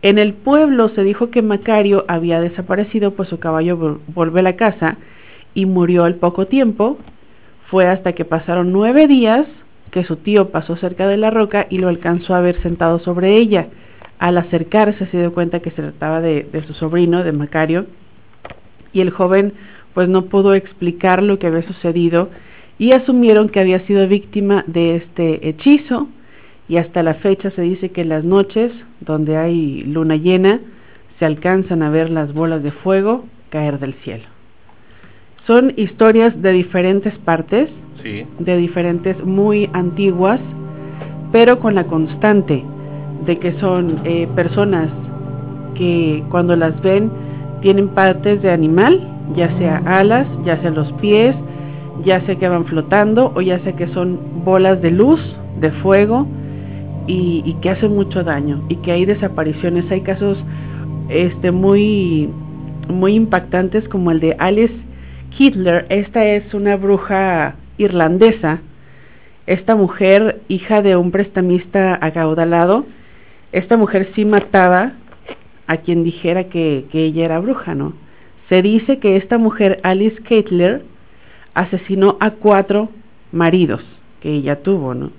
En 0.00 0.16
el 0.16 0.32
pueblo 0.32 0.88
se 0.94 1.04
dijo 1.04 1.28
que 1.28 1.42
Macario 1.42 2.06
había 2.08 2.40
desaparecido, 2.40 3.10
pues 3.10 3.28
su 3.28 3.38
caballo 3.38 4.00
volvió 4.06 4.38
a 4.38 4.42
la 4.42 4.56
casa 4.56 4.96
y 5.52 5.66
murió 5.66 6.04
al 6.04 6.14
poco 6.14 6.46
tiempo, 6.46 6.96
fue 7.68 7.86
hasta 7.86 8.14
que 8.14 8.24
pasaron 8.24 8.72
nueve 8.72 9.06
días 9.06 9.46
que 9.90 10.04
su 10.04 10.16
tío 10.16 10.52
pasó 10.52 10.76
cerca 10.76 11.06
de 11.06 11.18
la 11.18 11.28
roca 11.28 11.66
y 11.68 11.76
lo 11.76 11.88
alcanzó 11.88 12.34
a 12.34 12.40
ver 12.40 12.62
sentado 12.62 12.98
sobre 12.98 13.36
ella. 13.36 13.66
Al 14.18 14.38
acercarse 14.38 15.04
se 15.04 15.18
dio 15.18 15.34
cuenta 15.34 15.60
que 15.60 15.70
se 15.72 15.82
trataba 15.82 16.22
de 16.22 16.64
su 16.66 16.72
sobrino, 16.72 17.22
de 17.22 17.32
Macario, 17.32 17.84
y 18.94 19.02
el 19.02 19.10
joven 19.10 19.52
pues 19.94 20.08
no 20.08 20.26
pudo 20.26 20.54
explicar 20.54 21.22
lo 21.22 21.38
que 21.38 21.46
había 21.46 21.62
sucedido 21.62 22.30
y 22.78 22.92
asumieron 22.92 23.48
que 23.48 23.60
había 23.60 23.80
sido 23.86 24.06
víctima 24.08 24.64
de 24.66 24.96
este 24.96 25.48
hechizo 25.48 26.08
y 26.68 26.76
hasta 26.78 27.02
la 27.02 27.14
fecha 27.14 27.50
se 27.50 27.62
dice 27.62 27.90
que 27.90 28.00
en 28.02 28.08
las 28.08 28.24
noches 28.24 28.72
donde 29.00 29.36
hay 29.36 29.82
luna 29.84 30.16
llena 30.16 30.60
se 31.18 31.26
alcanzan 31.26 31.82
a 31.82 31.90
ver 31.90 32.10
las 32.10 32.32
bolas 32.32 32.62
de 32.62 32.70
fuego 32.70 33.24
caer 33.50 33.78
del 33.78 33.94
cielo. 34.02 34.24
Son 35.46 35.72
historias 35.76 36.40
de 36.40 36.52
diferentes 36.52 37.16
partes, 37.18 37.68
Sí. 38.02 38.24
de 38.38 38.56
diferentes 38.56 39.22
muy 39.24 39.68
antiguas, 39.72 40.40
pero 41.30 41.60
con 41.60 41.74
la 41.74 41.84
constante 41.84 42.64
de 43.26 43.38
que 43.38 43.52
son 43.60 44.00
eh, 44.04 44.26
personas 44.34 44.88
que 45.76 46.24
cuando 46.30 46.56
las 46.56 46.80
ven 46.82 47.10
tienen 47.60 47.88
partes 47.88 48.42
de 48.42 48.50
animal, 48.50 49.06
ya 49.36 49.56
sea 49.58 49.82
alas, 49.86 50.26
ya 50.44 50.60
sea 50.60 50.70
los 50.70 50.92
pies, 50.94 51.34
ya 52.04 52.20
sea 52.22 52.36
que 52.36 52.48
van 52.48 52.64
flotando 52.66 53.32
o 53.34 53.40
ya 53.40 53.58
sea 53.60 53.72
que 53.74 53.86
son 53.88 54.44
bolas 54.44 54.80
de 54.82 54.90
luz, 54.90 55.20
de 55.60 55.70
fuego 55.70 56.26
y, 57.06 57.56
que 57.60 57.70
hacen 57.70 57.94
mucho 57.94 58.22
daño 58.22 58.62
y 58.68 58.76
que 58.76 58.92
hay 58.92 59.04
desapariciones, 59.04 59.90
hay 59.90 60.02
casos 60.02 60.38
este 61.08 61.50
muy 61.50 62.30
muy 62.88 63.14
impactantes 63.14 63.88
como 63.88 64.10
el 64.10 64.20
de 64.20 64.36
Alice 64.38 64.74
Hitler, 65.38 65.86
esta 65.88 66.24
es 66.24 66.52
una 66.52 66.76
bruja 66.76 67.54
irlandesa, 67.78 68.60
esta 69.46 69.74
mujer, 69.74 70.40
hija 70.48 70.82
de 70.82 70.96
un 70.96 71.10
prestamista 71.10 71.98
acaudalado, 72.00 72.84
esta 73.52 73.76
mujer 73.76 74.10
sí 74.14 74.24
mataba 74.24 74.92
a 75.66 75.78
quien 75.78 76.04
dijera 76.04 76.44
que, 76.44 76.86
que 76.92 77.04
ella 77.04 77.24
era 77.24 77.38
bruja, 77.38 77.74
¿no? 77.74 77.94
Se 78.52 78.60
dice 78.60 78.98
que 78.98 79.16
esta 79.16 79.38
mujer, 79.38 79.80
Alice 79.82 80.20
Hitler, 80.28 80.82
asesinó 81.54 82.18
a 82.20 82.32
cuatro 82.32 82.90
maridos 83.32 83.82
que 84.20 84.30
ella 84.30 84.62
tuvo, 84.62 84.92
¿no? 84.92 85.10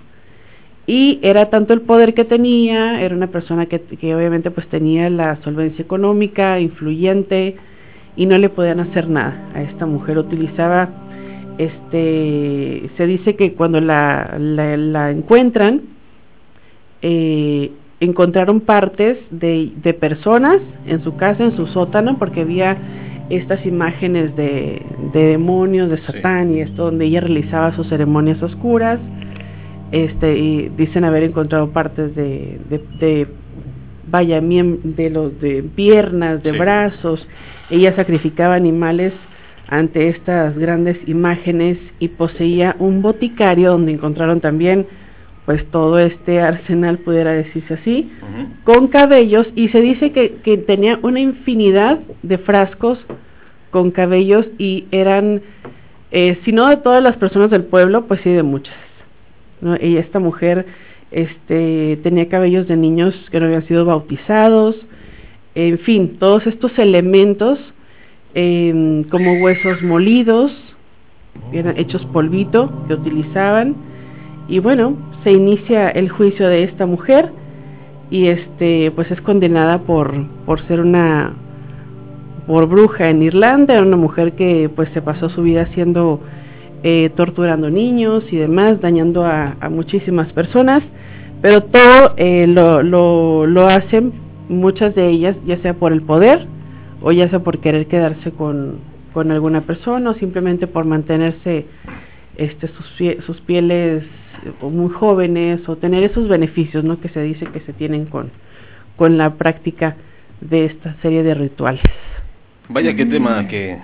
Y 0.86 1.18
era 1.24 1.50
tanto 1.50 1.74
el 1.74 1.82
poder 1.82 2.14
que 2.14 2.26
tenía, 2.26 3.02
era 3.02 3.16
una 3.16 3.32
persona 3.32 3.66
que, 3.66 3.82
que 3.82 4.14
obviamente 4.14 4.52
pues 4.52 4.68
tenía 4.68 5.10
la 5.10 5.38
solvencia 5.38 5.82
económica, 5.82 6.60
influyente, 6.60 7.56
y 8.16 8.28
no 8.28 8.38
le 8.38 8.50
podían 8.50 8.80
hacer 8.80 9.10
nada 9.10 9.50
a 9.56 9.64
esta 9.64 9.88
mujer 9.88 10.20
utilizaba 10.20 10.90
este 11.58 12.92
se 12.98 13.08
dice 13.08 13.36
que 13.36 13.54
cuando 13.54 13.82
la, 13.82 14.36
la, 14.38 14.78
la 14.78 15.10
encuentran 15.10 15.82
eh, 17.02 17.72
encontraron 18.00 18.62
partes 18.62 19.18
de, 19.32 19.72
de 19.78 19.94
personas 19.96 20.62
en 20.86 21.04
su 21.04 21.16
casa 21.16 21.44
en 21.44 21.56
su 21.56 21.66
sótano 21.66 22.20
porque 22.20 22.42
había 22.42 22.78
estas 23.30 23.66
imágenes 23.66 24.36
de, 24.36 24.82
de 25.14 25.24
demonios, 25.24 25.90
de 25.90 25.98
Satán 26.00 26.56
y 26.56 26.62
esto 26.62 26.86
donde 26.86 27.06
ella 27.06 27.22
realizaba 27.22 27.76
sus 27.76 27.88
ceremonias 27.90 28.42
oscuras. 28.42 29.00
Este, 29.92 30.38
y 30.38 30.70
dicen 30.70 31.04
haber 31.04 31.24
encontrado 31.24 31.70
partes 31.72 32.16
de, 32.16 32.60
de, 32.70 32.84
de 33.00 33.28
vaya, 34.08 34.42
de 34.42 35.10
los 35.10 35.40
de 35.40 35.64
piernas, 35.76 36.42
de 36.44 36.52
brazos. 36.52 37.26
Ella 37.70 37.96
sacrificaba 37.96 38.56
animales 38.56 39.14
ante 39.68 40.10
estas 40.10 40.58
grandes 40.58 40.98
imágenes 41.08 41.78
y 42.00 42.10
poseía 42.10 42.76
un 42.80 43.02
boticario 43.02 43.72
donde 43.72 43.94
encontraron 43.94 44.42
también 44.42 44.88
pues 45.46 45.66
todo 45.72 46.00
este 46.00 46.40
arsenal, 46.40 47.00
pudiera 47.00 47.34
decirse 47.34 47.74
así, 47.74 48.12
con 48.64 48.88
cabellos 48.88 49.48
y 49.56 49.68
se 49.70 49.82
dice 49.82 50.12
que, 50.12 50.36
que 50.44 50.58
tenía 50.58 51.00
una 51.02 51.20
infinidad 51.20 52.00
de 52.22 52.38
frascos 52.38 52.98
con 53.72 53.92
cabellos 53.92 54.46
y 54.58 54.86
eran, 54.92 55.42
eh, 56.12 56.40
si 56.46 56.54
no 56.54 56.68
de 56.68 56.78
todas 56.78 57.04
las 57.04 57.18
personas 57.18 57.50
del 57.50 57.66
pueblo, 57.66 58.06
pues 58.06 58.22
sí 58.22 58.30
de 58.30 58.44
muchas. 58.44 58.76
¿no? 59.60 59.76
Y 59.76 59.98
esta 59.98 60.20
mujer 60.20 60.66
este, 61.12 62.00
tenía 62.04 62.30
cabellos 62.30 62.68
de 62.68 62.78
niños 62.78 63.14
que 63.30 63.40
no 63.40 63.48
habían 63.48 63.68
sido 63.68 63.84
bautizados, 63.84 64.78
en 65.56 65.78
fin, 65.80 66.18
todos 66.20 66.48
estos 66.48 66.78
elementos 66.80 67.60
eh, 68.34 69.06
como 69.12 69.34
huesos 69.44 69.82
molidos, 69.84 70.52
eran 71.52 71.78
hechos 71.78 72.06
polvito 72.08 72.72
que 72.88 72.94
utilizaban 72.94 73.76
y 74.48 74.60
bueno, 74.60 74.98
se 75.24 75.32
inicia 75.32 75.90
el 75.90 76.10
juicio 76.10 76.48
de 76.48 76.64
esta 76.64 76.86
mujer 76.86 77.32
y 78.10 78.28
este 78.28 78.92
pues 78.92 79.10
es 79.12 79.22
condenada 79.22 79.80
por 79.80 80.28
por 80.46 80.60
ser 80.68 80.82
una 80.82 81.34
por 82.48 82.68
bruja 82.68 83.10
en 83.10 83.24
Irlanda, 83.24 83.82
una 83.82 83.98
mujer 83.98 84.34
que 84.34 84.70
pues 84.76 84.90
se 84.94 85.02
pasó 85.02 85.30
su 85.30 85.44
vida 85.44 85.62
haciendo 85.62 86.20
eh, 86.84 87.10
torturando 87.16 87.70
niños 87.70 88.26
y 88.32 88.36
demás, 88.36 88.82
dañando 88.82 89.24
a, 89.24 89.56
a 89.62 89.70
muchísimas 89.70 90.32
personas, 90.34 90.84
pero 91.42 91.64
todo 91.64 92.14
eh, 92.18 92.46
lo, 92.48 92.84
lo, 92.84 93.46
lo 93.46 93.68
hacen 93.68 94.12
muchas 94.50 94.94
de 94.94 95.08
ellas 95.10 95.38
ya 95.46 95.58
sea 95.60 95.74
por 95.74 95.94
el 95.94 96.02
poder 96.02 96.46
o 97.02 97.12
ya 97.14 97.30
sea 97.30 97.40
por 97.40 97.60
querer 97.60 97.88
quedarse 97.88 98.32
con, 98.32 98.80
con 99.14 99.32
alguna 99.32 99.62
persona 99.62 100.12
o 100.12 100.14
simplemente 100.16 100.68
por 100.68 100.86
mantenerse 100.86 101.66
este 102.36 102.68
sus, 102.68 103.26
sus 103.26 103.40
pieles 103.42 104.04
muy 104.62 104.92
jóvenes 104.92 105.68
o 105.68 105.76
tener 105.76 106.04
esos 106.04 106.28
beneficios 106.28 106.84
¿no? 106.84 107.00
que 107.00 107.10
se 107.10 107.22
dice 107.22 107.46
que 107.48 107.60
se 107.62 107.74
tienen 107.74 108.06
con, 108.06 108.32
con 108.96 109.18
la 109.18 109.36
práctica 109.36 109.96
de 110.42 110.66
esta 110.66 110.96
serie 111.02 111.24
de 111.24 111.34
rituales. 111.34 111.84
Vaya 112.70 112.96
qué 112.96 113.06
tema 113.06 113.46
que 113.48 113.78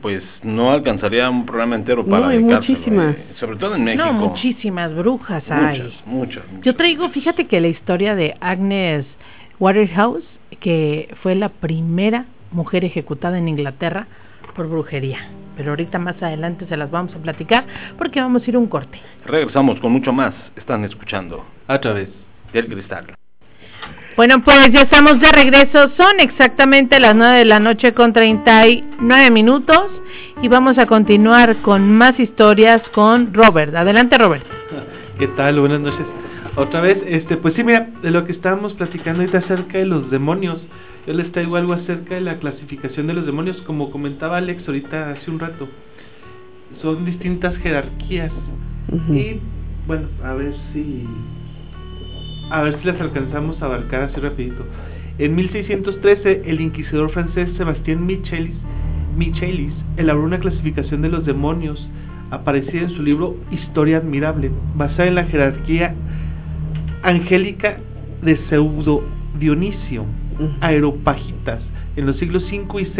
pues 0.00 0.22
no 0.42 0.72
alcanzaría 0.72 1.28
un 1.28 1.44
programa 1.44 1.74
entero 1.74 2.04
para 2.04 2.26
no, 2.26 2.28
hay 2.28 2.38
muchísimas. 2.38 3.14
sobre 3.38 3.56
todo 3.56 3.76
en 3.76 3.84
México. 3.84 4.04
No, 4.04 4.12
muchísimas 4.14 4.94
brujas 4.94 5.44
hay. 5.50 5.82
Muchas, 5.82 6.06
muchas, 6.06 6.42
Yo 6.62 6.74
traigo, 6.74 7.10
fíjate 7.10 7.46
que 7.46 7.60
la 7.60 7.68
historia 7.68 8.14
de 8.14 8.34
Agnes 8.40 9.04
Waterhouse, 9.60 10.24
que 10.60 11.14
fue 11.22 11.34
la 11.34 11.50
primera 11.50 12.24
mujer 12.52 12.84
ejecutada 12.84 13.36
en 13.36 13.48
Inglaterra 13.48 14.06
por 14.54 14.68
brujería. 14.68 15.18
Pero 15.56 15.70
ahorita 15.70 15.98
más 15.98 16.22
adelante 16.22 16.66
se 16.66 16.76
las 16.76 16.90
vamos 16.90 17.14
a 17.14 17.18
platicar 17.18 17.64
porque 17.98 18.20
vamos 18.20 18.42
a 18.42 18.50
ir 18.50 18.56
a 18.56 18.58
un 18.58 18.68
corte. 18.68 18.98
Regresamos 19.26 19.78
con 19.80 19.92
mucho 19.92 20.12
más. 20.12 20.34
Están 20.56 20.84
escuchando 20.84 21.44
a 21.68 21.78
través 21.78 22.08
del 22.52 22.66
cristal. 22.66 23.06
Bueno, 24.16 24.42
pues 24.44 24.70
ya 24.72 24.82
estamos 24.82 25.20
de 25.20 25.32
regreso. 25.32 25.90
Son 25.96 26.20
exactamente 26.20 27.00
las 27.00 27.16
9 27.16 27.38
de 27.38 27.44
la 27.46 27.60
noche 27.60 27.94
con 27.94 28.12
39 28.12 29.30
minutos 29.30 29.86
y 30.42 30.48
vamos 30.48 30.76
a 30.78 30.86
continuar 30.86 31.56
con 31.62 31.90
más 31.96 32.18
historias 32.20 32.82
con 32.90 33.32
Robert. 33.32 33.74
Adelante, 33.74 34.18
Robert. 34.18 34.44
¿Qué 35.18 35.28
tal? 35.28 35.60
Buenas 35.60 35.80
noches. 35.80 36.06
Otra 36.56 36.82
vez, 36.82 36.98
este, 37.06 37.38
pues 37.38 37.54
sí, 37.54 37.64
mira, 37.64 37.88
de 38.02 38.10
lo 38.10 38.26
que 38.26 38.32
estábamos 38.32 38.74
platicando 38.74 39.20
ahorita 39.20 39.38
acerca 39.38 39.78
de 39.78 39.86
los 39.86 40.10
demonios. 40.10 40.58
Yo 41.06 41.14
les 41.14 41.32
traigo 41.32 41.56
algo 41.56 41.72
acerca 41.72 42.14
de 42.14 42.20
la 42.20 42.38
clasificación 42.38 43.08
de 43.08 43.14
los 43.14 43.26
demonios, 43.26 43.60
como 43.62 43.90
comentaba 43.90 44.36
Alex 44.36 44.66
ahorita 44.66 45.10
hace 45.10 45.30
un 45.30 45.40
rato. 45.40 45.68
Son 46.80 47.04
distintas 47.04 47.56
jerarquías. 47.58 48.30
Y 49.10 49.40
bueno, 49.86 50.08
a 50.22 50.34
ver 50.34 50.54
si 50.72 51.06
a 52.50 52.62
ver 52.62 52.78
si 52.78 52.86
las 52.86 53.00
alcanzamos 53.00 53.60
a 53.60 53.64
abarcar 53.64 54.02
así 54.02 54.20
rapidito. 54.20 54.64
En 55.18 55.34
1613, 55.34 56.42
el 56.44 56.60
inquisidor 56.60 57.10
francés 57.10 57.48
Sebastián 57.56 58.06
Michelis, 58.06 58.56
Michelis 59.16 59.72
elaboró 59.96 60.26
una 60.26 60.38
clasificación 60.38 61.02
de 61.02 61.08
los 61.08 61.24
demonios 61.24 61.86
aparecida 62.30 62.82
en 62.82 62.90
su 62.90 63.02
libro 63.02 63.36
Historia 63.50 63.98
Admirable, 63.98 64.50
basada 64.74 65.06
en 65.06 65.16
la 65.16 65.24
jerarquía 65.24 65.94
angélica 67.02 67.78
de 68.22 68.36
Pseudo 68.48 69.02
Dionisio, 69.38 70.06
Aeropagitas. 70.60 71.60
En 71.96 72.06
los 72.06 72.16
siglos 72.16 72.44
5 72.48 72.80
y 72.80 72.92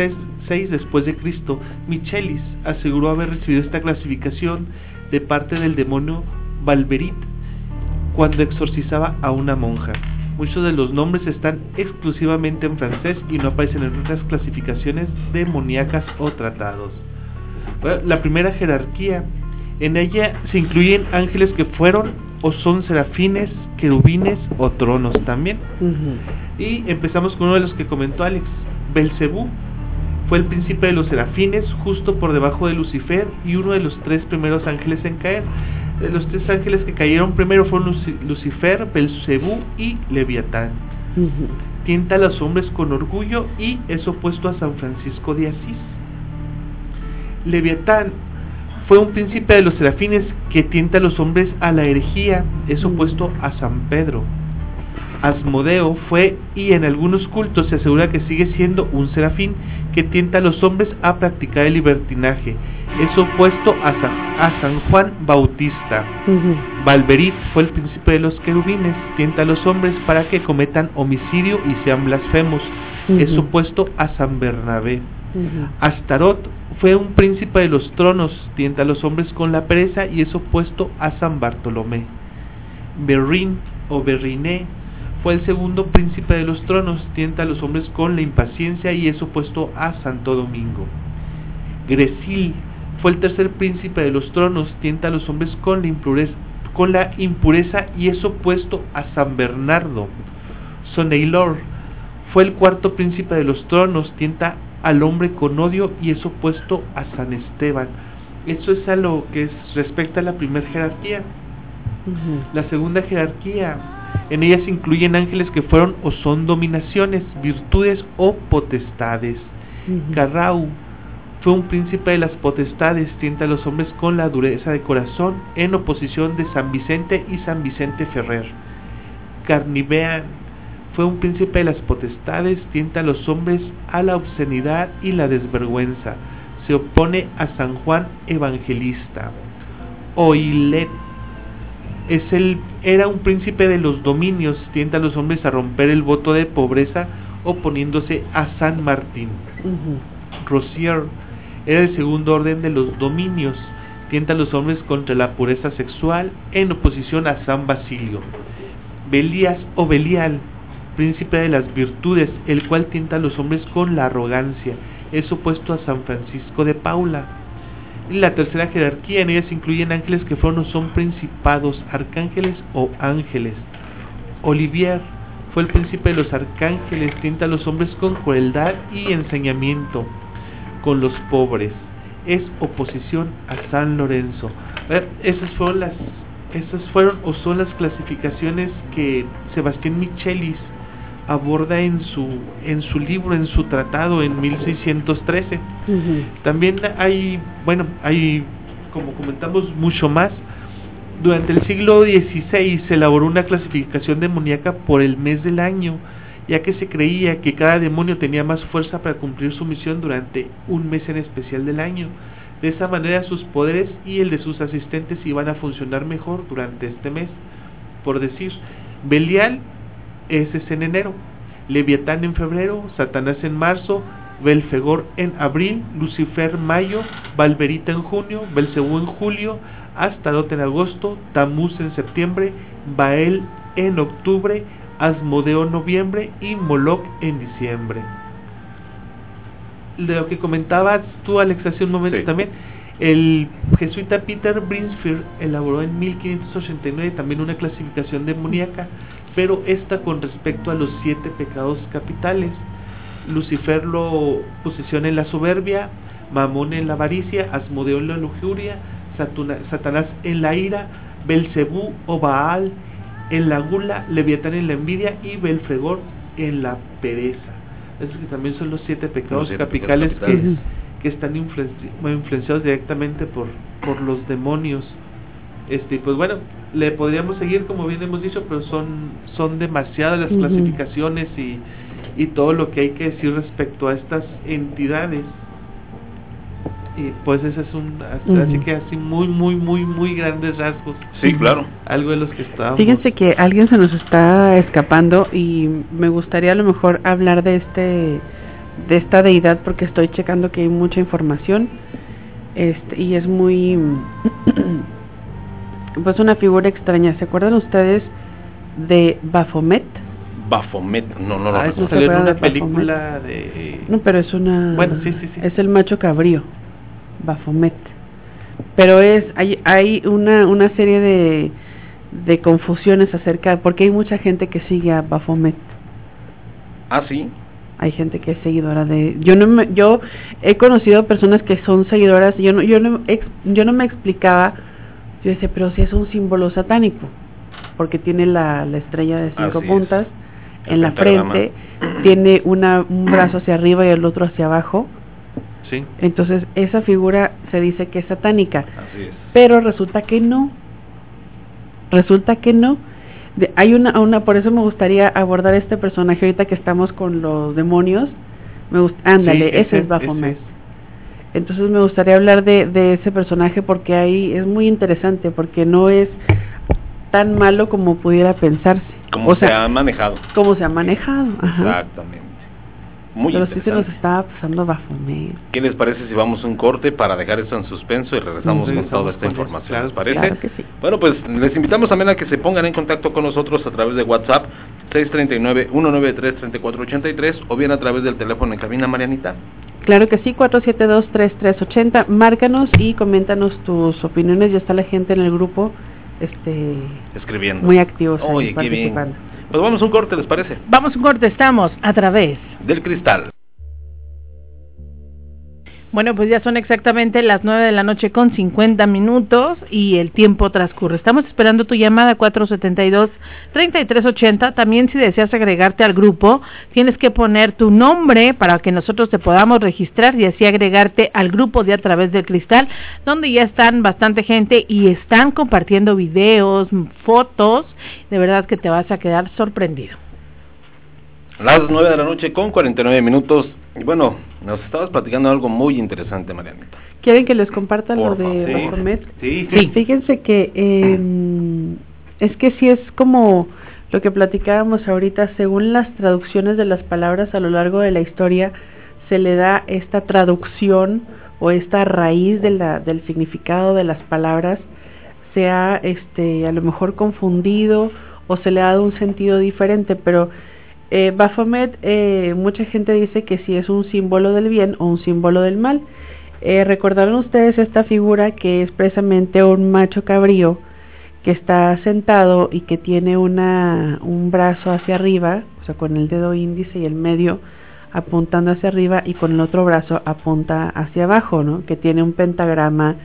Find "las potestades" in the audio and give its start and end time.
122.18-123.10, 131.64-132.58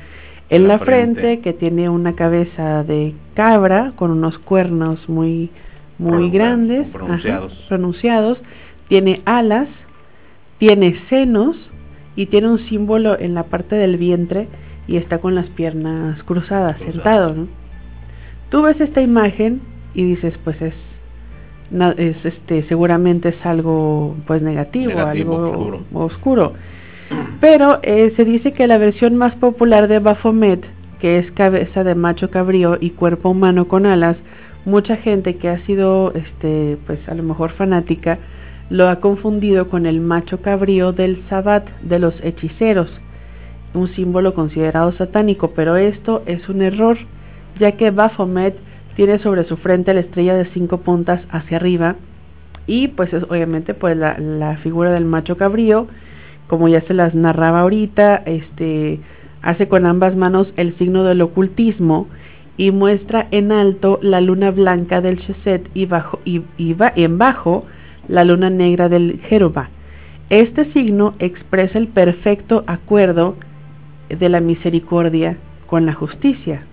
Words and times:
en 0.49 0.63
En 0.63 0.67
la 0.67 0.77
la 0.77 0.79
frente, 0.79 1.21
frente. 1.21 1.41
que 1.41 1.53
tiene 1.53 1.87
una 1.89 2.15
cabeza 2.15 2.83
de 2.83 3.13
cabra 3.33 3.93
con 3.95 4.11
unos 4.11 4.37
cuernos 4.39 5.07
muy 5.07 5.51
muy 5.97 6.29
grandes, 6.29 6.87
pronunciados. 6.89 7.51
ajá, 7.53 7.67
pronunciados, 7.67 8.41
tiene 8.87 9.21
alas, 9.25 9.67
tiene 10.59 10.99
senos 11.09 11.55
y 12.15 12.27
tiene 12.27 12.49
un 12.49 12.59
símbolo 12.67 13.19
en 13.19 13.33
la 13.33 13.43
parte 13.43 13.75
del 13.75 13.97
vientre 13.97 14.47
y 14.87 14.97
está 14.97 15.19
con 15.19 15.35
las 15.35 15.47
piernas 15.47 16.21
cruzadas, 16.23 16.77
sentado, 16.79 17.33
¿no? 17.33 17.47
Tú 18.49 18.61
ves 18.61 18.79
esta 18.79 19.01
imagen 19.01 19.61
y 19.93 20.03
dices, 20.03 20.33
pues 20.43 20.61
es, 20.61 20.73
es 21.97 22.25
este, 22.25 22.63
seguramente 22.63 23.29
es 23.29 23.45
algo 23.45 24.15
pues 24.25 24.41
negativo, 24.41 24.91
Negativo, 24.93 25.35
algo 25.35 25.49
oscuro. 25.49 25.85
oscuro. 25.93 26.53
Pero 27.41 27.79
eh, 27.83 28.13
se 28.15 28.25
dice 28.25 28.53
que 28.53 28.67
la 28.67 28.77
versión 28.77 29.15
más 29.15 29.35
popular 29.35 29.87
de 29.87 29.99
Baphomet, 29.99 30.65
que 30.99 31.19
es 31.19 31.31
cabeza 31.31 31.83
de 31.83 31.95
macho 31.95 32.29
cabrío 32.29 32.77
y 32.79 32.91
cuerpo 32.91 33.29
humano 33.29 33.67
con 33.67 33.85
alas, 33.85 34.17
mucha 34.65 34.97
gente 34.97 35.37
que 35.37 35.49
ha 35.49 35.65
sido, 35.65 36.13
este, 36.13 36.77
pues 36.85 36.99
a 37.07 37.15
lo 37.15 37.23
mejor 37.23 37.51
fanática, 37.51 38.19
lo 38.69 38.89
ha 38.89 38.99
confundido 38.99 39.69
con 39.69 39.85
el 39.85 40.01
macho 40.01 40.41
cabrío 40.41 40.91
del 40.91 41.23
Sabbat 41.29 41.67
de 41.81 41.99
los 41.99 42.13
hechiceros, 42.23 42.89
un 43.73 43.87
símbolo 43.89 44.33
considerado 44.33 44.91
satánico, 44.93 45.51
pero 45.55 45.77
esto 45.77 46.23
es 46.25 46.47
un 46.49 46.61
error, 46.61 46.97
ya 47.59 47.73
que 47.73 47.91
Baphomet 47.91 48.55
tiene 48.95 49.19
sobre 49.19 49.45
su 49.45 49.57
frente 49.57 49.93
la 49.93 50.01
estrella 50.01 50.35
de 50.35 50.45
cinco 50.53 50.79
puntas 50.79 51.21
hacia 51.29 51.57
arriba 51.57 51.95
y 52.65 52.89
pues 52.89 53.13
es 53.13 53.23
obviamente 53.23 53.73
pues 53.73 53.95
la, 53.95 54.17
la 54.19 54.57
figura 54.57 54.91
del 54.91 55.05
macho 55.05 55.37
cabrío, 55.37 55.87
como 56.47 56.67
ya 56.67 56.81
se 56.81 56.93
las 56.93 57.15
narraba 57.15 57.61
ahorita, 57.61 58.17
este 58.25 58.99
hace 59.41 59.67
con 59.67 59.85
ambas 59.85 60.15
manos 60.15 60.51
el 60.57 60.75
signo 60.77 61.03
del 61.03 61.21
ocultismo 61.21 62.07
y 62.57 62.71
muestra 62.71 63.27
en 63.31 63.51
alto 63.51 63.99
la 64.01 64.19
luna 64.19 64.51
blanca 64.51 64.99
del 64.99 65.19
Chesed 65.19 65.61
y 65.73 65.85
bajo 65.85 66.19
y, 66.25 66.41
en 66.57 67.17
bajo 67.17 67.65
la 68.07 68.23
luna 68.23 68.49
negra 68.49 68.89
del 68.89 69.19
Jeruba. 69.29 69.69
Este 70.29 70.65
signo 70.73 71.13
expresa 71.19 71.77
el 71.77 71.87
perfecto 71.87 72.63
acuerdo 72.67 73.35
de 74.09 74.29
la 74.29 74.41
misericordia 74.41 75.37
con 75.67 75.85
la 75.85 75.93
justicia. 75.93 76.63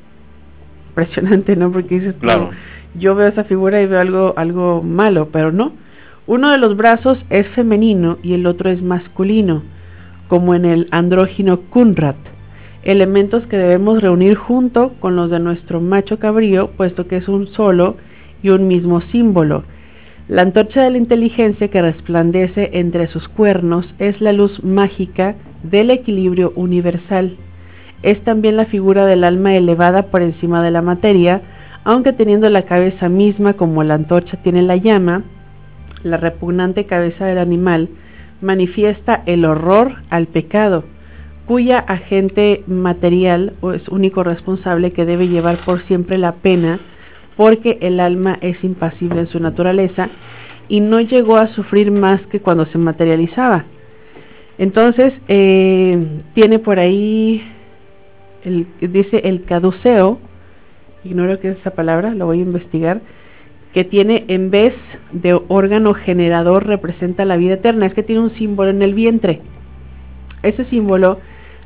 Impresionante, 0.89 1.55
¿no? 1.55 1.70
Porque 1.70 1.97
dices, 1.97 2.15
Claro. 2.20 2.51
yo 2.98 3.15
veo 3.15 3.28
esa 3.28 3.44
figura 3.44 3.82
y 3.82 3.86
veo 3.86 4.01
algo, 4.01 4.35
algo 4.36 4.82
malo, 4.82 5.28
pero 5.32 5.52
no. 5.52 5.73
Uno 6.27 6.51
de 6.51 6.59
los 6.59 6.77
brazos 6.77 7.23
es 7.28 7.47
femenino 7.48 8.16
y 8.23 8.32
el 8.32 8.47
otro 8.47 8.70
es 8.70 8.81
masculino, 8.82 9.62
como 10.28 10.55
en 10.55 10.65
el 10.65 10.89
andrógino 10.90 11.61
Kunrat, 11.61 12.16
elementos 12.85 13.47
que 13.47 13.56
debemos 13.56 14.02
reunir 14.02 14.36
junto 14.36 14.93
con 15.01 15.16
los 15.16 15.31
de 15.31 15.40
nuestro 15.40 15.81
macho 15.81 16.19
cabrío, 16.19 16.70
puesto 16.77 17.06
que 17.09 17.16
es 17.16 17.28
un 17.28 17.47
solo 17.48 17.97
y 18.43 18.51
un 18.51 18.69
mismo 18.69 19.01
símbolo. 19.01 19.65
La 20.28 20.43
antorcha 20.43 20.82
de 20.82 20.90
la 20.90 20.98
inteligencia 20.98 21.69
que 21.69 21.82
resplandece 21.82 22.70
entre 22.74 23.09
sus 23.09 23.28
cuernos 23.28 23.93
es 23.98 24.20
la 24.20 24.32
luz 24.32 24.62
mágica 24.62 25.35
del 25.62 25.90
equilibrio 25.90 26.52
universal. 26.56 27.36
Es 28.02 28.23
también 28.24 28.56
la 28.56 28.66
figura 28.66 29.06
del 29.06 29.24
alma 29.24 29.55
elevada 29.55 30.05
por 30.05 30.23
encima 30.23 30.62
de 30.62 30.70
la 30.70 30.82
materia, 30.82 31.43
aunque 31.85 32.12
teniendo 32.12 32.48
la 32.48 32.62
cabeza 32.62 33.09
misma 33.09 33.55
como 33.55 33.82
la 33.82 33.94
antorcha 33.94 34.39
tiene 34.43 34.62
la 34.62 34.77
llama, 34.77 35.24
la 36.02 36.19
repugnante 36.19 36.85
cabeza 36.85 37.24
del 37.24 37.39
animal 37.39 37.89
manifiesta 38.40 39.23
el 39.27 39.44
horror 39.44 40.02
al 40.11 40.27
pecado, 40.27 40.85
cuya 41.46 41.78
agente 41.78 42.62
material 42.66 43.54
o 43.60 43.72
es 43.72 43.86
único 43.88 44.22
responsable 44.22 44.92
que 44.92 45.04
debe 45.04 45.28
llevar 45.28 45.58
por 45.64 45.82
siempre 45.82 46.18
la 46.18 46.32
pena, 46.32 46.80
porque 47.36 47.78
el 47.80 48.00
alma 48.00 48.38
es 48.40 48.62
impasible 48.64 49.20
en 49.20 49.26
su 49.26 49.40
naturaleza 49.40 50.08
y 50.68 50.80
no 50.80 51.00
llegó 51.00 51.36
a 51.36 51.48
sufrir 51.48 51.90
más 51.90 52.20
que 52.28 52.40
cuando 52.40 52.64
se 52.66 52.78
materializaba. 52.78 53.64
Entonces, 54.56 55.12
eh, 55.28 56.22
tiene 56.34 56.58
por 56.60 56.78
ahí, 56.78 57.42
el, 58.44 58.66
dice 58.80 59.20
el 59.24 59.44
caduceo, 59.44 60.18
ignoro 61.04 61.40
qué 61.40 61.50
es 61.50 61.58
esa 61.58 61.72
palabra, 61.72 62.14
lo 62.14 62.26
voy 62.26 62.38
a 62.38 62.42
investigar, 62.42 63.00
que 63.74 63.84
tiene 63.84 64.24
en 64.28 64.50
vez 64.50 64.74
de 65.12 65.38
órgano 65.48 65.94
generador 65.94 66.66
representa 66.66 67.24
la 67.24 67.36
vida 67.36 67.54
eterna, 67.54 67.86
es 67.86 67.94
que 67.94 68.04
tiene 68.04 68.22
un 68.22 68.30
símbolo 68.36 68.70
en 68.70 68.82
el 68.82 68.94
vientre. 68.94 69.40
Ese 70.42 70.64
símbolo 70.66 71.18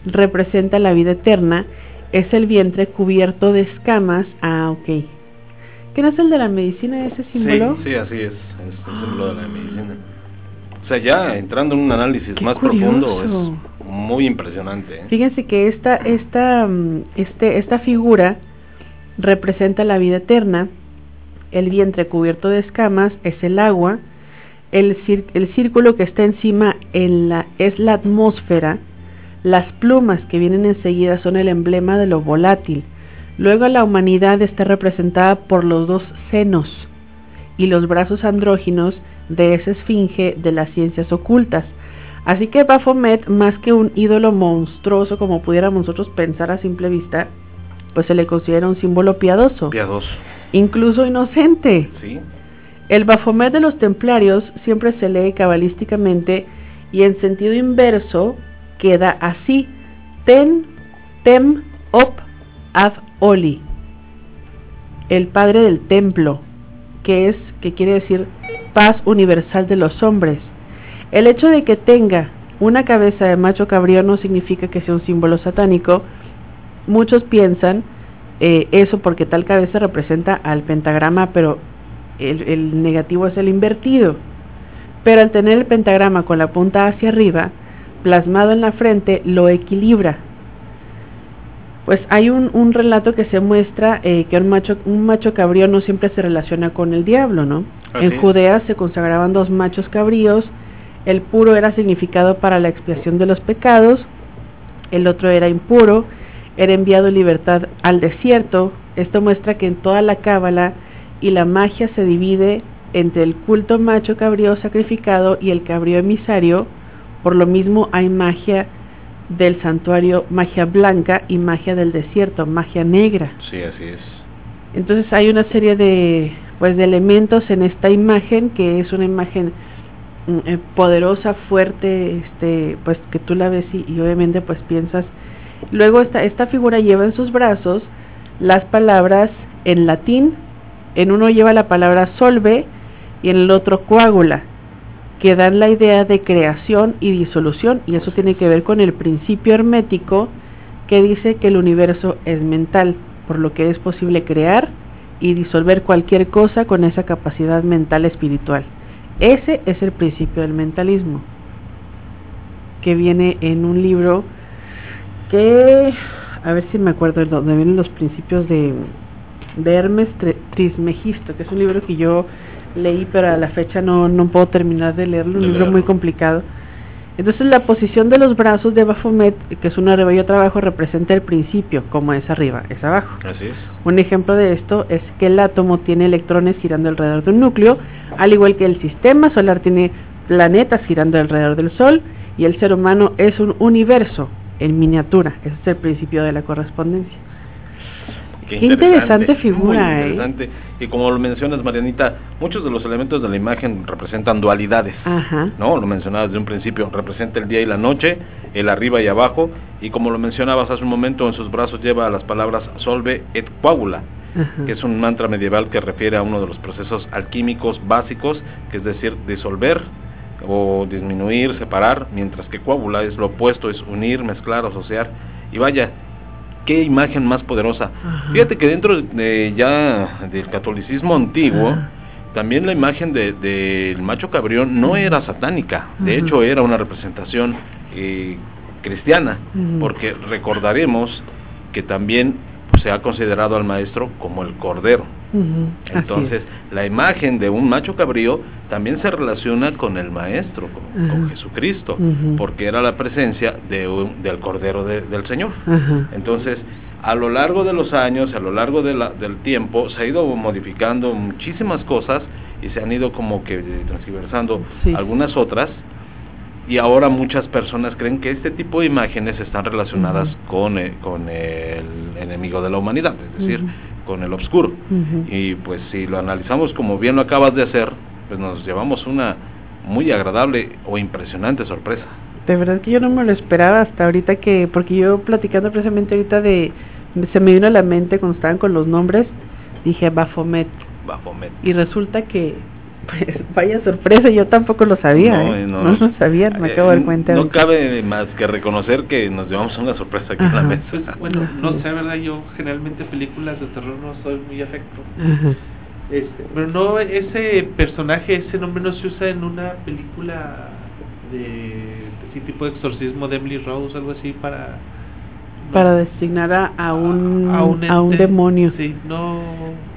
representa 0.05 0.79
la 0.79 0.93
vida 0.93 1.13
eterna, 1.13 1.67
es 2.13 2.33
el 2.33 2.47
vientre 2.47 2.87
cubierto 2.87 3.53
de 3.53 3.63
escamas. 3.63 4.27
Ah, 4.41 4.71
ok. 4.71 5.05
¿Qué 5.95 6.03
no 6.03 6.09
es 6.09 6.19
el 6.19 6.31
de 6.31 6.39
la 6.39 6.49
medicina 6.49 7.07
ese 7.07 7.25
símbolo? 7.33 7.77
Sí, 7.79 7.83
sí, 7.91 7.95
así 7.95 8.15
es. 8.15 8.33
Es 8.33 8.75
el 8.89 9.01
símbolo 9.05 9.35
de 9.35 9.43
la 9.43 9.49
medicina. 9.49 9.97
O 10.85 10.87
sea, 10.89 10.99
ya 10.99 11.37
entrando 11.37 11.75
en 11.75 11.83
un 11.83 11.93
análisis 11.93 12.35
Qué 12.35 12.45
más 12.45 12.55
curioso. 12.55 12.79
profundo, 12.79 13.23
es 13.23 13.85
muy 13.87 14.27
impresionante. 14.27 15.01
¿eh? 15.01 15.05
Fíjense 15.09 15.45
que 15.45 15.69
esta, 15.69 15.97
esta, 15.97 16.67
mm, 16.67 17.03
este, 17.17 17.59
esta 17.59 17.81
figura 17.81 18.37
representa 19.19 19.85
la 19.85 19.99
vida 19.99 20.17
eterna, 20.19 20.69
el 21.51 21.69
vientre 21.71 22.07
cubierto 22.07 22.49
de 22.49 22.61
escamas 22.61 23.13
es 23.25 23.43
el 23.43 23.59
agua, 23.59 23.99
el, 24.71 24.97
cir- 25.05 25.25
el 25.35 25.49
círculo 25.55 25.97
que 25.97 26.05
está 26.05 26.25
encima 26.25 26.77
en 26.93 27.29
la, 27.29 27.47
es 27.59 27.79
la 27.79 27.95
atmósfera, 27.95 28.79
las 29.43 29.71
plumas 29.75 30.21
que 30.29 30.39
vienen 30.39 30.65
enseguida 30.65 31.19
son 31.19 31.37
el 31.37 31.49
emblema 31.49 31.99
de 31.99 32.07
lo 32.07 32.21
volátil, 32.21 32.85
luego 33.39 33.69
la 33.69 33.85
humanidad 33.85 34.43
está 34.43 34.65
representada 34.65 35.37
por 35.37 35.65
los 35.65 35.87
dos 35.87 36.03
senos 36.31 36.69
y 37.57 37.67
los 37.67 37.87
brazos 37.87 38.25
andróginos 38.25 39.01
de 39.29 39.55
esa 39.55 39.73
esfinge 39.73 40.35
de 40.37 40.53
las 40.53 40.71
ciencias 40.71 41.13
ocultas. 41.13 41.65
Así 42.25 42.49
que 42.49 42.65
Baphomet, 42.65 43.27
más 43.29 43.57
que 43.59 43.73
un 43.73 43.93
ídolo 43.95 44.33
monstruoso 44.33 45.19
como 45.19 45.43
pudiéramos 45.43 45.83
nosotros 45.83 46.09
pensar 46.11 46.51
a 46.51 46.59
simple 46.59 46.89
vista, 46.89 47.29
pues 47.95 48.07
se 48.07 48.15
le 48.15 48.27
considera 48.27 48.69
un 48.69 48.77
símbolo 48.77 49.19
piadoso, 49.19 49.71
Piadoso. 49.71 50.09
incluso 50.53 51.07
inocente. 51.07 51.89
Sí. 52.01 52.19
El 52.89 53.05
Baphomet 53.05 53.53
de 53.53 53.61
los 53.61 53.79
templarios 53.79 54.45
siempre 54.65 54.93
se 54.99 55.09
lee 55.09 55.33
cabalísticamente 55.33 56.47
y 56.91 57.03
en 57.03 57.21
sentido 57.21 57.55
inverso 57.55 58.37
queda 58.79 59.11
así: 59.21 59.69
Ten, 60.25 60.65
Tem, 61.25 61.63
Op, 61.91 62.19
Ad, 62.73 62.93
Oli. 63.21 63.61
El 65.09 65.29
padre 65.29 65.61
del 65.61 65.81
templo, 65.89 66.41
que 67.03 67.29
es, 67.29 67.37
que 67.61 67.73
quiere 67.75 67.95
decir 67.95 68.27
paz 68.75 68.97
universal 69.05 69.67
de 69.67 69.77
los 69.77 70.03
hombres. 70.03 70.39
El 71.11 71.27
hecho 71.27 71.49
de 71.49 71.65
que 71.65 71.77
tenga 71.77 72.31
una 72.61 72.85
cabeza 72.85 73.25
de 73.25 73.37
macho 73.37 73.67
cabrío 73.67 74.03
no 74.03 74.17
significa 74.19 74.69
que 74.69 74.81
sea 74.83 74.95
un 74.95 75.03
símbolo 75.03 75.39
satánico. 75.39 76.03
Muchos 76.87 77.25
piensan 77.25 77.85
eh, 78.41 78.69
eso 78.73 78.99
porque 78.99 79.27
tal 79.27 79.45
cabeza 79.45 79.79
representa 79.79 80.35
al 80.35 80.63
pentagrama, 80.63 81.31
pero 81.33 81.59
el, 82.19 82.43
el 82.43 82.83
negativo 82.83 83.27
es 83.27 83.37
el 83.37 83.49
invertido. 83.49 84.17
Pero 85.05 85.23
al 85.23 85.31
tener 85.31 85.59
el 85.59 85.67
pentagrama 85.67 86.25
con 86.25 86.39
la 86.39 86.53
punta 86.53 86.87
hacia 86.87 87.09
arriba, 87.09 87.51
plasmado 88.03 88.53
en 88.53 88.61
la 88.61 88.73
frente, 88.73 89.23
lo 89.25 89.49
equilibra. 89.49 90.19
pues 91.85 92.01
hay 92.11 92.29
un, 92.29 92.51
un 92.53 92.75
relato 92.75 93.15
que 93.15 93.25
se 93.27 93.41
muestra 93.41 94.01
eh, 94.03 94.27
que 94.29 94.37
un 94.37 94.49
macho, 94.49 94.77
un 94.85 95.07
macho 95.07 95.33
cabrío 95.33 95.69
no 95.69 95.81
siempre 95.81 96.11
se 96.11 96.21
relaciona 96.21 96.71
con 96.71 96.93
el 96.93 97.05
diablo, 97.05 97.47
¿no? 97.47 97.65
En. 97.95 98.19
Judea 98.19 98.61
se 98.67 98.75
consagraban 98.75 99.33
dos 99.33 99.49
machos 99.49 99.89
cabríos, 99.89 100.45
el 101.07 101.23
puro 101.23 101.57
era 101.57 101.73
significado 101.73 102.37
para 102.37 102.61
la 102.61 102.69
expiación 102.69 103.17
de 103.17 103.25
los 103.25 103.41
pecados, 103.41 104.05
el 104.91 105.07
otro 105.07 105.31
era 105.31 105.49
impuro, 105.49 106.05
era 106.59 106.75
enviado 106.75 107.09
en 107.09 107.15
libertad 107.15 107.69
al 107.83 108.01
desierto. 108.01 108.73
Esto 108.97 109.23
muestra 109.23 109.55
que 109.55 109.67
en 109.67 109.77
toda 109.77 110.03
la 110.03 110.17
cábala 110.17 110.75
y 111.23 111.31
la 111.31 111.47
magia 111.47 111.89
se 111.95 112.05
divide 112.05 112.63
entre 112.93 113.23
el 113.23 113.35
culto 113.35 113.79
macho 113.79 114.17
cabrío 114.17 114.57
sacrificado 114.57 115.39
y 115.41 115.51
el 115.51 115.63
cabrío 115.63 115.99
emisario. 115.99 116.67
Por 117.29 117.37
lo 117.37 117.45
mismo 117.45 117.91
hay 117.93 118.09
magia 118.09 118.69
del 119.29 119.61
santuario, 119.61 120.25
magia 120.31 120.65
blanca 120.65 121.25
y 121.29 121.37
magia 121.37 121.75
del 121.75 121.93
desierto, 121.93 122.47
magia 122.47 122.85
negra. 122.85 123.33
Sí, 123.51 123.61
así 123.63 123.85
es. 123.85 124.01
Entonces 124.73 125.13
hay 125.13 125.29
una 125.29 125.45
serie 125.45 125.77
de 125.77 126.33
pues 126.59 126.75
de 126.79 126.85
elementos 126.85 127.45
en 127.51 127.65
esta 127.65 127.91
imagen 127.91 128.49
que 128.49 128.81
es 128.81 128.95
una 128.95 129.05
imagen 129.05 129.53
mm, 130.27 130.39
eh, 130.47 130.59
poderosa, 130.75 131.35
fuerte, 131.51 132.17
este, 132.17 132.79
pues 132.87 132.97
que 133.11 133.19
tú 133.19 133.35
la 133.35 133.51
ves 133.51 133.67
y, 133.75 133.85
y 133.87 134.01
obviamente 134.01 134.41
pues 134.41 134.59
piensas. 134.61 135.05
Luego 135.71 136.01
esta 136.01 136.25
esta 136.25 136.47
figura 136.47 136.81
lleva 136.81 137.05
en 137.05 137.13
sus 137.13 137.31
brazos 137.31 137.83
las 138.41 138.65
palabras 138.65 139.29
en 139.67 139.85
latín. 139.85 140.33
En 140.95 141.13
uno 141.13 141.29
lleva 141.29 141.53
la 141.53 141.69
palabra 141.69 142.09
solve 142.19 142.65
y 143.23 143.29
en 143.29 143.37
el 143.37 143.51
otro 143.51 143.83
coágula, 143.83 144.45
que 145.21 145.35
dan 145.35 145.59
la 145.59 145.69
idea 145.69 146.05
de 146.05 146.21
creación 146.21 146.95
y 147.01 147.11
disolución 147.11 147.81
y 147.87 147.97
eso 147.97 148.13
tiene 148.13 148.35
que 148.35 148.49
ver 148.49 148.63
con 148.63 148.81
el 148.81 148.93
principio 148.93 149.55
hermético 149.55 150.29
que 150.87 151.03
dice 151.03 151.37
que 151.37 151.49
el 151.49 151.57
universo 151.57 152.17
es 152.25 152.41
mental, 152.41 152.95
por 153.27 153.39
lo 153.39 153.53
que 153.53 153.69
es 153.69 153.79
posible 153.79 154.25
crear 154.25 154.69
y 155.21 155.35
disolver 155.35 155.83
cualquier 155.83 156.29
cosa 156.29 156.65
con 156.65 156.85
esa 156.85 157.03
capacidad 157.03 157.63
mental 157.63 158.05
espiritual. 158.05 158.65
Ese 159.21 159.61
es 159.67 159.83
el 159.83 159.93
principio 159.93 160.43
del 160.43 160.53
mentalismo, 160.55 161.21
que 162.83 162.95
viene 162.95 163.37
en 163.41 163.65
un 163.65 163.83
libro 163.83 164.23
que, 165.31 165.93
a 166.45 166.53
ver 166.53 166.65
si 166.71 166.79
me 166.79 166.91
acuerdo 166.91 167.21
de 167.21 167.27
dónde 167.27 167.57
vienen 167.57 167.77
los 167.77 167.89
principios 167.91 168.49
de, 168.49 168.73
de 169.57 169.75
Hermes 169.75 170.09
Tri- 170.21 170.37
Trismegisto, 170.55 171.37
que 171.37 171.43
es 171.43 171.51
un 171.51 171.59
libro 171.59 171.85
que 171.85 171.97
yo 171.97 172.27
leí, 172.75 173.07
pero 173.11 173.29
a 173.29 173.37
la 173.37 173.49
fecha 173.49 173.81
no, 173.83 174.09
no 174.09 174.27
puedo 174.29 174.49
terminar 174.49 174.95
de 174.97 175.07
leerlo, 175.07 175.35
un 175.35 175.41
De 175.41 175.47
libro 175.47 175.59
leerlo. 175.61 175.73
muy 175.73 175.83
complicado. 175.83 176.43
Entonces 177.17 177.47
la 177.49 177.67
posición 177.67 178.11
de 178.11 178.19
los 178.19 178.37
brazos 178.37 178.75
de 178.75 178.85
Baphomet, 178.85 179.35
que 179.61 179.69
es 179.69 179.77
un 179.77 179.89
arriba 179.89 180.15
y 180.15 180.21
otro 180.21 180.37
abajo, 180.39 180.61
representa 180.61 181.15
el 181.15 181.23
principio, 181.23 181.83
como 181.91 182.13
es 182.13 182.29
arriba, 182.31 182.63
es 182.69 182.83
abajo. 182.85 183.19
Así 183.25 183.47
es. 183.47 183.57
Un 183.85 183.99
ejemplo 183.99 184.35
de 184.35 184.53
esto 184.53 184.87
es 184.89 185.03
que 185.19 185.27
el 185.27 185.41
átomo 185.41 185.79
tiene 185.79 186.05
electrones 186.07 186.57
girando 186.59 186.89
alrededor 186.89 187.25
de 187.25 187.31
un 187.33 187.41
núcleo, 187.41 187.77
al 188.17 188.33
igual 188.33 188.55
que 188.55 188.67
el 188.67 188.81
sistema 188.81 189.31
solar 189.31 189.59
tiene 189.61 189.91
planetas 190.29 190.81
girando 190.87 191.19
alrededor 191.19 191.57
del 191.57 191.73
Sol, 191.73 192.03
y 192.37 192.45
el 192.45 192.57
ser 192.61 192.73
humano 192.73 193.13
es 193.19 193.41
un 193.41 193.57
universo 193.59 194.29
en 194.61 194.79
miniatura. 194.79 195.35
Ese 195.45 195.55
es 195.61 195.67
el 195.67 195.77
principio 195.77 196.23
de 196.23 196.31
la 196.31 196.43
correspondencia. 196.43 197.19
Qué 198.49 198.57
interesante 198.57 199.35
figura, 199.37 199.81
muy 199.81 199.93
¿eh? 199.93 200.09
interesante. 200.09 200.51
Y 200.81 200.87
como 200.87 201.11
lo 201.11 201.19
mencionas, 201.19 201.63
Marianita, 201.63 202.15
muchos 202.41 202.65
de 202.65 202.71
los 202.71 202.85
elementos 202.85 203.21
de 203.21 203.29
la 203.29 203.37
imagen 203.37 203.87
representan 203.87 204.41
dualidades. 204.41 204.95
Ajá. 205.05 205.51
¿no? 205.59 205.77
Lo 205.77 205.87
mencionabas 205.87 206.29
desde 206.29 206.39
un 206.39 206.45
principio, 206.45 206.89
representa 206.93 207.39
el 207.41 207.49
día 207.49 207.61
y 207.61 207.67
la 207.67 207.77
noche, 207.77 208.19
el 208.55 208.69
arriba 208.69 209.03
y 209.03 209.09
abajo, 209.09 209.51
y 209.81 209.91
como 209.91 210.11
lo 210.11 210.19
mencionabas 210.19 210.71
hace 210.71 210.83
un 210.83 210.89
momento, 210.89 211.27
en 211.27 211.35
sus 211.35 211.51
brazos 211.51 211.83
lleva 211.83 212.09
las 212.11 212.25
palabras 212.25 212.63
solve 212.79 213.23
et 213.35 213.47
coagula, 213.61 214.03
Ajá. 214.35 214.67
que 214.67 214.73
es 214.73 214.83
un 214.83 215.01
mantra 215.01 215.29
medieval 215.29 215.69
que 215.69 215.81
refiere 215.81 216.17
a 216.17 216.23
uno 216.23 216.41
de 216.41 216.47
los 216.47 216.59
procesos 216.59 217.07
alquímicos 217.13 217.81
básicos, 217.87 218.41
que 218.71 218.79
es 218.79 218.85
decir, 218.85 219.17
disolver 219.27 219.83
o 220.47 220.87
disminuir, 220.89 221.59
separar, 221.59 222.07
mientras 222.15 222.47
que 222.47 222.61
coágula 222.61 223.03
es 223.03 223.17
lo 223.17 223.27
opuesto, 223.27 223.69
es 223.71 223.81
unir, 223.83 224.23
mezclar, 224.23 224.65
asociar, 224.65 225.11
y 225.51 225.59
vaya, 225.59 225.91
qué 226.69 226.83
imagen 226.83 227.25
más 227.25 227.43
poderosa. 227.45 227.91
Ajá. 228.05 228.31
Fíjate 228.33 228.59
que 228.59 228.67
dentro 228.67 229.01
de 229.01 229.55
ya 229.57 230.29
del 230.31 230.49
catolicismo 230.51 231.17
antiguo, 231.17 231.71
Ajá. 231.71 231.91
también 232.35 232.67
la 232.67 232.73
imagen 232.73 233.15
de- 233.15 233.33
del 233.33 234.03
macho 234.03 234.29
cabrión 234.29 234.79
no 234.79 234.95
era 234.95 235.23
satánica, 235.23 235.87
de 235.99 236.19
hecho 236.19 236.43
era 236.43 236.61
una 236.61 236.77
representación 236.77 237.57
eh, 237.97 238.37
cristiana, 238.83 239.39
porque 239.81 240.13
recordaremos 240.29 241.23
que 241.73 241.83
también 241.83 242.35
se 242.83 242.91
ha 242.91 243.01
considerado 243.03 243.57
al 243.57 243.65
maestro 243.65 244.11
como 244.19 244.43
el 244.43 244.55
cordero. 244.55 245.05
Entonces, 245.95 246.43
la 246.73 246.87
imagen 246.87 247.39
de 247.39 247.51
un 247.51 247.69
macho 247.69 247.95
cabrío 247.97 248.41
también 248.71 249.01
se 249.03 249.11
relaciona 249.11 249.73
con 249.73 249.97
el 249.99 250.11
maestro, 250.11 250.69
con. 250.69 251.29
Jesucristo, 251.31 251.97
porque 252.37 252.67
era 252.67 252.81
la 252.83 252.97
presencia 252.97 253.55
de 253.69 253.87
un- 253.89 254.23
del 254.23 254.39
cordero 254.41 254.85
de- 254.85 255.03
del 255.03 255.27
Señor. 255.27 255.51
Entonces, 256.13 256.59
a 257.03 257.15
lo 257.15 257.29
largo 257.31 257.63
de 257.65 257.73
los 257.73 257.93
años, 257.93 258.35
a 258.35 258.41
lo 258.41 258.51
largo 258.53 258.83
de 258.83 258.95
la- 258.95 259.11
del 259.11 259.37
tiempo, 259.39 259.89
se 259.91 260.03
ha 260.03 260.07
ido 260.07 260.25
modificando 260.35 261.13
muchísimas 261.15 261.85
cosas 261.85 262.23
y 262.63 262.69
se 262.71 262.81
han 262.83 262.91
ido 262.91 263.13
como 263.13 263.45
que 263.45 263.59
transgiversando 263.87 264.65
Sí. 264.83 264.95
algunas 264.97 265.37
otras. 265.37 265.71
Y 266.69 266.79
ahora 266.79 267.09
muchas 267.09 267.49
personas 267.49 267.97
creen 267.97 268.21
que 268.21 268.31
este 268.31 268.51
tipo 268.51 268.81
de 268.81 268.87
imágenes 268.87 269.41
están 269.41 269.65
relacionadas 269.65 270.29
con, 270.49 270.77
eh, 270.79 270.95
con 271.01 271.29
el 271.29 272.17
enemigo 272.21 272.61
de 272.61 272.69
la 272.69 272.79
humanidad, 272.79 273.15
es 273.15 273.41
decir, 273.41 273.65
con 274.05 274.23
el 274.23 274.33
obscuro. 274.33 274.69
Ujú. 274.69 275.25
Y 275.31 275.55
pues 275.55 275.81
si 275.91 276.07
lo 276.07 276.19
analizamos 276.19 276.75
como 276.75 276.99
bien 276.99 277.17
lo 277.17 277.23
acabas 277.23 277.55
de 277.55 277.63
hacer, 277.63 277.91
pues 278.29 278.39
nos 278.39 278.67
llevamos 278.67 279.07
una 279.07 279.37
muy 279.87 280.13
agradable 280.13 280.71
o 280.87 280.99
impresionante 280.99 281.65
sorpresa. 281.65 282.05
De 282.47 282.57
verdad 282.57 282.81
que 282.81 282.91
yo 282.91 283.01
no 283.01 283.11
me 283.11 283.25
lo 283.25 283.33
esperaba 283.33 283.83
hasta 283.83 284.05
ahorita 284.05 284.37
que, 284.37 284.69
porque 284.73 284.97
yo 284.97 285.19
platicando 285.21 285.71
precisamente 285.71 286.15
ahorita 286.15 286.41
de, 286.41 286.73
se 287.33 287.41
me 287.41 287.53
vino 287.53 287.67
a 287.67 287.71
la 287.71 287.83
mente 287.83 288.19
cuando 288.19 288.37
estaban 288.37 288.59
con 288.59 288.73
los 288.73 288.87
nombres, 288.87 289.27
dije 289.85 290.11
Baphomet, 290.11 290.69
Baphomet. 291.07 291.51
y 291.63 291.73
resulta 291.73 292.23
que, 292.23 292.55
pues 293.09 293.41
vaya 293.55 293.81
sorpresa, 293.85 294.29
yo 294.31 294.47
tampoco 294.47 294.85
lo 294.85 294.97
sabía, 294.97 295.43
No, 295.43 295.55
¿eh? 295.57 295.67
no, 295.67 295.83
no. 295.83 295.91
lo 295.93 296.13
sabía, 296.19 296.51
me 296.51 296.69
Eh, 296.69 296.73
acabo 296.73 296.91
de 296.91 296.97
dar 296.97 297.05
cuenta. 297.05 297.33
No 297.33 297.39
ahorita. 297.41 297.59
cabe 297.61 298.03
más 298.03 298.27
que 298.37 298.47
reconocer 298.47 299.05
que 299.05 299.29
nos 299.31 299.49
llevamos 299.49 299.77
una 299.79 299.95
sorpresa 299.97 300.33
aquí 300.35 300.45
en 300.45 300.55
la 300.55 300.63
mesa. 300.63 300.83
Pues 300.91 301.19
bueno, 301.19 301.49
no 301.61 301.73
sé, 301.81 301.93
¿verdad? 301.93 302.15
Yo 302.17 302.43
generalmente 302.57 303.05
películas 303.05 303.59
de 303.61 303.67
terror 303.69 303.97
no 304.01 304.15
soy 304.23 304.41
muy 304.47 304.61
afecto. 304.63 305.01
Ajá. 305.19 305.51
Este, 306.11 306.45
pero 306.55 306.67
no, 306.69 306.99
ese 306.99 307.69
personaje, 307.77 308.37
ese 308.37 308.59
nombre 308.59 308.83
no 308.83 308.93
se 308.95 309.07
usa 309.09 309.29
en 309.29 309.45
una 309.45 309.73
película 309.85 310.69
de 311.31 312.05
así 312.31 312.41
tipo 312.41 312.65
de 312.65 312.71
exorcismo 312.73 313.29
de 313.29 313.37
Emily 313.37 313.59
Rose, 313.59 313.95
algo 313.97 314.13
así 314.13 314.33
para 314.41 314.77
Para 315.73 315.97
designar 315.97 316.51
a, 316.51 316.73
a 316.79 316.95
un, 316.95 317.51
a 317.51 317.63
un, 317.65 317.85
a 317.85 318.17
demonio. 318.17 318.73
Sí, 318.79 318.95
no. 319.07 319.41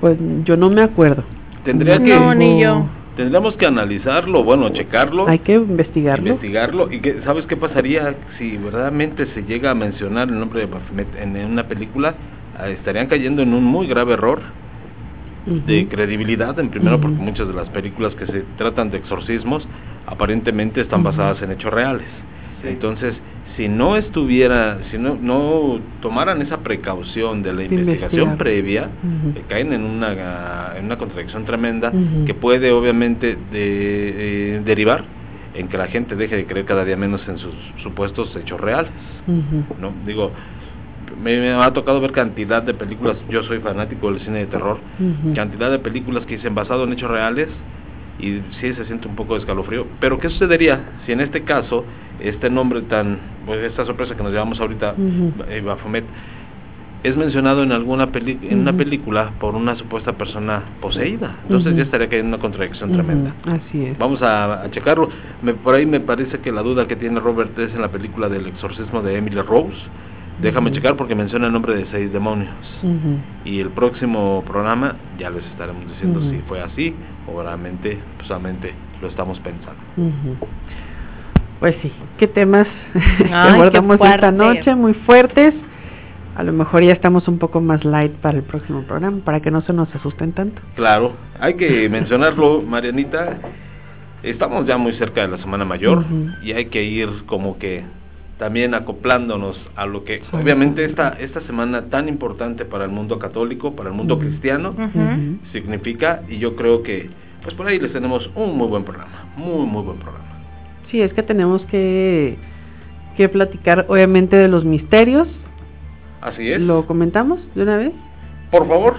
Pues 0.02 0.18
yo 0.44 0.58
no 0.58 0.70
me 0.70 0.82
acuerdo. 0.82 1.24
Tendría 1.64 1.98
que 2.00 2.10
No, 2.14 2.34
ni 2.36 2.62
yo. 2.62 2.86
Tendríamos 3.16 3.56
que 3.56 3.66
analizarlo, 3.66 4.44
bueno, 4.44 4.70
checarlo, 4.70 5.28
Hay 5.28 5.40
que 5.40 5.56
investigarlo. 5.56 6.28
investigarlo 6.30 6.92
y 6.92 7.00
que 7.00 7.22
sabes 7.24 7.46
qué 7.46 7.58
pasaría 7.58 8.16
si 8.38 8.58
verdaderamente 8.58 9.28
se 9.34 9.44
llega 9.44 9.72
a 9.72 9.76
mencionar 9.76 10.30
el 10.30 10.40
nombre 10.40 10.62
de 10.62 10.66
Baphomet 10.68 11.08
en, 11.18 11.36
una 11.46 11.68
película, 11.68 12.16
Ah, 12.58 12.70
estarían 12.70 13.08
cayendo 13.08 13.42
en 13.42 13.54
un 13.54 13.64
muy 13.64 13.88
grave 13.88 14.14
error 14.14 14.42
de 15.46 15.88
credibilidad 15.88 16.60
en 16.60 16.70
primero 16.70 17.02
porque 17.02 17.18
muchas 17.18 17.48
de 17.48 17.54
las 17.54 17.70
películas 17.70 18.14
que 18.14 18.28
se 18.28 18.44
tratan 18.58 18.92
de 18.92 18.98
exorcismos 18.98 19.68
aparentemente 20.06 20.82
están 20.82 21.02
basadas 21.02 21.42
en 21.42 21.52
hechos 21.52 21.74
reales. 21.74 22.06
Sí. 22.62 22.68
Entonces, 22.68 23.16
si 23.62 23.70
no 23.70 23.96
estuviera, 23.96 24.80
si 24.90 24.98
no, 24.98 25.16
no 25.22 25.80
tomaran 26.02 26.42
esa 26.42 26.58
precaución 26.62 27.44
de 27.44 27.54
la 27.54 27.60
De 27.60 27.66
investigación 27.66 28.22
investigar. 28.32 28.38
previa, 28.38 28.90
eh, 29.36 29.44
caen 29.48 29.72
en 29.74 29.84
una, 29.84 30.74
en 30.78 30.86
una 30.86 30.98
contradicción 30.98 31.46
tremenda 31.46 31.92
que 32.26 32.34
puede 32.34 32.72
obviamente 32.72 33.36
de- 33.36 34.56
eh, 34.56 34.62
derivar 34.66 35.04
en 35.54 35.68
que 35.68 35.78
la 35.78 35.88
gente 35.88 36.16
deje 36.16 36.38
de 36.38 36.46
creer 36.48 36.66
cada 36.66 36.84
día 36.86 36.98
menos 36.98 37.22
en 37.28 37.38
sus 37.38 37.54
supuestos 37.84 38.36
hechos 38.36 38.60
reales. 38.60 38.92
¿no? 39.80 39.94
Digo, 40.08 40.32
me, 41.22 41.38
me 41.40 41.50
ha 41.52 41.72
tocado 41.72 42.02
ver 42.02 42.14
cantidad 42.14 42.64
de 42.64 42.74
películas, 42.74 43.18
yo 43.30 43.44
soy 43.44 43.60
fanático 43.60 44.12
del 44.12 44.22
cine 44.22 44.40
de 44.40 44.46
terror, 44.48 44.80
cantidad 45.36 45.70
de 45.70 45.78
películas 45.78 46.26
que 46.26 46.38
dicen 46.38 46.56
basado 46.56 46.86
en 46.86 46.94
hechos 46.94 47.12
reales 47.12 47.50
y 48.20 48.40
sí 48.60 48.74
se 48.74 48.86
siente 48.86 49.08
un 49.08 49.16
poco 49.16 49.36
de 49.36 49.42
escalofrío. 49.42 49.86
Pero 50.00 50.18
¿qué 50.20 50.30
sucedería 50.30 50.80
si 51.06 51.12
en 51.12 51.20
este 51.22 51.44
caso 51.44 51.86
este 52.22 52.50
nombre 52.50 52.82
tan, 52.84 53.20
pues 53.46 53.60
esta 53.60 53.86
sorpresa 53.86 54.16
que 54.16 54.24
nos 54.24 54.32
llevamos 54.32 54.60
ahorita, 54.60 54.96
Ujú. 54.98 55.34
eh, 55.48 55.62
Baphomet, 55.62 56.06
es 57.04 57.18
mencionado 57.18 57.64
en 57.64 57.72
alguna 57.72 58.12
peli 58.12 58.38
en 58.44 58.60
una 58.60 58.74
película 58.74 59.32
por 59.40 59.56
una 59.56 59.76
supuesta 59.76 60.14
persona 60.14 60.66
poseída? 60.82 61.40
Entonces 61.44 61.76
ya 61.76 61.84
estaría 61.84 62.20
en 62.20 62.28
una 62.28 62.38
contradicción 62.38 62.92
tremenda. 62.92 63.34
Así 63.44 63.86
es. 63.86 63.98
Vamos 63.98 64.22
a, 64.22 64.62
a 64.64 64.70
checarlo. 64.70 65.10
Me- 65.42 65.56
por 65.56 65.74
ahí 65.74 65.88
me 65.88 66.00
parece 66.00 66.40
que 66.40 66.52
la 66.52 66.62
duda 66.62 66.88
que 66.88 66.96
tiene 66.96 67.20
Robert 67.20 67.58
es 67.58 67.74
en 67.74 67.82
la 67.82 67.88
película 67.90 68.30
del 68.30 68.46
exorcismo 68.46 69.02
de 69.02 69.18
Emily 69.18 69.42
Rose, 69.42 69.76
Déjame 70.40 70.72
checar 70.72 70.96
porque 70.96 71.14
menciona 71.14 71.48
el 71.48 71.54
nombre 71.54 71.76
de 71.76 71.86
seis 71.92 72.12
demonios. 72.12 72.50
Y 73.46 73.60
el 73.60 73.70
próximo 73.70 74.44
programa 74.48 74.96
ya 75.20 75.30
les 75.30 75.46
estaremos 75.46 75.88
diciendo 75.88 76.20
si 76.32 76.38
fue 76.48 76.62
así 76.62 76.96
o 77.28 77.42
realmente 77.44 78.00
pues, 78.18 78.28
solamente 78.28 78.74
lo 79.02 79.08
estamos 79.08 79.40
pensando. 79.40 79.82
Pues 81.62 81.76
sí, 81.84 81.92
qué 82.18 82.28
temas 82.28 82.68
que 83.20 83.26
Ay, 83.32 83.54
abordamos 83.54 84.00
qué 84.00 84.08
esta 84.08 84.32
noche, 84.32 84.74
muy 84.74 84.96
fuertes. 84.96 85.54
A 86.36 86.42
lo 86.42 86.54
mejor 86.54 86.82
ya 86.82 86.92
estamos 86.92 87.28
un 87.28 87.38
poco 87.38 87.62
más 87.62 87.86
light 87.86 88.14
para 88.14 88.40
el 88.40 88.44
próximo 88.44 88.82
programa, 88.82 89.20
para 89.24 89.42
que 89.42 89.52
no 89.52 89.62
se 89.62 89.72
nos 89.72 89.94
asusten 89.94 90.32
tanto. 90.32 90.60
Claro, 90.76 91.14
hay 91.40 91.54
que 91.54 91.88
mencionarlo, 91.92 92.64
Marianita. 92.64 93.38
Estamos 94.24 94.66
ya 94.66 94.78
muy 94.78 94.94
cerca 94.94 95.22
de 95.22 95.28
la 95.28 95.38
Semana 95.38 95.64
Mayor 95.64 96.04
y 96.42 96.52
hay 96.52 96.66
que 96.66 96.84
ir 96.84 97.10
como 97.28 97.60
que 97.60 97.84
también 98.40 98.74
acoplándonos 98.74 99.60
a 99.76 99.86
lo 99.86 100.04
que 100.04 100.24
obviamente 100.32 100.86
esta 100.86 101.10
esta 101.20 101.42
semana 101.42 101.90
tan 101.90 102.08
importante 102.08 102.66
para 102.66 102.86
el 102.86 102.92
mundo 102.92 103.20
católico, 103.20 103.76
para 103.76 103.90
el 103.90 103.96
mundo 103.96 104.18
cristiano 104.18 104.76
significa 105.52 106.22
y 106.28 106.38
yo 106.38 106.56
creo 106.56 106.82
que 106.84 107.10
pues 107.44 107.56
por 107.56 107.68
ahí 107.68 107.80
les 107.80 107.94
tenemos 107.94 108.30
un 108.36 108.58
muy 108.58 108.68
buen 108.68 108.84
programa, 108.84 109.26
muy 109.38 109.66
muy 109.66 109.84
buen 109.84 109.98
programa. 109.98 110.31
Sí, 110.92 111.02
es 111.02 111.14
que 111.14 111.24
tenemos 111.24 111.64
que, 111.66 112.38
que 113.18 113.30
platicar 113.30 113.86
obviamente 113.90 114.36
de 114.36 114.48
los 114.50 114.66
misterios. 114.66 115.28
Así 116.22 116.52
es. 116.52 116.62
¿Lo 116.62 116.86
comentamos 116.86 117.40
de 117.56 117.64
una 117.64 117.78
vez? 117.78 117.94
Por 118.52 118.68
favor. 118.68 118.96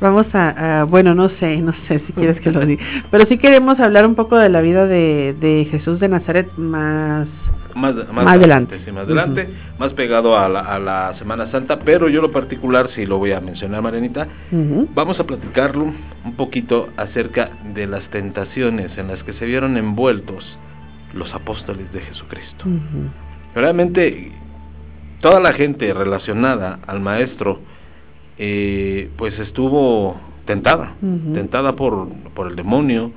Vamos 0.00 0.26
a, 0.34 0.80
a- 0.80 0.84
bueno, 0.84 1.14
no 1.14 1.30
sé, 1.30 1.56
no 1.58 1.72
sé 1.88 2.00
si 2.00 2.12
quieres 2.12 2.38
que 2.40 2.50
lo 2.50 2.60
diga, 2.66 2.84
pero 3.10 3.24
sí 3.26 3.38
queremos 3.38 3.80
hablar 3.80 4.04
un 4.06 4.14
poco 4.14 4.36
de 4.36 4.48
la 4.50 4.60
vida 4.60 4.86
de, 4.86 5.34
de 5.40 5.66
Jesús 5.70 5.98
de 6.00 6.08
Nazaret 6.08 6.48
más... 6.56 7.26
Más, 7.74 7.92
Más 8.12 8.26
adelante. 8.28 8.78
sí, 8.84 8.92
más 8.92 9.02
adelante, 9.04 9.48
más 9.80 9.92
pegado 9.94 10.38
a 10.38 10.48
la, 10.48 10.60
a 10.60 10.78
la 10.78 11.14
Semana 11.18 11.50
Santa, 11.50 11.80
pero 11.80 12.08
yo 12.08 12.22
lo 12.22 12.30
particular 12.30 12.88
sí 12.94 13.04
lo 13.04 13.18
voy 13.18 13.32
a 13.32 13.40
mencionar, 13.40 13.82
Marianita, 13.82 14.28
Ujú. 14.52 14.88
Vamos 14.94 15.18
a 15.18 15.24
platicarlo 15.24 15.82
un 16.24 16.36
poquito 16.36 16.90
acerca 16.96 17.50
de 17.74 17.88
las 17.88 18.04
tentaciones 18.10 18.96
en 18.96 19.08
las 19.08 19.20
que 19.24 19.32
se 19.32 19.46
vieron 19.46 19.76
envueltos 19.76 20.44
los 21.14 21.32
apóstoles 21.32 21.92
de 21.92 22.00
Jesucristo. 22.00 22.64
Realmente 23.54 24.32
toda 25.20 25.40
la 25.40 25.52
gente 25.52 25.92
relacionada 25.94 26.80
al 26.86 27.00
maestro 27.00 27.60
eh, 28.36 29.10
pues 29.16 29.38
estuvo 29.38 30.20
tentada, 30.44 30.94
tentada 31.32 31.74
por, 31.76 32.08
por 32.34 32.48
el 32.48 32.56
demonio, 32.56 33.12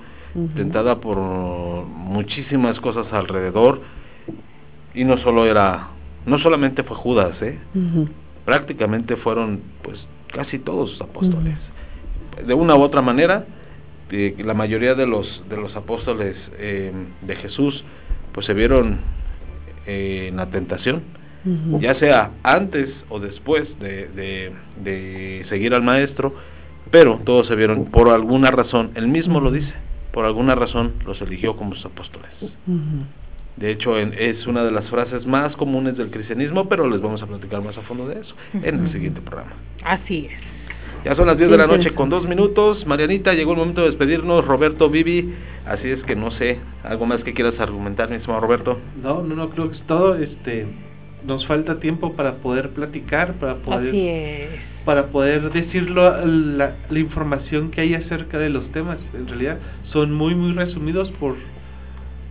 tentada 0.55 0.99
por 0.99 1.17
muchísimas 1.17 2.79
cosas 2.79 3.11
alrededor. 3.11 3.81
Y 4.93 5.03
no 5.03 5.17
solo 5.17 5.45
era, 5.45 5.89
no 6.25 6.39
solamente 6.39 6.83
fue 6.83 6.95
Judas, 6.95 7.41
¿eh? 7.41 7.57
Prácticamente 8.45 9.15
fueron 9.17 9.61
pues 9.83 9.99
casi 10.33 10.59
todos 10.59 10.91
los 10.91 11.01
apóstoles. 11.01 11.57
De 12.45 12.53
una 12.53 12.75
u 12.75 12.81
otra 12.81 13.01
manera 13.01 13.45
eh, 14.11 14.35
la 14.43 14.53
mayoría 14.53 14.95
de 14.95 15.05
los 15.07 15.43
de 15.49 15.57
los 15.57 15.75
apóstoles 15.75 16.35
eh, 16.57 16.91
de 17.21 17.35
Jesús 17.35 17.83
pues 18.33 18.45
se 18.45 18.53
vieron 18.53 18.99
eh, 19.85 20.27
en 20.29 20.37
la 20.37 20.47
tentación 20.47 21.01
ya 21.79 21.95
sea 21.95 22.31
antes 22.43 22.89
o 23.09 23.19
después 23.19 23.67
de, 23.79 24.07
de, 24.09 24.51
de 24.83 25.45
seguir 25.49 25.73
al 25.73 25.83
maestro 25.83 26.33
pero 26.91 27.21
todos 27.25 27.47
se 27.47 27.55
vieron 27.55 27.85
por 27.85 28.09
alguna 28.09 28.51
razón 28.51 28.91
él 28.95 29.07
mismo 29.07 29.39
lo 29.39 29.51
dice 29.51 29.73
por 30.11 30.25
alguna 30.25 30.55
razón 30.55 30.93
los 31.05 31.21
eligió 31.21 31.55
como 31.55 31.75
sus 31.75 31.85
apóstoles. 31.85 32.29
De 33.55 33.71
hecho, 33.71 33.97
en- 33.99 34.13
es 34.17 34.45
una 34.47 34.63
de 34.63 34.71
las 34.71 34.89
frases 34.89 35.25
más 35.27 35.55
comunes 35.55 35.95
del 35.97 36.09
cristianismo, 36.11 36.67
pero 36.67 36.87
les 36.89 37.01
vamos 37.01 37.21
a 37.21 37.27
platicar 37.27 37.61
más 37.63 37.77
a 37.77 37.81
fondo 37.83 38.07
de 38.07 38.21
eso 38.21 38.35
en 38.53 38.85
el 38.85 38.91
siguiente 38.91 39.21
programa. 39.21 39.51
Así 39.83 40.27
es. 40.31 40.39
Ya 41.07 41.15
son 41.15 41.27
las 41.27 41.37
10 41.37 41.51
de 41.51 41.57
la 41.57 41.67
noche 41.67 41.91
con 41.91 42.09
dos 42.09 42.27
minutos. 42.27 42.85
Marianita, 42.85 43.33
llegó 43.33 43.53
el 43.53 43.59
momento 43.59 43.79
de 43.79 43.91
despedirnos. 43.91 44.43
Roberto, 44.45 44.89
Vivi, 44.89 45.33
así 45.65 45.87
es 45.87 46.03
que 46.03 46.17
no 46.17 46.31
sé, 46.31 46.59
algo 46.83 47.05
más 47.05 47.23
que 47.23 47.33
quieras 47.33 47.57
argumentar, 47.61 48.09
mi 48.09 48.17
estimado 48.17 48.41
Roberto. 48.41 48.77
No, 49.01 49.23
no, 49.23 49.33
no, 49.33 49.49
creo 49.51 49.69
que 49.69 49.77
es 49.77 49.83
todo. 49.83 50.15
Este, 50.15 50.65
nos 51.25 51.47
falta 51.47 51.79
tiempo 51.79 52.11
para 52.17 52.39
poder 52.39 52.71
platicar, 52.71 53.35
para 53.35 53.55
poder, 53.55 53.87
Así 53.87 54.05
es. 54.05 54.49
para 54.83 55.05
poder 55.05 55.49
decirlo 55.53 56.25
la, 56.25 56.75
la 56.89 56.99
información 56.99 57.71
que 57.71 57.79
hay 57.79 57.93
acerca 57.93 58.37
de 58.37 58.49
los 58.49 58.69
temas. 58.73 58.97
En 59.13 59.29
realidad 59.29 59.59
son 59.93 60.11
muy, 60.13 60.35
muy 60.35 60.51
resumidos 60.51 61.09
por, 61.21 61.35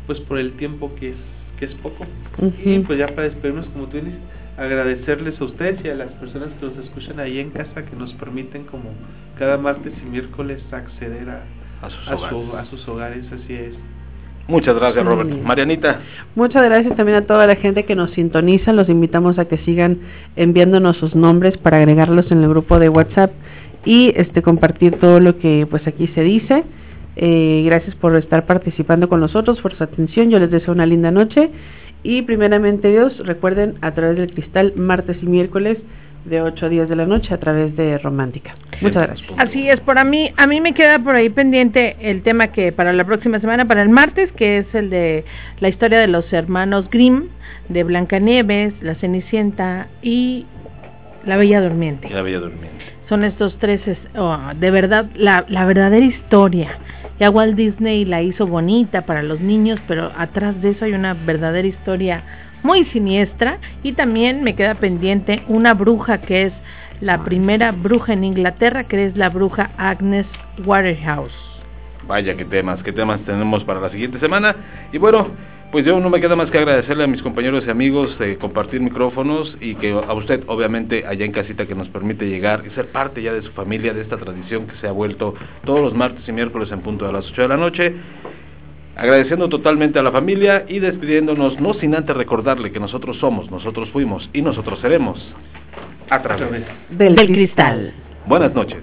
pues 0.07 0.20
por 0.20 0.36
el 0.36 0.53
tiempo 0.59 0.94
que 0.97 1.12
es, 1.12 1.16
que 1.59 1.65
es 1.65 1.74
poco. 1.77 2.05
Ujú. 2.36 2.53
Y 2.62 2.81
pues 2.81 2.98
ya 2.98 3.07
para 3.07 3.23
despedirnos, 3.23 3.65
como 3.69 3.86
tú 3.86 3.97
dices, 3.97 4.12
agradecerles 4.59 5.41
a 5.41 5.45
ustedes 5.45 5.85
y 5.85 5.89
a 5.89 5.95
las 5.95 6.09
personas 6.12 6.49
que 6.59 6.66
nos 6.66 6.77
escuchan 6.85 7.20
ahí 7.20 7.39
en 7.39 7.51
casa 7.51 7.85
que 7.85 7.97
nos 7.97 8.12
permiten 8.15 8.65
como 8.65 8.91
cada 9.39 9.59
martes 9.59 9.93
y 10.03 10.09
miércoles 10.09 10.62
acceder 10.73 11.28
a, 11.28 11.43
A 11.87 11.91
sus 11.91 12.09
a, 12.09 12.28
su- 12.28 12.37
hogares. 12.37 12.55
a 12.55 12.70
sus 12.70 12.89
hogares, 12.89 13.24
así 13.33 13.53
es. 13.55 13.74
Muchas 14.49 14.77
gracias, 14.77 15.03
Sí. 15.03 15.09
Roberto. 15.11 15.37
Marianita, 15.39 16.01
Muchas 16.37 16.62
gracias 16.65 16.97
también 16.97 17.19
a 17.19 17.27
toda 17.27 17.47
la 17.49 17.57
gente 17.57 17.85
que 17.85 17.97
nos 17.97 18.12
sintoniza. 18.12 18.73
Los 18.73 18.89
invitamos 18.89 19.39
a 19.41 19.47
que 19.47 19.59
sigan 19.59 19.99
enviándonos 20.37 20.97
sus 20.99 21.16
nombres 21.16 21.59
para 21.59 21.78
agregarlos 21.78 22.31
en 22.31 22.43
el 22.43 22.49
grupo 22.49 22.78
de 22.78 22.89
WhatsApp 22.89 23.33
y 23.85 24.12
este 24.16 24.43
compartir 24.43 24.99
todo 25.01 25.19
lo 25.20 25.39
que 25.39 25.66
pues 25.69 25.87
aquí 25.89 26.07
se 26.15 26.23
dice. 26.23 26.62
Eh, 27.16 27.62
gracias 27.66 27.97
por 27.97 28.15
estar 28.15 28.47
participando 28.47 29.09
con 29.09 29.19
nosotros, 29.20 29.61
por 29.61 29.74
su 29.74 29.83
atención. 29.83 30.31
Yo 30.31 30.39
les 30.39 30.51
deseo 30.51 30.73
una 30.74 30.87
linda 30.87 31.11
noche 31.11 31.51
y 32.02 32.23
primeramente 32.23 32.89
Dios, 32.89 33.16
recuerden 33.27 33.74
a 33.81 33.93
través 33.93 34.16
del 34.16 34.32
cristal 34.32 34.73
martes 34.77 35.16
y 35.23 35.27
miércoles 35.27 35.78
de 36.24 36.43
8 36.43 36.66
a 36.66 36.68
10 36.68 36.89
de 36.89 36.97
la 36.97 37.06
noche 37.06 37.32
a 37.32 37.39
través 37.39 37.77
de 37.77 37.98
Romántica. 37.98 38.55
Muchas 38.81 39.06
gracias. 39.06 39.31
Así 39.39 39.68
es, 39.68 39.78
por 39.81 39.97
a 39.98 40.05
mí, 40.05 40.32
a 40.36 40.47
mí 40.48 40.60
me 40.60 40.74
queda 40.74 40.98
por 40.98 41.14
ahí 41.14 41.28
pendiente 41.28 41.97
el 42.01 42.23
tema 42.23 42.48
que 42.48 42.73
para 42.73 42.93
la 42.93 43.05
próxima 43.05 43.39
semana, 43.40 43.64
para 43.66 43.82
el 43.82 43.89
martes, 43.90 44.31
que 44.32 44.59
es 44.59 44.74
el 44.74 44.90
de 44.90 45.24
la 45.60 45.68
historia 45.68 45.98
de 46.01 46.09
los 46.09 46.31
hermanos 46.32 46.90
Grimm, 46.90 47.28
de 47.68 47.85
Blancanieves, 47.85 48.74
la 48.82 48.94
Cenicienta 48.97 49.86
y 50.02 50.47
la 51.24 51.36
Bella 51.36 51.60
Durmiente. 51.60 52.09
y 52.09 52.12
la 52.12 52.23
Bella 52.23 52.40
Durmiente. 52.40 52.85
Son 53.09 53.23
estos 53.23 53.56
tres, 53.60 53.86
es- 53.86 53.98
oh, 54.16 54.36
de 54.59 54.70
verdad, 54.73 55.06
la, 55.14 55.44
la 55.48 55.64
verdadera 55.64 56.05
historia. 56.05 56.77
Ya 57.18 57.30
Walt 57.30 57.56
Disney 57.56 58.05
la 58.05 58.22
hizo 58.22 58.47
bonita 58.47 59.06
para 59.06 59.22
los 59.22 59.40
niños, 59.40 59.80
pero 59.88 60.12
atrás 60.16 60.60
de 60.60 60.70
eso 60.70 60.84
hay 60.84 60.93
una 60.93 61.14
verdadera 61.14 61.66
historia 61.66 62.22
muy 62.62 62.84
siniestra. 62.86 63.59
Y 63.82 63.93
también 63.93 64.43
me 64.43 64.55
queda 64.55 64.74
pendiente 64.74 65.43
una 65.48 65.72
bruja 65.72 66.18
que 66.18 66.43
es 66.43 66.52
la 67.01 67.24
primera 67.24 67.72
bruja 67.72 68.12
en 68.12 68.24
Inglaterra, 68.24 68.84
que 68.84 69.06
es 69.06 69.16
la 69.16 69.30
bruja 69.30 69.70
Agnes 69.78 70.26
Waterhouse. 70.64 71.32
Vaya, 72.06 72.36
qué 72.36 72.44
temas, 72.44 72.82
qué 72.82 72.93
temas 72.93 73.20
tenemos 73.22 73.64
para 73.64 73.80
la 73.80 73.90
siguiente 73.90 74.20
semana. 74.20 74.55
Y 74.93 74.98
bueno, 74.98 75.28
pues 75.77 75.85
yo 75.85 76.01
no 76.01 76.09
me 76.09 76.23
queda 76.23 76.35
más 76.36 76.51
que 76.51 76.57
agradecerle 76.57 77.05
a 77.05 77.07
mis 77.07 77.20
compañeros 77.20 77.65
y 77.66 77.70
amigos 77.70 78.19
de 78.19 78.39
compartir 78.39 78.81
micrófonos 78.81 79.55
y 79.61 79.74
que 79.74 79.93
a 79.93 80.15
usted, 80.15 80.43
obviamente, 80.47 81.05
allá 81.07 81.27
en 81.27 81.32
casita 81.32 81.66
que 81.66 81.74
nos 81.74 81.86
permite 81.89 82.27
llegar 82.27 82.65
y 82.66 82.70
ser 82.70 82.90
parte 82.93 83.20
ya 83.20 83.35
de 83.35 83.43
su 83.43 83.53
familia, 83.53 83.93
de 83.93 84.01
esta 84.01 84.16
tradición 84.16 84.69
que 84.69 84.77
se 84.77 84.89
ha 84.89 84.93
vuelto 84.93 85.35
todos 85.66 85.82
los 85.82 85.93
martes 85.93 86.27
y 86.27 86.32
miércoles 86.32 86.73
en 86.73 86.81
punto 86.81 87.07
de 87.07 87.12
las 87.12 87.31
8 87.31 87.43
de 87.43 87.48
la 87.48 87.59
noche. 87.59 87.94
Agradeciendo 88.97 89.51
totalmente 89.51 89.98
a 89.98 90.03
la 90.03 90.12
familia 90.12 90.65
y 90.66 90.78
despidiéndonos, 90.78 91.61
no 91.61 91.74
sin 91.74 91.94
antes 91.94 92.16
recordarle 92.16 92.73
que 92.73 92.81
nosotros 92.81 93.19
somos, 93.19 93.51
nosotros 93.51 93.90
fuimos 93.90 94.31
y 94.32 94.40
nosotros 94.40 94.78
seremos. 94.81 95.23
A 96.09 96.23
través. 96.23 96.65
Del, 96.89 97.15
Del 97.15 97.27
cristal. 97.27 97.93
Buenas 98.27 98.55
noches. 98.55 98.82